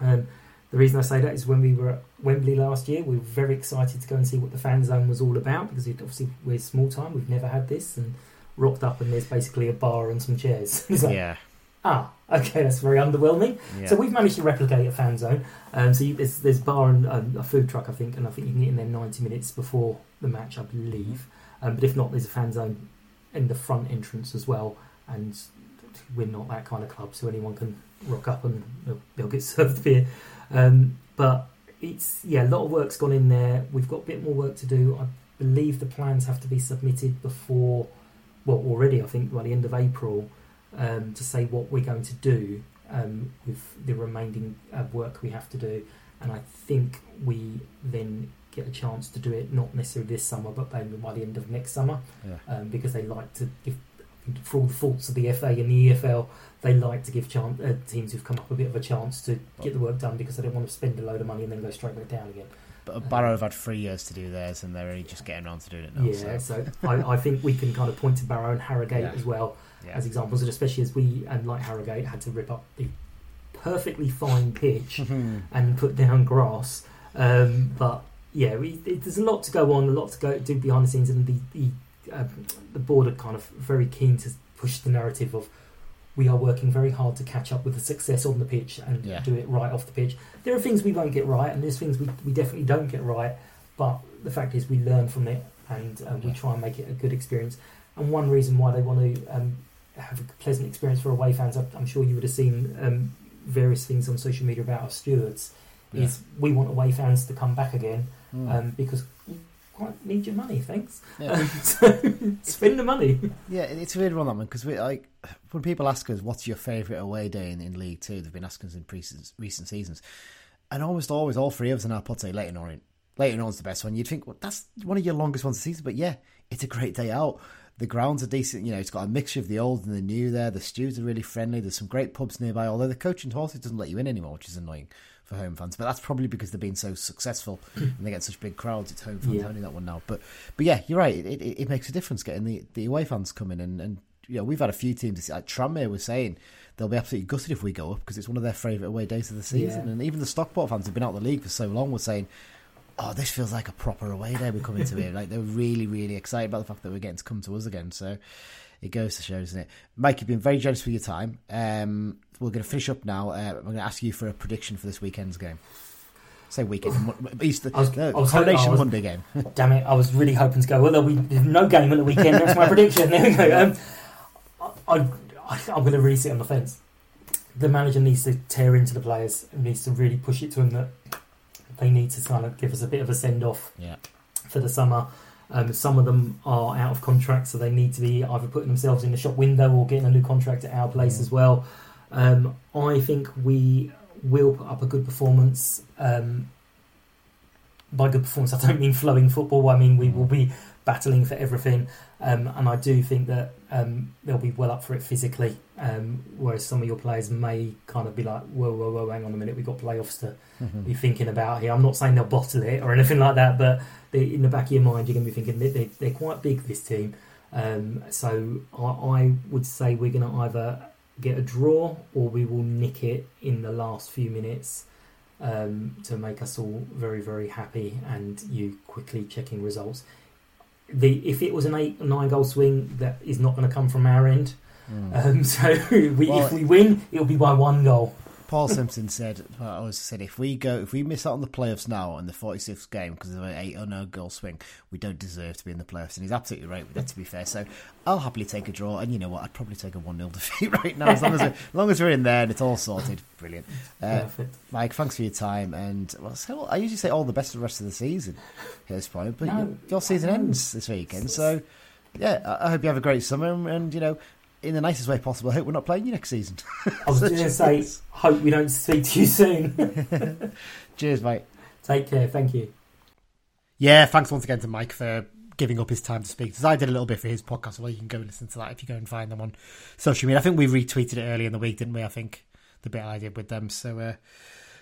[0.00, 0.28] Um,
[0.70, 3.22] the reason I say that is when we were at Wembley last year, we were
[3.22, 6.00] very excited to go and see what the fan zone was all about because it,
[6.00, 8.14] obviously we're small time, we've never had this, and
[8.56, 10.88] rocked up and there's basically a bar and some chairs.
[11.02, 11.36] like, yeah.
[11.84, 13.58] Ah, okay, that's very underwhelming.
[13.78, 13.88] Yeah.
[13.88, 15.44] So we've managed to replicate a fan zone.
[15.72, 18.30] Um, so you, there's there's bar and um, a food truck, I think, and I
[18.30, 21.26] think you can get in there 90 minutes before the match, I believe.
[21.60, 22.88] Um, but if not, there's a fan zone
[23.32, 24.76] in the front entrance as well.
[25.06, 25.38] And
[26.16, 29.42] we're not that kind of club, so anyone can rock up and they'll, they'll get
[29.54, 30.06] served beer.
[30.50, 31.48] Um, but
[31.80, 33.66] it's yeah, a lot of work's gone in there.
[33.72, 34.98] We've got a bit more work to do.
[35.00, 35.06] I
[35.38, 37.88] believe the plans have to be submitted before,
[38.46, 40.30] well, already I think by the end of April
[40.76, 45.30] um, to say what we're going to do um, with the remaining uh, work we
[45.30, 45.84] have to do.
[46.20, 50.50] And I think we then get a chance to do it not necessarily this summer,
[50.50, 52.36] but maybe by the end of next summer, yeah.
[52.48, 53.76] um, because they like to give.
[54.42, 56.28] For all the faults of the FA and the EFL,
[56.64, 59.20] they like to give chance, uh, teams who've come up a bit of a chance
[59.20, 61.44] to get the work done because they don't want to spend a load of money
[61.44, 62.46] and then go straight back down again.
[62.86, 65.60] But Barrow have had three years to do theirs, and they're only just getting around
[65.60, 66.04] to doing it now.
[66.04, 69.02] Yeah, so, so I, I, think we can kind of point to Barrow and Harrogate
[69.02, 69.12] yeah.
[69.12, 69.92] as well yeah.
[69.92, 72.88] as examples, and especially as we and like Harrogate had to rip up the
[73.52, 74.98] perfectly fine pitch
[75.52, 76.86] and put down grass.
[77.14, 80.38] Um, but yeah, we, it, there's a lot to go on, a lot to go
[80.38, 82.24] do behind the scenes, and the the, uh,
[82.72, 85.48] the board are kind of very keen to push the narrative of
[86.16, 89.04] we are working very hard to catch up with the success on the pitch and
[89.04, 89.20] yeah.
[89.20, 90.16] do it right off the pitch.
[90.44, 93.02] There are things we won't get right, and there's things we, we definitely don't get
[93.02, 93.32] right.
[93.76, 96.88] But the fact is, we learn from it and uh, we try and make it
[96.88, 97.56] a good experience.
[97.96, 99.56] And one reason why they want to um,
[99.96, 101.56] have a pleasant experience for away fans.
[101.56, 103.16] I'm sure you would have seen um,
[103.46, 105.52] various things on social media about our stewards.
[105.92, 106.04] Yeah.
[106.04, 108.52] Is we want away fans to come back again mm.
[108.52, 109.04] um, because
[109.74, 111.02] quite need your money, thanks.
[111.18, 111.32] Yeah.
[111.32, 112.00] Um, so
[112.42, 113.18] spend the money.
[113.48, 115.08] Yeah, it's a weird one that one because we like
[115.50, 118.44] when people ask us what's your favourite away day in, in League Two, they've been
[118.44, 119.04] asking us in pre-
[119.38, 120.02] recent seasons,
[120.70, 122.82] and almost always all three of us in our pot say Leyton Orient.
[123.18, 123.94] Leyton Orient's the best one.
[123.94, 126.16] You'd think well, that's one of your longest ones of the season, but yeah,
[126.50, 127.40] it's a great day out.
[127.78, 128.64] The grounds are decent.
[128.64, 130.52] You know, it's got a mixture of the old and the new there.
[130.52, 131.58] The stews are really friendly.
[131.58, 132.68] There's some great pubs nearby.
[132.68, 134.88] Although the coach and horses doesn't let you in anymore, which is annoying
[135.24, 135.76] for home fans.
[135.76, 138.92] But that's probably because they've been so successful and they get such big crowds.
[138.92, 139.46] It's home fans yeah.
[139.46, 140.02] only that one now.
[140.06, 140.20] But
[140.56, 141.14] but yeah, you're right.
[141.14, 144.36] It, it, it makes a difference getting the, the away fans coming and and you
[144.36, 146.38] know, we've had a few teams like Tranmere was saying
[146.76, 149.04] they'll be absolutely gutted if we go up because it's one of their favourite away
[149.04, 149.86] days of the season.
[149.86, 149.92] Yeah.
[149.92, 151.98] And even the Stockport fans have been out of the league for so long were
[151.98, 152.26] saying
[152.98, 155.10] oh, this feels like a proper away day we're coming to here.
[155.10, 157.66] Like they're really, really excited about the fact that we're getting to come to us
[157.66, 157.90] again.
[157.90, 158.18] So
[158.82, 159.68] it goes to show, doesn't it?
[159.96, 161.38] Mike, you've been very generous with your time.
[161.50, 163.30] Um, we're going to finish up now.
[163.30, 165.58] Uh, I'm going to ask you for a prediction for this weekend's game.
[166.50, 167.12] Say weekend,
[167.42, 169.24] Easter, I was- no, I was- Coronation was- Monday game.
[169.54, 169.82] Damn it!
[169.84, 170.80] I was really hoping to go.
[170.82, 172.34] Well, there'll be no game at the weekend.
[172.34, 173.10] That's my prediction.
[173.10, 173.62] There we go.
[174.60, 174.98] Um, I,
[175.48, 176.78] I, I'm going to really sit on the fence.
[177.56, 179.46] The manager needs to tear into the players.
[179.52, 180.88] and Needs to really push it to them that
[181.78, 183.96] they need to kind of give us a bit of a send off Yeah.
[184.48, 185.06] for the summer.
[185.50, 188.68] Um, some of them are out of contract, so they need to be either putting
[188.68, 191.64] themselves in the shop window or getting a new contract at our place as well.
[192.14, 193.92] Um, I think we
[194.22, 195.82] will put up a good performance.
[195.98, 196.48] Um,
[197.92, 199.68] by good performance, I don't mean flowing football.
[199.68, 200.52] I mean we will be
[200.84, 201.88] battling for everything,
[202.20, 205.56] um, and I do think that um, they'll be well up for it physically.
[205.78, 209.24] Um, whereas some of your players may kind of be like, "Whoa, whoa, whoa, hang
[209.24, 210.36] on a minute, we've got playoffs to
[210.82, 213.80] be thinking about here." I'm not saying they'll bottle it or anything like that, but
[214.10, 216.10] they, in the back of your mind, you're going to be thinking they, they, they're
[216.10, 216.62] quite big.
[216.64, 217.14] This team,
[217.52, 220.86] um, so I, I would say we're going to either
[221.20, 224.86] get a draw or we will nick it in the last few minutes
[225.40, 230.04] um, to make us all very, very happy and you quickly checking results.
[230.88, 233.88] The if it was an eight nine goal swing, that is not going to come
[233.88, 234.54] from our end.
[235.14, 238.14] Um, so we, Well, if we win, it'll be by one goal.
[238.54, 241.40] Paul Simpson said, well, I always said, if we go, if we miss out on
[241.40, 244.60] the playoffs now in the 46th game because of an eight or no goal swing,
[244.92, 246.16] we don't deserve to be in the playoffs.
[246.16, 247.46] And he's absolutely right with that, to be fair.
[247.46, 247.64] So
[248.06, 248.98] I'll happily take a draw.
[248.98, 249.42] And you know what?
[249.42, 252.00] I'd probably take a 1 0 defeat right now as long as, as long as
[252.00, 253.22] we're in there and it's all sorted.
[253.38, 253.66] Brilliant.
[254.00, 254.28] Uh,
[254.70, 255.74] Mike, thanks for your time.
[255.74, 258.36] And well, so I usually say all the best for the rest of the season
[258.88, 261.28] at this point, but No, your, your season ends this weekend.
[261.28, 261.60] So
[262.18, 263.52] yeah, I, I hope you have a great summer.
[263.52, 264.16] And, and, you know,
[264.64, 266.56] in the nicest way possible, I hope we're not playing you next season.
[266.86, 270.52] I was going to say, hope we don't speak to you soon.
[270.96, 271.42] Cheers, mate.
[271.82, 272.26] Take care.
[272.28, 272.72] Thank you.
[273.78, 275.26] Yeah, thanks once again to Mike for
[275.56, 276.48] giving up his time to speak.
[276.48, 277.78] Because I did a little bit for his podcast.
[277.78, 279.54] Well, you can go listen to that if you go and find them on
[279.96, 280.38] social media.
[280.38, 282.02] I think we retweeted it earlier in the week, didn't we?
[282.02, 282.44] I think
[282.82, 283.68] the bit I did with them.
[283.68, 284.14] So, uh,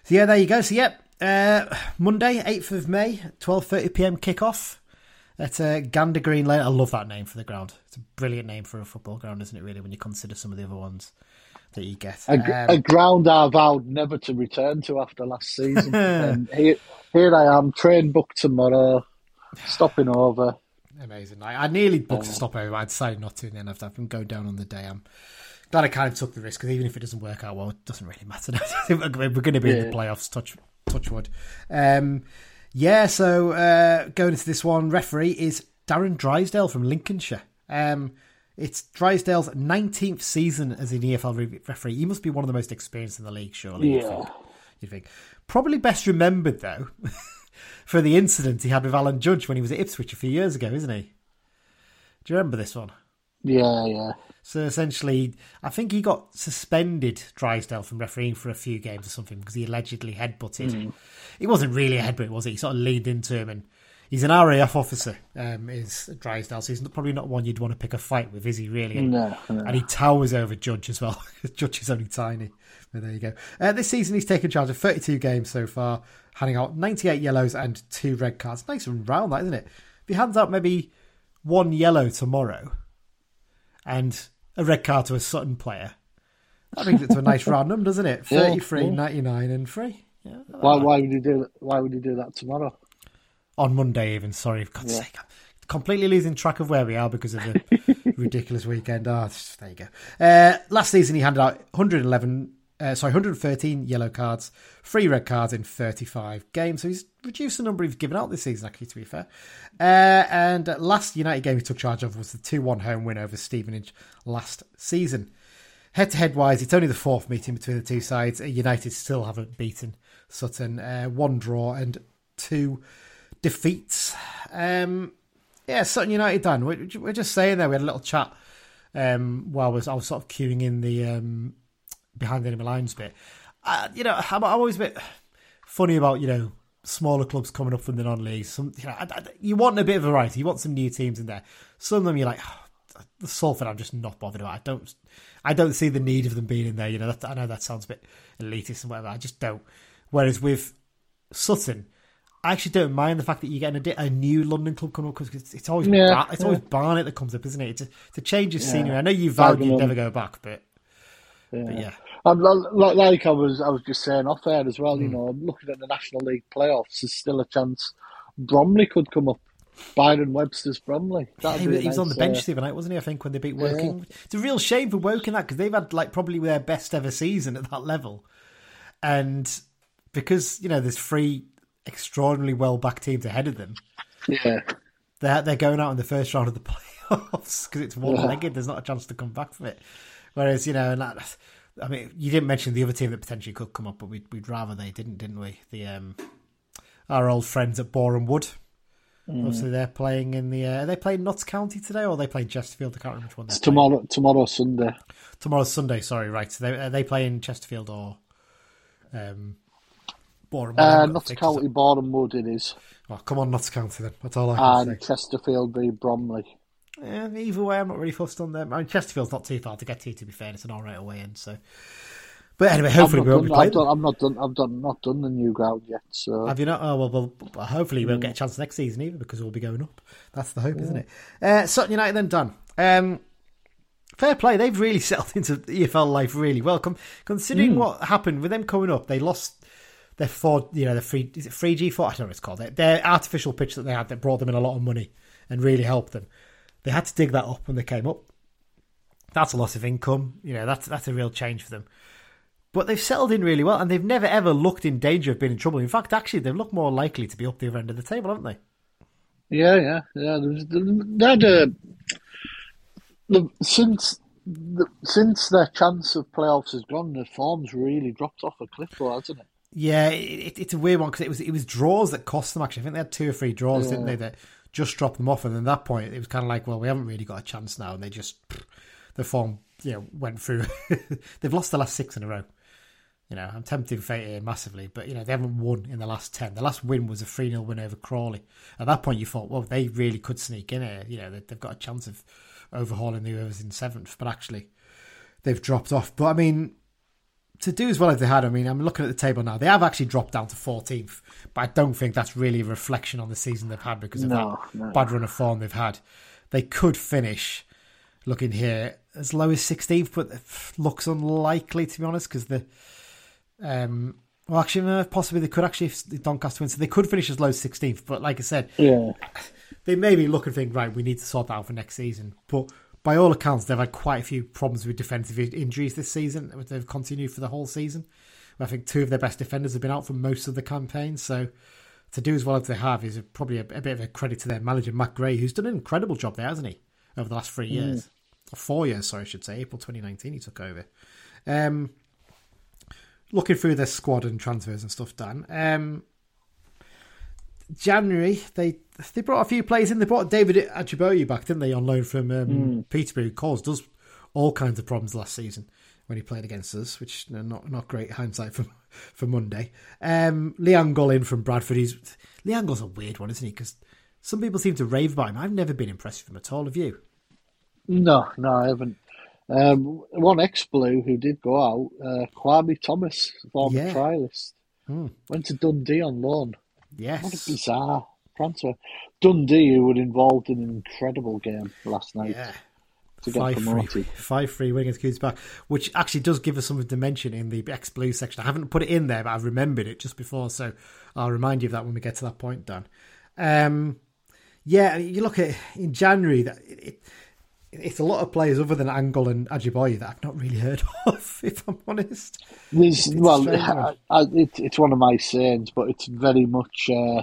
[0.05, 0.61] so yeah, there you go.
[0.61, 4.77] So, yeah, uh, Monday, eighth of May, twelve thirty PM kickoff
[5.39, 6.61] at uh, Gander Green Lane.
[6.61, 7.75] I love that name for the ground.
[7.89, 9.63] It's a brilliant name for a football ground, isn't it?
[9.63, 11.13] Really, when you consider some of the other ones
[11.73, 12.25] that you get.
[12.29, 15.95] A, Um, a ground I vowed never to return to after last season.
[15.95, 16.77] and here,
[17.13, 19.05] here I am, train booked tomorrow,
[19.67, 20.57] stopping over.
[21.01, 21.43] Amazing.
[21.43, 23.95] I, I nearly booked a stopover, but I decided not to, and then after I've
[23.95, 25.03] been going down on the day, I'm
[25.71, 27.71] glad I kind of took the risk because even if it doesn't work out well,
[27.71, 28.53] it doesn't really matter.
[28.89, 30.31] we're going to be in the playoffs.
[30.31, 30.57] Touch,
[30.87, 31.29] touch wood.
[31.71, 32.23] Um,
[32.73, 33.07] yeah.
[33.07, 37.43] So uh, going into this one, referee is Darren Drysdale from Lincolnshire.
[37.69, 38.13] Um,
[38.57, 41.95] it's Drysdale's 19th season as an EFL referee.
[41.95, 43.93] He must be one of the most experienced in the league, surely.
[43.93, 44.09] you'd Yeah.
[44.17, 44.29] think.
[44.81, 45.07] You think?
[45.47, 46.89] Probably best remembered though
[47.87, 50.31] for the incident he had with Alan Judge when he was at Ipswich a few
[50.31, 51.13] years ago, isn't he?
[52.25, 52.91] Do you remember this one?
[53.45, 54.13] Yeah, yeah.
[54.45, 59.11] So essentially, I think he got suspended Drysdale from refereeing for a few games or
[59.11, 60.93] something because he allegedly headbutted.
[61.39, 62.51] It wasn't really a headbutt, was it?
[62.51, 63.63] He sort of leaned into him, and
[64.11, 65.17] he's an RAF officer.
[65.37, 68.45] Um, is Drysdale, so he's probably not one you'd want to pick a fight with,
[68.45, 68.69] is he?
[68.69, 68.99] Really?
[68.99, 69.61] And, No, no.
[69.65, 71.23] and he towers over Judge as well.
[71.55, 72.51] Judge is only tiny.
[72.93, 73.33] But there you go.
[73.61, 76.03] Uh, this season, he's taken charge of 32 games so far,
[76.35, 78.67] handing out 98 yellows and two red cards.
[78.67, 79.67] Nice and round, that isn't it?
[79.67, 80.91] If he hands out maybe
[81.45, 82.73] one yellow tomorrow
[83.87, 85.93] and a red card to a Sutton player,
[86.75, 88.25] that brings it to a nice round number, doesn't it?
[88.31, 88.91] Yeah, 33, yeah.
[88.91, 90.05] 99, and free.
[90.25, 91.51] Yeah, Why, why would you do that?
[91.61, 92.77] Why would you do that tomorrow?
[93.59, 94.33] on Monday, even.
[94.33, 95.03] Sorry, for God's Yeah.
[95.03, 95.17] sake.
[95.19, 95.27] I'm
[95.69, 99.07] completely losing track of where we are because of the ridiculous weekend.
[99.07, 99.29] Ah,
[99.61, 99.87] there you go.
[100.19, 102.51] Uh, last season, he handed out 111,
[102.83, 104.51] uh, sorry, 113 yellow cards,
[104.83, 106.83] three red cards in 35 games.
[106.83, 109.29] So he's reduced the number he's given out this season, actually, to be fair.
[109.79, 113.19] Uh, and last United game he took charge of was the 2 1 home win
[113.19, 113.95] over Stevenage
[114.25, 115.31] last season.
[115.93, 118.41] Head to head wise, it's only the fourth meeting between the two sides.
[118.41, 119.95] Uh, United still haven't beaten
[120.29, 120.81] Sutton.
[120.81, 121.99] Uh, one draw and
[122.37, 122.83] two
[123.43, 124.17] defeats.
[124.51, 125.13] Um,
[125.69, 126.65] yeah, Sutton United done.
[126.65, 127.69] We're, we're just saying there.
[127.69, 128.35] We had a little chat
[128.95, 131.55] um, while I was, I was sort of queuing in the um,
[132.17, 133.15] behind the enemy lines bit.
[133.65, 134.99] Uh, you know, I'm always a bit
[135.67, 136.53] funny about you know
[136.85, 138.45] smaller clubs coming up from the non-league.
[138.45, 140.41] Some you know, I, I, you want a bit of variety.
[140.41, 141.43] You want some new teams in there.
[141.79, 142.41] Some of them you're like.
[142.45, 142.59] Oh,
[143.19, 144.53] the Salford, I'm just not bothered about.
[144.55, 144.95] I don't,
[145.45, 146.89] I don't see the need of them being in there.
[146.89, 148.05] You know, that, I know that sounds a bit
[148.41, 149.09] elitist and whatever.
[149.09, 149.63] I just don't.
[150.11, 150.75] Whereas with
[151.33, 151.87] Sutton,
[152.45, 155.09] I actually don't mind the fact that you're getting a, a new London club coming
[155.09, 157.71] up because it's, it's always Yeah, Bar- it's always Barnet that comes up, isn't it?
[157.71, 158.69] It's a, it's a change of Yeah.
[158.69, 158.97] scenery.
[158.97, 160.63] I know you vowed you'd never go back, but
[161.51, 161.63] Yeah.
[161.65, 161.93] but yeah,
[162.25, 164.99] I'm like, like I was, I was just saying off air as well.
[165.01, 165.13] You Hmm.
[165.15, 167.93] know, looking at the National League playoffs, there's still a chance
[168.39, 169.41] Bromley could come up.
[169.95, 171.27] Byron Webster's Bromley.
[171.43, 172.97] Yeah, he, a was- on the bench uh, the other night, wasn't he?
[172.99, 174.07] I think when they beat Woking.
[174.25, 177.11] It's a real shame for Woking that because they've had like probably their best ever
[177.11, 178.25] season at that level,
[179.03, 179.51] and
[180.13, 181.45] because you know there's three
[181.87, 183.75] extraordinarily well backed teams ahead of them,
[184.29, 184.61] yeah,
[185.21, 186.61] they're they're going out in the first round of the
[187.11, 188.55] playoffs because it's one legged.
[188.55, 189.79] There's not a chance to come back from it.
[190.35, 191.37] Whereas you know, and that,
[191.81, 194.31] I mean, you didn't mention the other team that potentially could come up, but we'd
[194.33, 195.61] we'd rather they didn't, didn't we?
[195.71, 196.17] The um,
[197.09, 198.49] our old friends at Boreham Wood.
[199.29, 200.67] Obviously, they're playing in the.
[200.67, 202.97] Uh, are they playing Notts County today, or are they playing Chesterfield?
[202.97, 203.47] I can't remember which one.
[203.47, 203.77] They're it's playing.
[203.77, 204.07] tomorrow.
[204.11, 204.91] Tomorrow Sunday.
[205.41, 206.01] Tomorrow's Sunday.
[206.01, 206.51] Sorry, right.
[206.51, 208.19] So they are they playing Chesterfield or
[209.15, 209.57] um,
[210.51, 210.79] Boreham?
[210.79, 211.69] Uh, Notts County.
[211.69, 212.35] Boreham Wood.
[212.35, 212.75] It is,
[213.09, 214.13] Oh, come on, Notts County then.
[214.23, 215.07] That's all I can and say.
[215.07, 216.45] Chesterfield v Bromley.
[217.03, 218.73] Yeah, either way, I'm not really fussed on them.
[218.73, 220.13] I mean, Chesterfield's not too far to get to.
[220.13, 221.37] To be fair, it's an all right away end.
[221.37, 221.57] So,
[222.59, 223.77] but anyway, hopefully we won't be playing.
[223.77, 224.39] I've, not done.
[224.39, 226.03] I've done not done the new ground yet.
[226.11, 226.81] So Have you not?
[226.83, 229.51] Oh well, well, well hopefully we won't get a chance next season either because we'll
[229.51, 230.01] be going up.
[230.33, 231.09] That's the hope, isn't it?
[231.41, 232.55] Uh, Sutton United then done.
[232.79, 233.21] Um,
[234.17, 234.57] fair play.
[234.57, 236.79] They've really settled into EFL life really well.
[236.79, 239.65] Com- considering what happened with them coming up, they lost
[240.19, 240.69] their four.
[240.73, 242.07] You know, the free is it free G four?
[242.07, 242.59] I don't know what it's called.
[242.59, 245.11] Their, their artificial pitch that they had that brought them in a lot of money
[245.51, 246.27] and really helped them.
[246.85, 248.23] They had to dig that up when they came up.
[249.33, 250.35] That's a loss of income.
[250.43, 251.85] You know, that's that's a real change for them.
[252.73, 255.53] But they've settled in really well, and they've never ever looked in danger of being
[255.53, 255.79] in trouble.
[255.79, 258.03] In fact, actually, they've looked more likely to be up the other end of the
[258.03, 258.59] table, haven't they?
[259.51, 260.39] yeah, yeah, yeah.
[260.41, 261.67] There's, they had a
[263.29, 268.61] the, since the, since their chance of playoffs has gone, the form's really dropped off
[268.61, 269.47] a cliff, though, hasn't it?
[269.75, 272.63] Yeah, it, it's a weird one because it was it was draws that cost them.
[272.63, 274.17] Actually, I think they had two or three draws, didn't they?
[274.17, 274.35] That
[274.73, 276.89] just dropped them off, and at that point, it was kind of like, well, we
[276.89, 278.37] haven't really got a chance now, and they just
[279.15, 280.65] the form, you know, went through.
[281.41, 282.45] They've lost the last six in a row.
[283.29, 286.07] You know, I'm tempting fate here massively, but you know they haven't won in the
[286.07, 286.55] last ten.
[286.55, 288.43] The last win was a three 0 win over Crawley.
[288.79, 291.05] At that point, you thought, well, they really could sneak in here.
[291.09, 292.23] You know, they, they've got a chance of
[292.73, 294.69] overhauling the whoever's in seventh, but actually,
[295.45, 296.15] they've dropped off.
[296.15, 296.75] But I mean,
[297.63, 299.57] to do as well as they had, I mean, I'm looking at the table now.
[299.57, 301.21] They have actually dropped down to 14th,
[301.55, 304.31] but I don't think that's really a reflection on the season they've had because of
[304.31, 304.91] No, that no.
[304.93, 305.99] bad run of form they've had.
[306.51, 307.65] They could finish
[308.27, 310.41] looking here as low as 16th, but it
[310.79, 312.65] looks unlikely to be honest because the
[313.63, 314.17] um.
[314.49, 317.39] Well, actually, no, possibly they could actually if Doncaster win, so they could finish as
[317.39, 318.05] low as 16th.
[318.05, 319.13] But like I said, Yeah,
[319.85, 320.93] they may be looking think right.
[320.93, 322.35] We need to sort that out for next season.
[322.49, 322.69] But
[323.03, 326.51] by all accounts, they've had quite a few problems with defensive injuries this season.
[326.55, 328.07] which They've continued for the whole season.
[328.61, 331.17] I think two of their best defenders have been out for most of the campaign.
[331.17, 331.49] So
[332.13, 334.39] to do as well as they have is probably a, a bit of a credit
[334.41, 336.81] to their manager Matt Gray, who's done an incredible job there, hasn't he?
[337.17, 338.09] Over the last three years,
[338.53, 339.61] or four years, sorry, I should say.
[339.61, 340.87] April 2019, he took over.
[341.47, 341.91] Um,
[343.33, 345.45] looking through their squad and transfers and stuff, Dan.
[345.49, 346.05] Um,
[347.77, 348.77] January, they
[349.15, 349.99] they brought a few players in.
[349.99, 353.83] They brought David Ajiboye back, didn't they, on loan from um, Peterborough, who caused us
[354.35, 355.69] all kinds of problems last season
[356.07, 359.73] when he played against us, which you know, not not great hindsight for for Monday.
[360.01, 361.77] Um, Lee Angol in from Bradford.
[361.77, 361.97] He's
[362.45, 363.53] Lee Angol's a weird one, isn't he?
[363.53, 363.77] Because
[364.21, 365.39] some people seem to rave about him.
[365.39, 366.65] I've never been impressed with him at all.
[366.67, 367.01] Have you?
[367.89, 368.97] no, no, I haven't.
[369.49, 373.93] Um, one ex blue who did go out, uh, Kwame Thomas, former Yeah.
[373.93, 374.53] trialist,
[374.87, 375.09] Hmm.
[375.29, 376.55] went to Dundee on loan.
[376.97, 377.47] What a Yes.
[377.47, 378.07] bizarre
[378.37, 378.73] transfer.
[379.21, 382.53] Dundee, who were involved in an incredible game last night Yeah.
[383.23, 384.07] to get Five three, promoted.
[384.07, 385.39] five three win against Queen's Park,
[385.69, 388.43] which actually does give us something to mention in the X Blue section.
[388.43, 390.73] I haven't put it in there, but I've remembered it just before, so
[391.15, 392.87] I'll remind you of that when we get to that point, Dan.
[393.39, 394.01] Um,
[394.65, 397.03] yeah, you look at in January that it, it,
[397.73, 400.83] it's a lot of players other than Angol and Ajiboye that I've not really heard
[401.07, 402.39] of, if I'm honest.
[402.73, 403.95] It's well, strange I.
[404.11, 407.23] I, it, it's one of my sayings, but it's very much uh,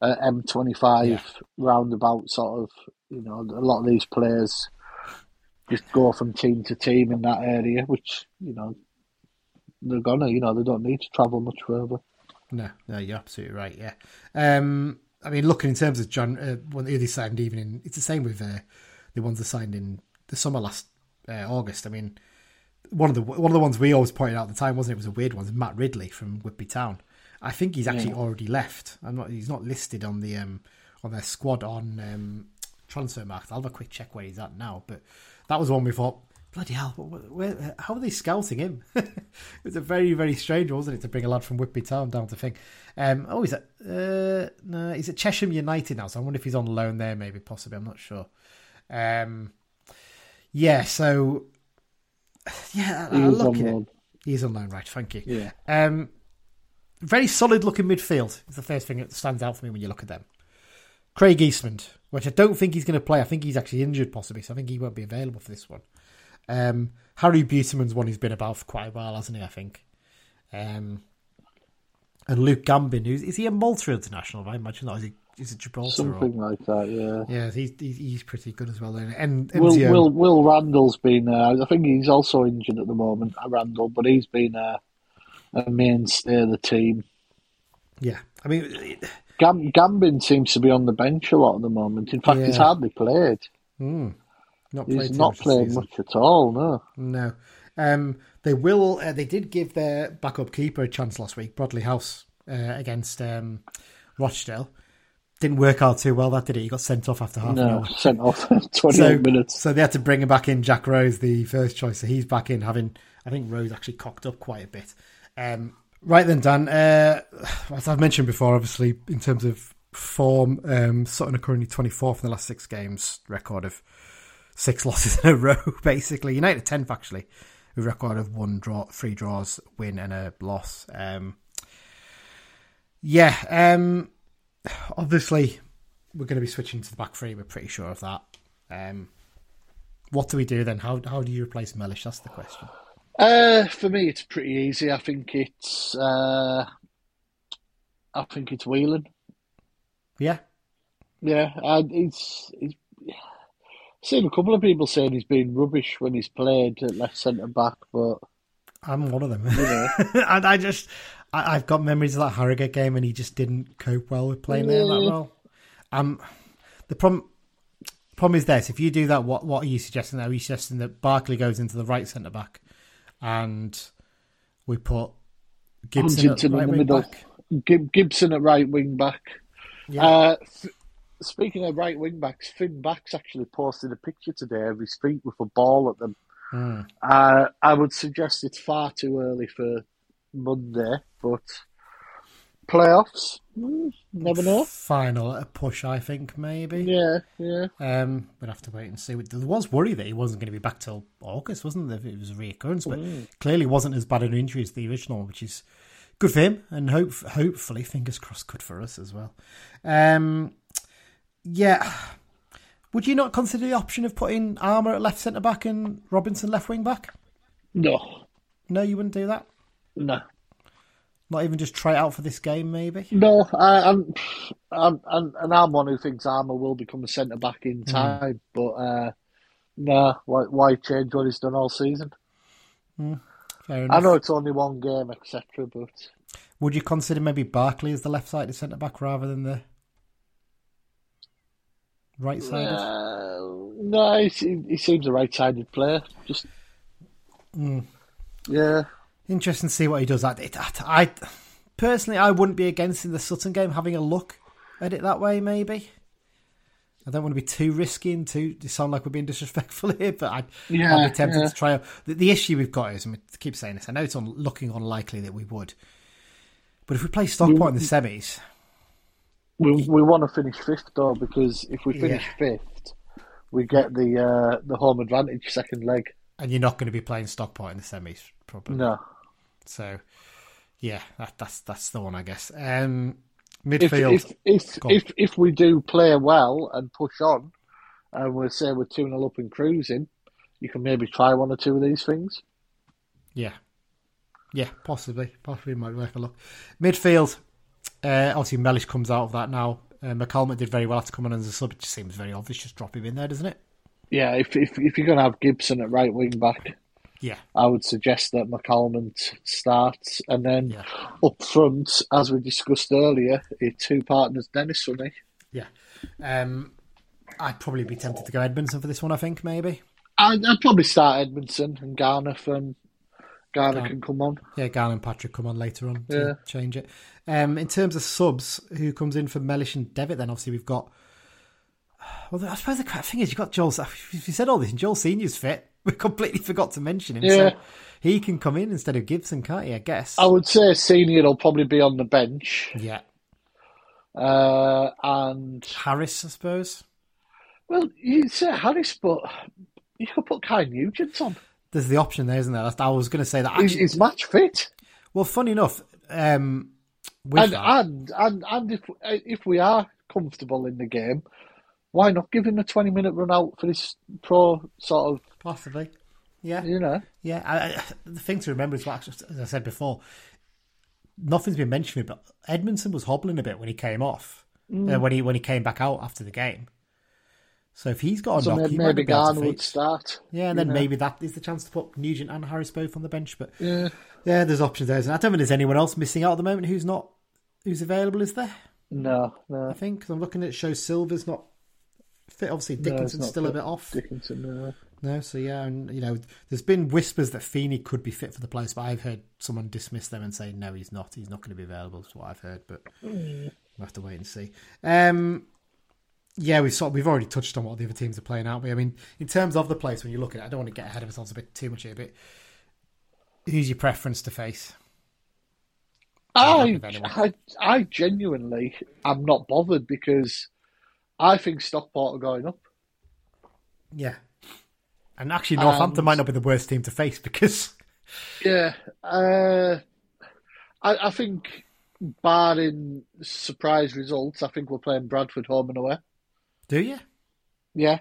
[0.00, 1.20] a M25 Yeah.
[1.56, 2.70] roundabout sort of.
[3.10, 4.68] You know, a lot of these players
[5.70, 8.76] just go from team to team in that area, which you know
[9.82, 10.28] they're gonna.
[10.28, 11.96] You know, they don't need to travel much further.
[12.50, 13.76] No, no, you're absolutely right.
[13.76, 13.94] Yeah,
[14.34, 17.82] um, I mean, looking in terms of John, uh, when the other signed, even in
[17.84, 18.60] it's the same with uh,
[19.18, 20.86] the ones that signed in the summer last
[21.28, 21.86] uh, August.
[21.86, 22.18] I mean,
[22.90, 24.92] one of the one of the ones we always pointed out at the time wasn't
[24.92, 24.96] it?
[24.96, 25.50] it was a weird one.
[25.58, 27.00] Matt Ridley from Whitby Town.
[27.42, 28.98] I think he's actually already left.
[29.02, 29.30] I'm not.
[29.30, 30.60] He's not listed on the um,
[31.04, 32.46] on their squad on um,
[32.88, 33.50] Transfermarkt.
[33.50, 34.84] I'll have a quick check where he's at now.
[34.86, 35.02] But
[35.48, 36.18] that was one we thought.
[36.52, 36.94] Bloody hell!
[36.96, 38.82] Where, where, how are they scouting him?
[38.94, 39.12] it
[39.62, 42.10] was a very, very strange, one, wasn't it, to bring a lad from Whitby Town
[42.10, 42.56] down to think.
[42.96, 46.06] Um, oh, he's at uh, no, he's at Chesham United now.
[46.06, 47.76] So I wonder if he's on loan there, maybe, possibly.
[47.76, 48.26] I'm not sure.
[48.90, 49.52] Um,
[50.52, 51.44] yeah, so
[52.72, 53.88] yeah, I, I look at it.
[54.24, 54.88] He's loan, right?
[54.88, 55.22] Thank you.
[55.24, 55.50] Yeah.
[55.66, 56.10] Um,
[57.00, 59.88] very solid looking midfield is the first thing that stands out for me when you
[59.88, 60.24] look at them.
[61.14, 63.20] Craig Eastmond, which I don't think he's going to play.
[63.20, 65.68] I think he's actually injured possibly, so I think he won't be available for this
[65.68, 65.80] one.
[66.48, 69.42] Um, Harry Beautyman's one he's been about for quite a while, hasn't he?
[69.42, 69.84] I think.
[70.52, 71.02] Um,
[72.26, 74.48] and Luke Gambin, who's is he a Malta international?
[74.48, 75.12] I imagine that is he?
[75.38, 75.94] Is it Gibraltar?
[75.94, 77.24] Something or, like that, yeah.
[77.28, 78.96] yeah, he's, he's he's pretty good as well.
[78.96, 81.28] And, and Will, Will Will Randall's been.
[81.28, 84.78] Uh, I think he's also injured at the moment, Randall, but he's been uh,
[85.54, 87.04] a mainstay of the team.
[88.00, 89.04] yeah, I mean, it-
[89.38, 92.12] Gam- Gambin seems to be on the bench a lot at the moment.
[92.12, 93.38] In fact, he's hardly played.
[93.78, 94.08] hmm,
[94.72, 96.52] not played He's not playing much at all.
[96.52, 96.82] No.
[96.96, 97.32] No.
[97.76, 98.98] Um, they will.
[98.98, 103.22] Uh, they did give their backup keeper a chance last week, Bradley House, uh, against
[103.22, 103.60] um,
[104.18, 104.70] Rochdale.
[105.40, 106.60] Didn't work out too well, that did it?
[106.62, 107.86] He got sent off after half an No, hour.
[107.96, 109.60] sent off 28 So, minutes.
[109.60, 110.62] so they had to bring him back in.
[110.64, 112.62] Jack Rose, the first choice, so he's back in.
[112.62, 114.92] Having, I think Rose actually cocked up quite a bit.
[115.36, 116.68] Um, right then, Dan.
[116.68, 117.20] Uh,
[117.72, 122.22] as I've mentioned before, obviously in terms of form, um, Sutton are currently 24th in
[122.22, 123.80] the last six games, record of
[124.56, 125.56] six losses in a row.
[125.84, 127.26] Basically, United 10th actually,
[127.76, 130.84] with a record of one draw, three draws, win and a loss.
[130.92, 131.36] Um,
[133.00, 134.10] yeah, um,
[134.96, 135.60] obviously
[136.14, 137.34] we're going to be switching to the back three.
[137.34, 138.22] We're pretty sure of that.
[138.70, 139.08] Um,
[140.10, 140.78] what do we do then?
[140.78, 142.04] How how do you replace Mellish?
[142.04, 142.68] That's the question.
[143.18, 144.90] Uh, for me, it's pretty easy.
[144.92, 145.94] I think it's.
[145.94, 146.66] Uh,
[148.14, 149.06] I think it's Whelan.
[150.18, 150.38] Yeah,
[151.20, 152.50] Yeah, and he's.
[152.58, 152.74] he's
[154.02, 157.46] seen a couple of people saying he's been rubbish when he's played at left centre
[157.46, 158.18] back, but
[158.82, 159.44] I'm one of them.
[159.44, 159.88] know.
[160.28, 160.88] and I just,
[161.32, 164.42] I, I've got memories of that Harrogate game, and he just didn't cope well with
[164.42, 165.10] playing there that Yeah.
[165.10, 165.32] role.
[165.92, 166.20] Um,
[166.88, 167.28] the problem.
[168.16, 170.18] Problem is this: if you do that, what what are you suggesting?
[170.20, 172.60] Are you suggesting that Barclay goes into the right centre back,
[173.22, 173.80] and
[174.66, 175.12] we put
[175.90, 177.00] Gibson at Huntington in right the wing middle.
[177.02, 177.24] back?
[177.64, 179.22] Gib- Gibson at right wing back.
[179.88, 180.04] Yeah.
[180.06, 180.66] Uh, f-
[181.22, 185.20] speaking of right wing backs, Fin Backs actually posted a picture today of his feet
[185.24, 186.16] with a ball at them.
[186.50, 186.80] Hmm.
[187.02, 189.84] Uh, I would suggest it's far too early for
[190.32, 191.42] Monday, but
[192.68, 194.64] playoffs, mm, never know.
[194.64, 196.82] Final a push, I think maybe.
[196.82, 197.66] Yeah, yeah.
[197.80, 199.14] Um, we'd have to wait and see.
[199.14, 202.00] There was worry that he wasn't going to be back till August, wasn't there?
[202.04, 205.42] It was a reoccurrence, but clearly wasn't as bad an injury as the original, which
[205.42, 205.62] is
[206.18, 209.32] good for him, and hope hopefully, fingers crossed, good for us as well.
[209.84, 210.52] Um,
[211.44, 211.92] yeah.
[212.92, 216.50] Would you not consider the option of putting Armer at left centre back and Robinson
[216.50, 217.12] left wing back?
[217.74, 218.24] No,
[218.70, 219.46] No, you wouldn't do that.
[220.00, 220.20] No,
[221.28, 223.06] Not even just try it out for this game, maybe.
[223.10, 223.48] no.
[223.52, 224.14] I, I'm,
[224.70, 228.40] I'm, I'm, and I'm one who thinks Armer will become a centre back in time,
[228.54, 229.10] but uh,
[229.76, 230.16] no.
[230.24, 232.12] Why, why change what he's done all season?
[232.96, 233.96] Fair enough.
[233.96, 235.90] I know it's only one game, etc., but
[236.60, 239.60] Would you consider maybe Barclay as the left sided centre back rather than the
[242.18, 242.74] right sided?
[242.74, 243.38] uh,
[243.80, 246.02] no, he, he seems a right-sided player.
[246.26, 246.46] Just
[248.48, 248.84] yeah,
[249.28, 250.24] Interesting to see what he does.
[250.24, 251.10] I, it, I
[251.76, 254.38] personally, I wouldn't be against in the Sutton game having a look
[254.80, 255.40] at it that way.
[255.40, 255.90] Maybe
[257.08, 259.92] I don't want to be too risky and too to sound like we're being disrespectful
[259.98, 261.48] here, but I'd, Yeah, I'd be tempted yeah.
[261.48, 261.72] to try.
[261.74, 261.84] out.
[262.04, 263.88] The, the issue we've got is, and we keep saying this.
[263.88, 265.72] I know it's on, looking unlikely that we would,
[266.86, 268.40] but if we play Stockport in the semis,
[269.58, 272.92] we we want to finish fifth though because if we finish fifth,
[273.50, 276.04] we get the uh, the home advantage second leg.
[276.38, 278.76] and you're not going to be playing Stockport in the semis, probably.
[278.76, 278.98] No,
[279.68, 279.98] So,
[280.80, 282.50] yeah, that, that's that's the one, I guess.
[282.56, 283.18] Um,
[283.64, 284.14] if midfield.
[284.14, 284.90] if if, on.
[284.90, 287.52] if if we do play well and push on,
[288.12, 290.08] and we say we're two 0 up and cruising,
[290.60, 292.42] you can maybe try one or two of these things.
[293.34, 293.52] Yeah.
[294.54, 295.34] Yeah, possibly.
[295.42, 296.36] Possibly might work a look.
[296.82, 297.36] Midfield.
[298.02, 299.80] Uh, obviously, Mellish comes out of that now.
[300.02, 301.72] Uh, McCalmont did very well to come on as a sub.
[301.72, 302.58] It just seems very obvious.
[302.58, 303.60] Just drop him in there, doesn't it?
[304.10, 306.76] Yeah, if if if you're going to have Gibson at right wing back,
[307.20, 307.36] Yeah.
[307.54, 310.84] I would suggest that McCalmont starts, and then Yeah.
[311.24, 313.42] up front, as we discussed earlier,
[313.78, 315.10] two partners, Dennis for me.
[315.52, 315.66] Yeah.
[316.22, 316.72] Um,
[317.40, 319.82] I'd probably be tempted to go Edmondson for this one, I think, maybe.
[320.16, 322.74] I'd, I'd probably start Edmondson and Garner from
[323.54, 324.38] Garner can come on.
[324.56, 326.32] Yeah, Garner and Patrick come on later on to Yeah.
[326.46, 326.86] change it.
[327.26, 330.66] Um, in terms of subs, who comes in for Mellish and Devitt, then obviously we've
[330.66, 330.90] got.
[332.30, 333.72] Well, I suppose the thing is, you've got Joel.
[334.12, 337.24] You said all this, and Joel Senior's fit, we completely forgot to mention him.
[337.24, 337.50] Yeah.
[337.50, 337.56] So
[338.00, 339.74] he can come in instead of Gibson, can't he?
[339.74, 340.16] I guess.
[340.18, 343.00] I would say Senior will probably be on the bench, Yeah.
[344.14, 346.84] uh, and Harris, I suppose.
[347.68, 349.20] well, you say Harris, but
[349.98, 351.36] you could put Kai Nugent on.
[351.72, 352.70] there's the option there, isn't there?
[352.78, 353.52] I was going to say that.
[353.52, 354.70] Actually, he's match fit.
[355.14, 356.70] well, funny enough, um,
[357.36, 361.22] And, and and and if if we are comfortable in the game,
[361.98, 365.90] why not give him a twenty minute run out for this pro sort of possibly,
[366.42, 367.02] yeah, you know?
[367.22, 367.42] yeah.
[367.44, 370.00] I, I, the thing to remember is what, as I said before,
[371.20, 374.94] nothing's been mentioned, but Edmondson was hobbling a bit when he came off, Mm.
[374.94, 376.68] uh, when he when he came back out after the game.
[377.74, 379.46] So if he's got a So knock, maybe, he might maybe be able to Garner
[379.48, 380.20] would start.
[380.30, 380.74] Yeah, and then know?
[380.74, 383.38] maybe that is the chance to put Nugent and Harris both on the bench.
[383.38, 383.88] But Yeah.
[384.24, 384.98] yeah, there's options there.
[384.98, 387.08] And I don't think there's anyone else missing out at the moment who's not
[387.64, 388.20] who's available.
[388.22, 388.54] Is there?
[388.90, 389.68] No, no.
[389.70, 391.44] I think 'cause I'm looking at Sho-Silva's not
[392.30, 392.50] fit.
[392.50, 393.90] Obviously, No, it's Dickenson's not still a bit off.
[393.92, 394.74] Dickenson, no.
[395.00, 396.18] No, so yeah, and you know,
[396.48, 399.68] there's been whispers that Feeney could be fit for the place, but I've heard someone
[399.68, 401.14] dismiss them and say no, he's not.
[401.14, 402.00] He's not going to be available.
[402.00, 403.50] Is what I've heard, but we'll
[403.80, 404.50] have to wait and see.
[404.82, 405.46] Um,
[406.36, 408.62] yeah, we've sort of, we've already touched on what the other teams are playing, aren't
[408.64, 408.70] we?
[408.70, 410.68] I mean, in terms of the place, when you look at it, I don't want
[410.68, 412.10] to get ahead of ourselves a bit too much here, but
[413.48, 414.72] who's your preference to face?
[416.34, 416.84] I, with.
[417.04, 420.48] I, I genuinely am not bothered because
[421.18, 422.58] I think Stockport are going up.
[423.94, 424.16] Yeah,
[425.16, 427.74] and actually, Northampton And- might not be the worst team to face because
[428.44, 429.78] Yeah, uh,
[430.82, 431.64] I, I think
[432.22, 435.96] barring surprise results, I think we're playing Bradford home and away.
[436.68, 436.98] do you?
[437.74, 437.98] Yeah,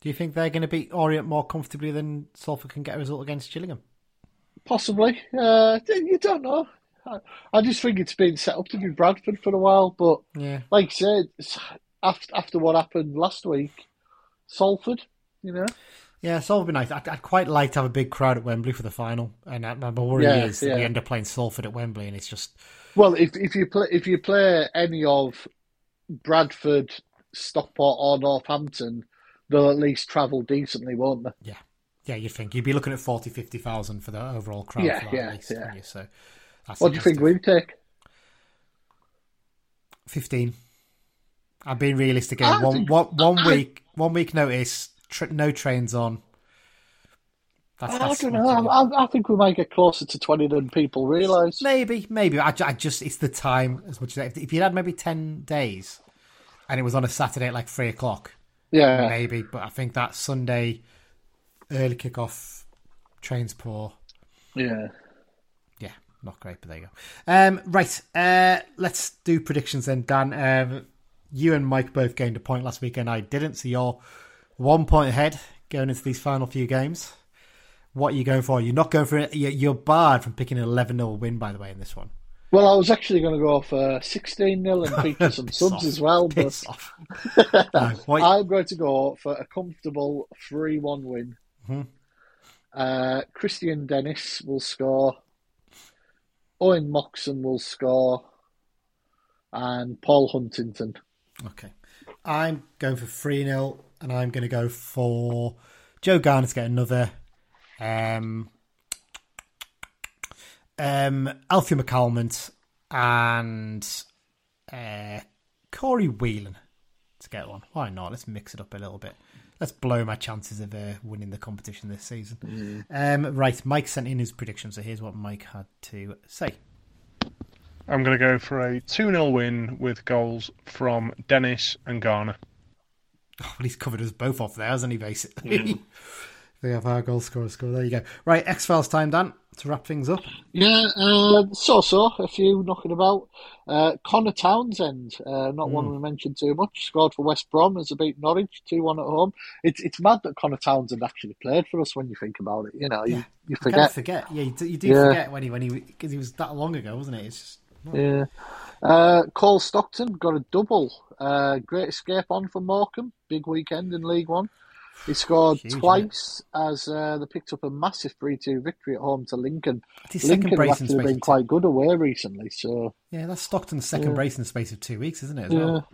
[0.00, 2.98] Do you think they're going to beat Orient more comfortably than Salford can get a
[2.98, 3.80] result against Gillingham?
[4.66, 5.20] possibly.
[5.38, 6.66] Uh, you don't know.
[7.06, 7.18] I,
[7.52, 10.60] I just think it's been set up to be Bradford for a while, but Yeah,
[10.70, 11.58] like I said, it's-
[12.04, 13.86] after after what happened last week,
[14.46, 15.02] Salford,
[15.42, 15.66] you know.
[16.22, 16.90] Yeah, Salford would be nice.
[16.90, 19.62] I'd, I'd quite like to have a big crowd at Wembley for the final, and
[19.62, 20.76] my worry Yeah, is that yeah.
[20.76, 22.56] we end up playing Salford at Wembley, and it's just
[22.94, 25.46] Well, if if you play if you play any of
[26.08, 26.90] Bradford,
[27.34, 29.04] Stockport, or Northampton,
[29.50, 31.30] they'll at least travel decently, won't they?
[31.42, 31.56] yeah,
[32.04, 32.14] yeah.
[32.16, 34.84] You'd think you'd be looking at 40, 50,000 for the overall crowd.
[34.86, 35.74] Yeah, for that yeah, at least, yeah.
[35.74, 35.82] you?
[35.82, 36.06] So,
[36.66, 37.74] that's What do you think we take?
[40.06, 40.54] Fifteen.
[41.66, 42.40] I'm being realistic.
[42.40, 42.62] Again.
[42.62, 44.90] One, one, one I- week, one week notice.
[45.08, 46.22] Tr- no trains on.
[47.78, 48.68] That's, I don't know.
[48.68, 51.60] I, I think we might get closer to twenty than people realise.
[51.60, 52.38] Maybe, maybe.
[52.38, 56.00] I, I just it's the time as much as if you had maybe ten days,
[56.68, 58.32] and it was on a Saturday at like three o'clock.
[58.70, 60.82] Yeah, maybe, but I think that Sunday
[61.70, 62.62] early kickoff
[63.20, 63.92] trains poor.
[64.54, 64.88] yeah.
[65.80, 65.92] Yeah,
[66.22, 66.90] not great, but there you go.
[67.26, 70.32] Um, right, uh, let's do predictions then, Dan.
[70.32, 70.86] Um,
[71.34, 73.10] you and Mike both gained a point last weekend.
[73.10, 73.54] I didn't.
[73.54, 73.98] So you're
[74.56, 75.38] one point ahead
[75.68, 77.12] going into these final few games.
[77.92, 78.60] What are you going for?
[78.60, 79.34] You're not going for it.
[79.34, 82.10] You're, barred from picking an 11 0 win, by the way, in this one.
[82.52, 85.84] Well, I was actually going to go for sixteen 0 and feature some subs off.
[85.84, 86.64] as well, but.
[87.74, 91.36] No, I'm going to go for a comfortable three-one win.
[91.68, 91.86] Mhm.
[92.72, 95.16] Uh, Kristian Dennis will score.
[96.60, 98.24] Owen Moxon will score,
[99.52, 100.94] and Paul Huntington.
[101.46, 101.72] Okay.
[102.24, 105.56] I'm going for 3 0, and I'm going to go for
[106.00, 107.10] Joe Garner to get another.
[107.80, 108.50] Um,
[110.78, 112.50] um, Alfie McCalmont
[112.90, 114.04] and
[114.72, 115.20] uh,
[115.70, 116.56] Corey Whelan
[117.20, 117.62] to get one.
[117.72, 118.10] Why not?
[118.10, 119.14] Let's mix it up a little bit.
[119.60, 122.84] Let's blow my chances of uh, winning the competition this season.
[122.90, 126.54] Um, right, Mike sent in his prediction, so here's what Mike had to say.
[127.88, 132.36] I'm going to go for a 2 0 win with goals from Dennis and Garner.
[133.42, 135.80] Oh, well, he's covered us both off there, hasn't he, basically?
[136.62, 137.70] they have our goal scorer score.
[137.70, 138.02] There you go.
[138.24, 140.22] Right, X Files time, Dan, to wrap things up.
[140.52, 143.28] Yeah, uh, so so, a few knocking about.
[143.66, 147.90] Uh, Conor Townsend, uh, not one we mentioned too much, scored for West Brom as
[147.90, 149.32] a beat Norwich, 2 1 at home.
[149.62, 152.72] It's it's mad that Conor Townsend actually played for us when you think about it.
[152.78, 153.24] You know, you, Yeah.
[153.48, 153.92] you You can't forget.
[153.92, 154.24] forget.
[154.30, 155.08] Yeah, you do, you do Yeah.
[155.08, 157.24] forget when he when he because he was that long ago, wasn't it?
[157.26, 157.58] It's just
[157.92, 158.24] Yeah.
[158.82, 160.92] Uh, Cole Stockton got a double.
[161.18, 163.12] Uh, great escape on for Morecambe.
[163.28, 164.48] Big weekend in League One.
[165.06, 169.00] He scored Huge, twice as uh, they picked up a massive 3 2 victory at
[169.00, 169.82] home to Lincoln.
[170.22, 172.94] Lincoln have actually been quite good away recently, so.
[173.10, 174.14] yeah, that's Stockton's second Yeah.
[174.14, 175.46] brace in the space of two weeks, isn't it?
[175.46, 175.64] As Yeah.
[175.64, 175.88] well.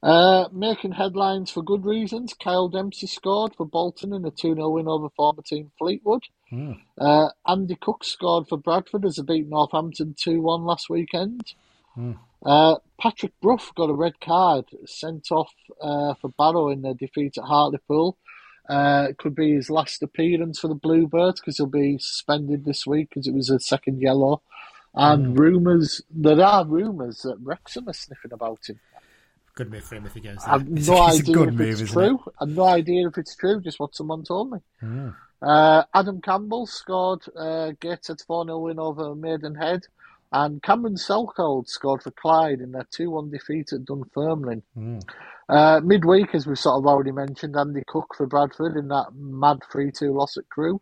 [0.00, 2.32] Uh, making headlines for good reasons.
[2.32, 6.22] Kyle Dempsey scored for Bolton in a 2 0 win over former team Fleetwood.
[6.50, 6.72] Hmm.
[6.96, 11.54] Uh, Andy Cook scored for Bradford as they beat Northampton 2 1 last weekend.
[11.94, 12.12] Hmm.
[12.44, 17.36] Uh, Patrick Brough got a red card sent off uh, for Barrow in their defeat
[17.36, 18.16] at Hartlepool.
[18.68, 22.86] Uh, it could be his last appearance for the Bluebirds because he'll be suspended this
[22.86, 24.42] week because it was a second yellow.
[24.94, 28.80] And rumours, there are rumours that Wrexham are sniffing about him.
[29.54, 30.38] good move for him if he goes.
[30.38, 30.54] There.
[30.54, 32.20] I've no it's a idea if move, it's true.
[32.40, 33.60] I've no idea if it's true.
[33.60, 34.58] Just what someone told me.
[35.40, 39.82] Uh, Adam Campbell scored uh, Gateshead's 4 0 win over Maidenhead,
[40.32, 44.62] and Cameron Salkeld scored for Clyde in their 2 1 defeat at Dunfermline.
[44.76, 45.02] Mm.
[45.48, 49.60] Uh, midweek, as we've sort of already mentioned, Andy Cook for Bradford in that mad
[49.70, 50.80] 3 2 loss at Crewe.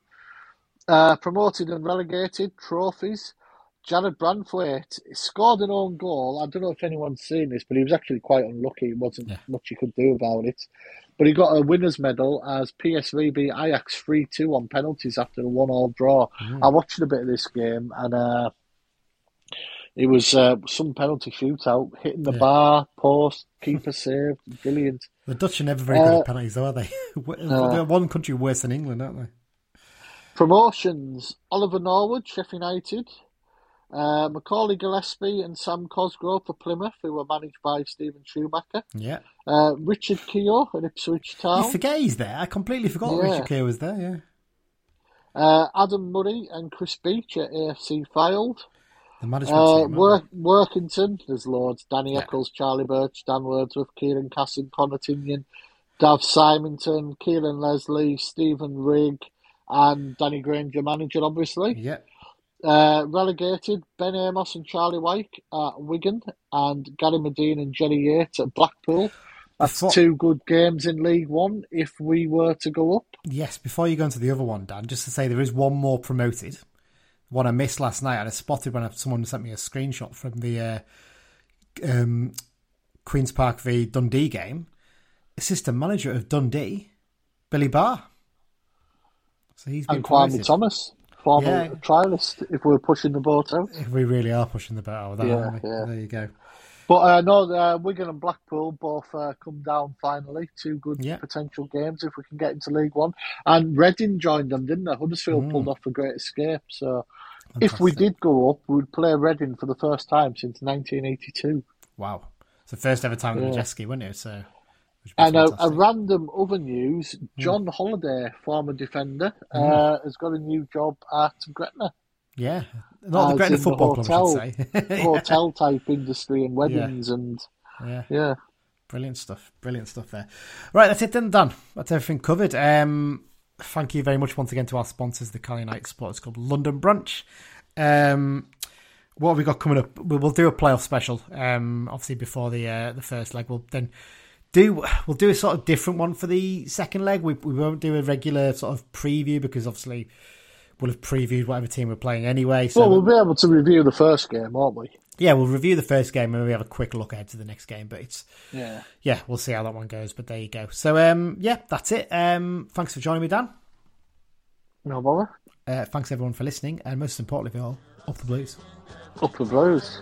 [0.89, 3.35] Uh, promoted and relegated trophies.
[3.87, 6.43] Jarrad Branthwaite scored an own goal.
[6.43, 8.91] I don't know if anyone's seen this, but he was actually quite unlucky.
[8.91, 9.37] It wasn't Yeah.
[9.49, 10.61] much he could do about it.
[11.19, 15.41] But he got a winner's medal as PSV beat Ajax 3 2 on penalties after
[15.43, 16.29] a 1 all draw.
[16.63, 18.51] I watched a bit of this game and uh,
[19.95, 22.39] it was uh, some penalty shootout, hitting the Yeah.
[22.39, 24.39] bar, post, keeper saved.
[24.63, 25.05] Brilliant.
[25.27, 26.91] The Dutch are never very good Uh, at penalties, though, are they?
[27.17, 29.29] They're one country worse than England, aren't they?
[30.35, 33.09] Promotions Oliver Norwood, Sheffield United.
[33.93, 38.83] Uh, Macaulay Gillesphey and Sam Cosgrove for Plymouth, who were managed by Steven Schumacher.
[38.95, 39.21] Yeah.
[39.47, 41.65] Uh, Richard Keogh at Ipswich Town.
[41.65, 42.37] You forget he's there.
[42.37, 43.31] I completely forgot Yeah.
[43.31, 44.17] Richard Keogh was there, yeah.
[45.41, 48.59] Uh, Adam Murray and Chris Beech at AFC Fylde.
[49.21, 49.95] The management Uh, team.
[49.95, 51.85] Work, Workington, there's loads.
[51.91, 52.21] Danny Yeah.
[52.21, 55.45] Eccles, Charlie Birch, Dan Wordsworth, Kieran Casson, Connor Tinnion,
[56.01, 59.19] Dav Simonton, Kieran Leslie, Stephen Rigg,
[59.69, 61.75] and Danny Grainger, manager, obviously.
[61.79, 61.99] Yeah.
[62.65, 66.23] Uh, relegated, Ben Amos and Charlie Wyke at Wigan,
[66.53, 69.11] and Gary Madine and Jerry Yates at Blackpool.
[69.59, 73.07] That's Before- two good games in League One if we were to go up.
[73.25, 75.75] Yes, before you go into the other one, Dan, just to say there is one
[75.75, 76.59] more promoted.
[77.29, 80.33] One I missed last night, and I spotted when someone sent me a screenshot from
[80.33, 80.79] the uh,
[81.85, 82.33] um,
[83.05, 84.67] Queens Park v Dundee game.
[85.39, 86.91] Assistant manager of Dundee,
[87.51, 88.05] Billy Barr.
[89.57, 90.45] So he's been And Kwame.
[90.45, 90.93] Thomas,
[91.27, 91.69] former Yeah.
[91.89, 93.69] trialist, if we're pushing the boat out.
[93.75, 95.69] If We really are pushing the boat out of that, Yeah, aren't we?
[95.69, 95.85] yeah.
[95.87, 96.29] There you go.
[96.89, 100.49] But uh, no, uh, Wigan and Blackpool both uh, come down finally.
[100.63, 101.17] Two good Yeah.
[101.17, 103.13] potential games if we can get into League One.
[103.45, 104.95] And Reading joined them, didn't they?
[104.95, 105.51] Huddersfield Mm.
[105.51, 106.61] pulled off a great escape.
[106.69, 107.05] So
[107.61, 111.65] if we did go up, we'd play Reading for the first time since 1982.
[111.97, 112.23] Wow.
[112.63, 113.51] It's the first ever time in Yeah.
[113.51, 114.17] Madejski, wasn't it?
[114.17, 114.56] So, which would be
[115.19, 120.67] And a, a random other news: John Holliday, former defender, uh, has got a new
[120.73, 121.93] job at Gretna.
[122.37, 122.65] yeah.
[123.03, 125.01] Not the Gretna the Football Club, hotel- I should say.
[125.03, 127.39] hotel type industry and weddings and
[127.87, 128.03] yeah.
[128.11, 128.35] yeah.
[128.89, 129.53] Brilliant stuff.
[129.61, 130.27] Brilliant stuff there.
[130.73, 131.53] Right, that's it then, Dan.
[131.77, 132.55] That's everything covered.
[132.55, 133.25] Um,
[133.59, 136.79] thank you very much once again to our sponsors, the Carlisle United Supporters Club London
[136.79, 137.25] Branch.
[137.77, 138.49] Um,
[139.19, 139.99] what have we got coming up?
[139.99, 141.21] We- We'll do a playoff special.
[141.31, 143.91] Um, obviously before the uh, the first leg, we'll then
[144.57, 147.23] do we'll do a sort of different one for the second leg.
[147.23, 150.09] We we won't do a regular sort of preview because obviously
[150.81, 152.69] we'll have previewed whatever team we're playing anyway.
[152.69, 154.91] So Well, we'll be able to review the first game, won't we?
[155.19, 157.45] yeah, we'll review the first game and we have a quick look ahead to the
[157.45, 157.87] next game.
[157.89, 158.83] But it's Yeah.
[159.03, 160.13] yeah, we'll see how that one goes.
[160.13, 160.69] But there you go.
[160.71, 162.09] So um, yeah, that's it.
[162.11, 163.49] Um, thanks for joining me, Dan.
[164.85, 165.31] No bother.
[165.67, 168.57] Uh, thanks everyone for listening, and most importantly of all, up the blues.
[169.21, 170.01] Up the blues.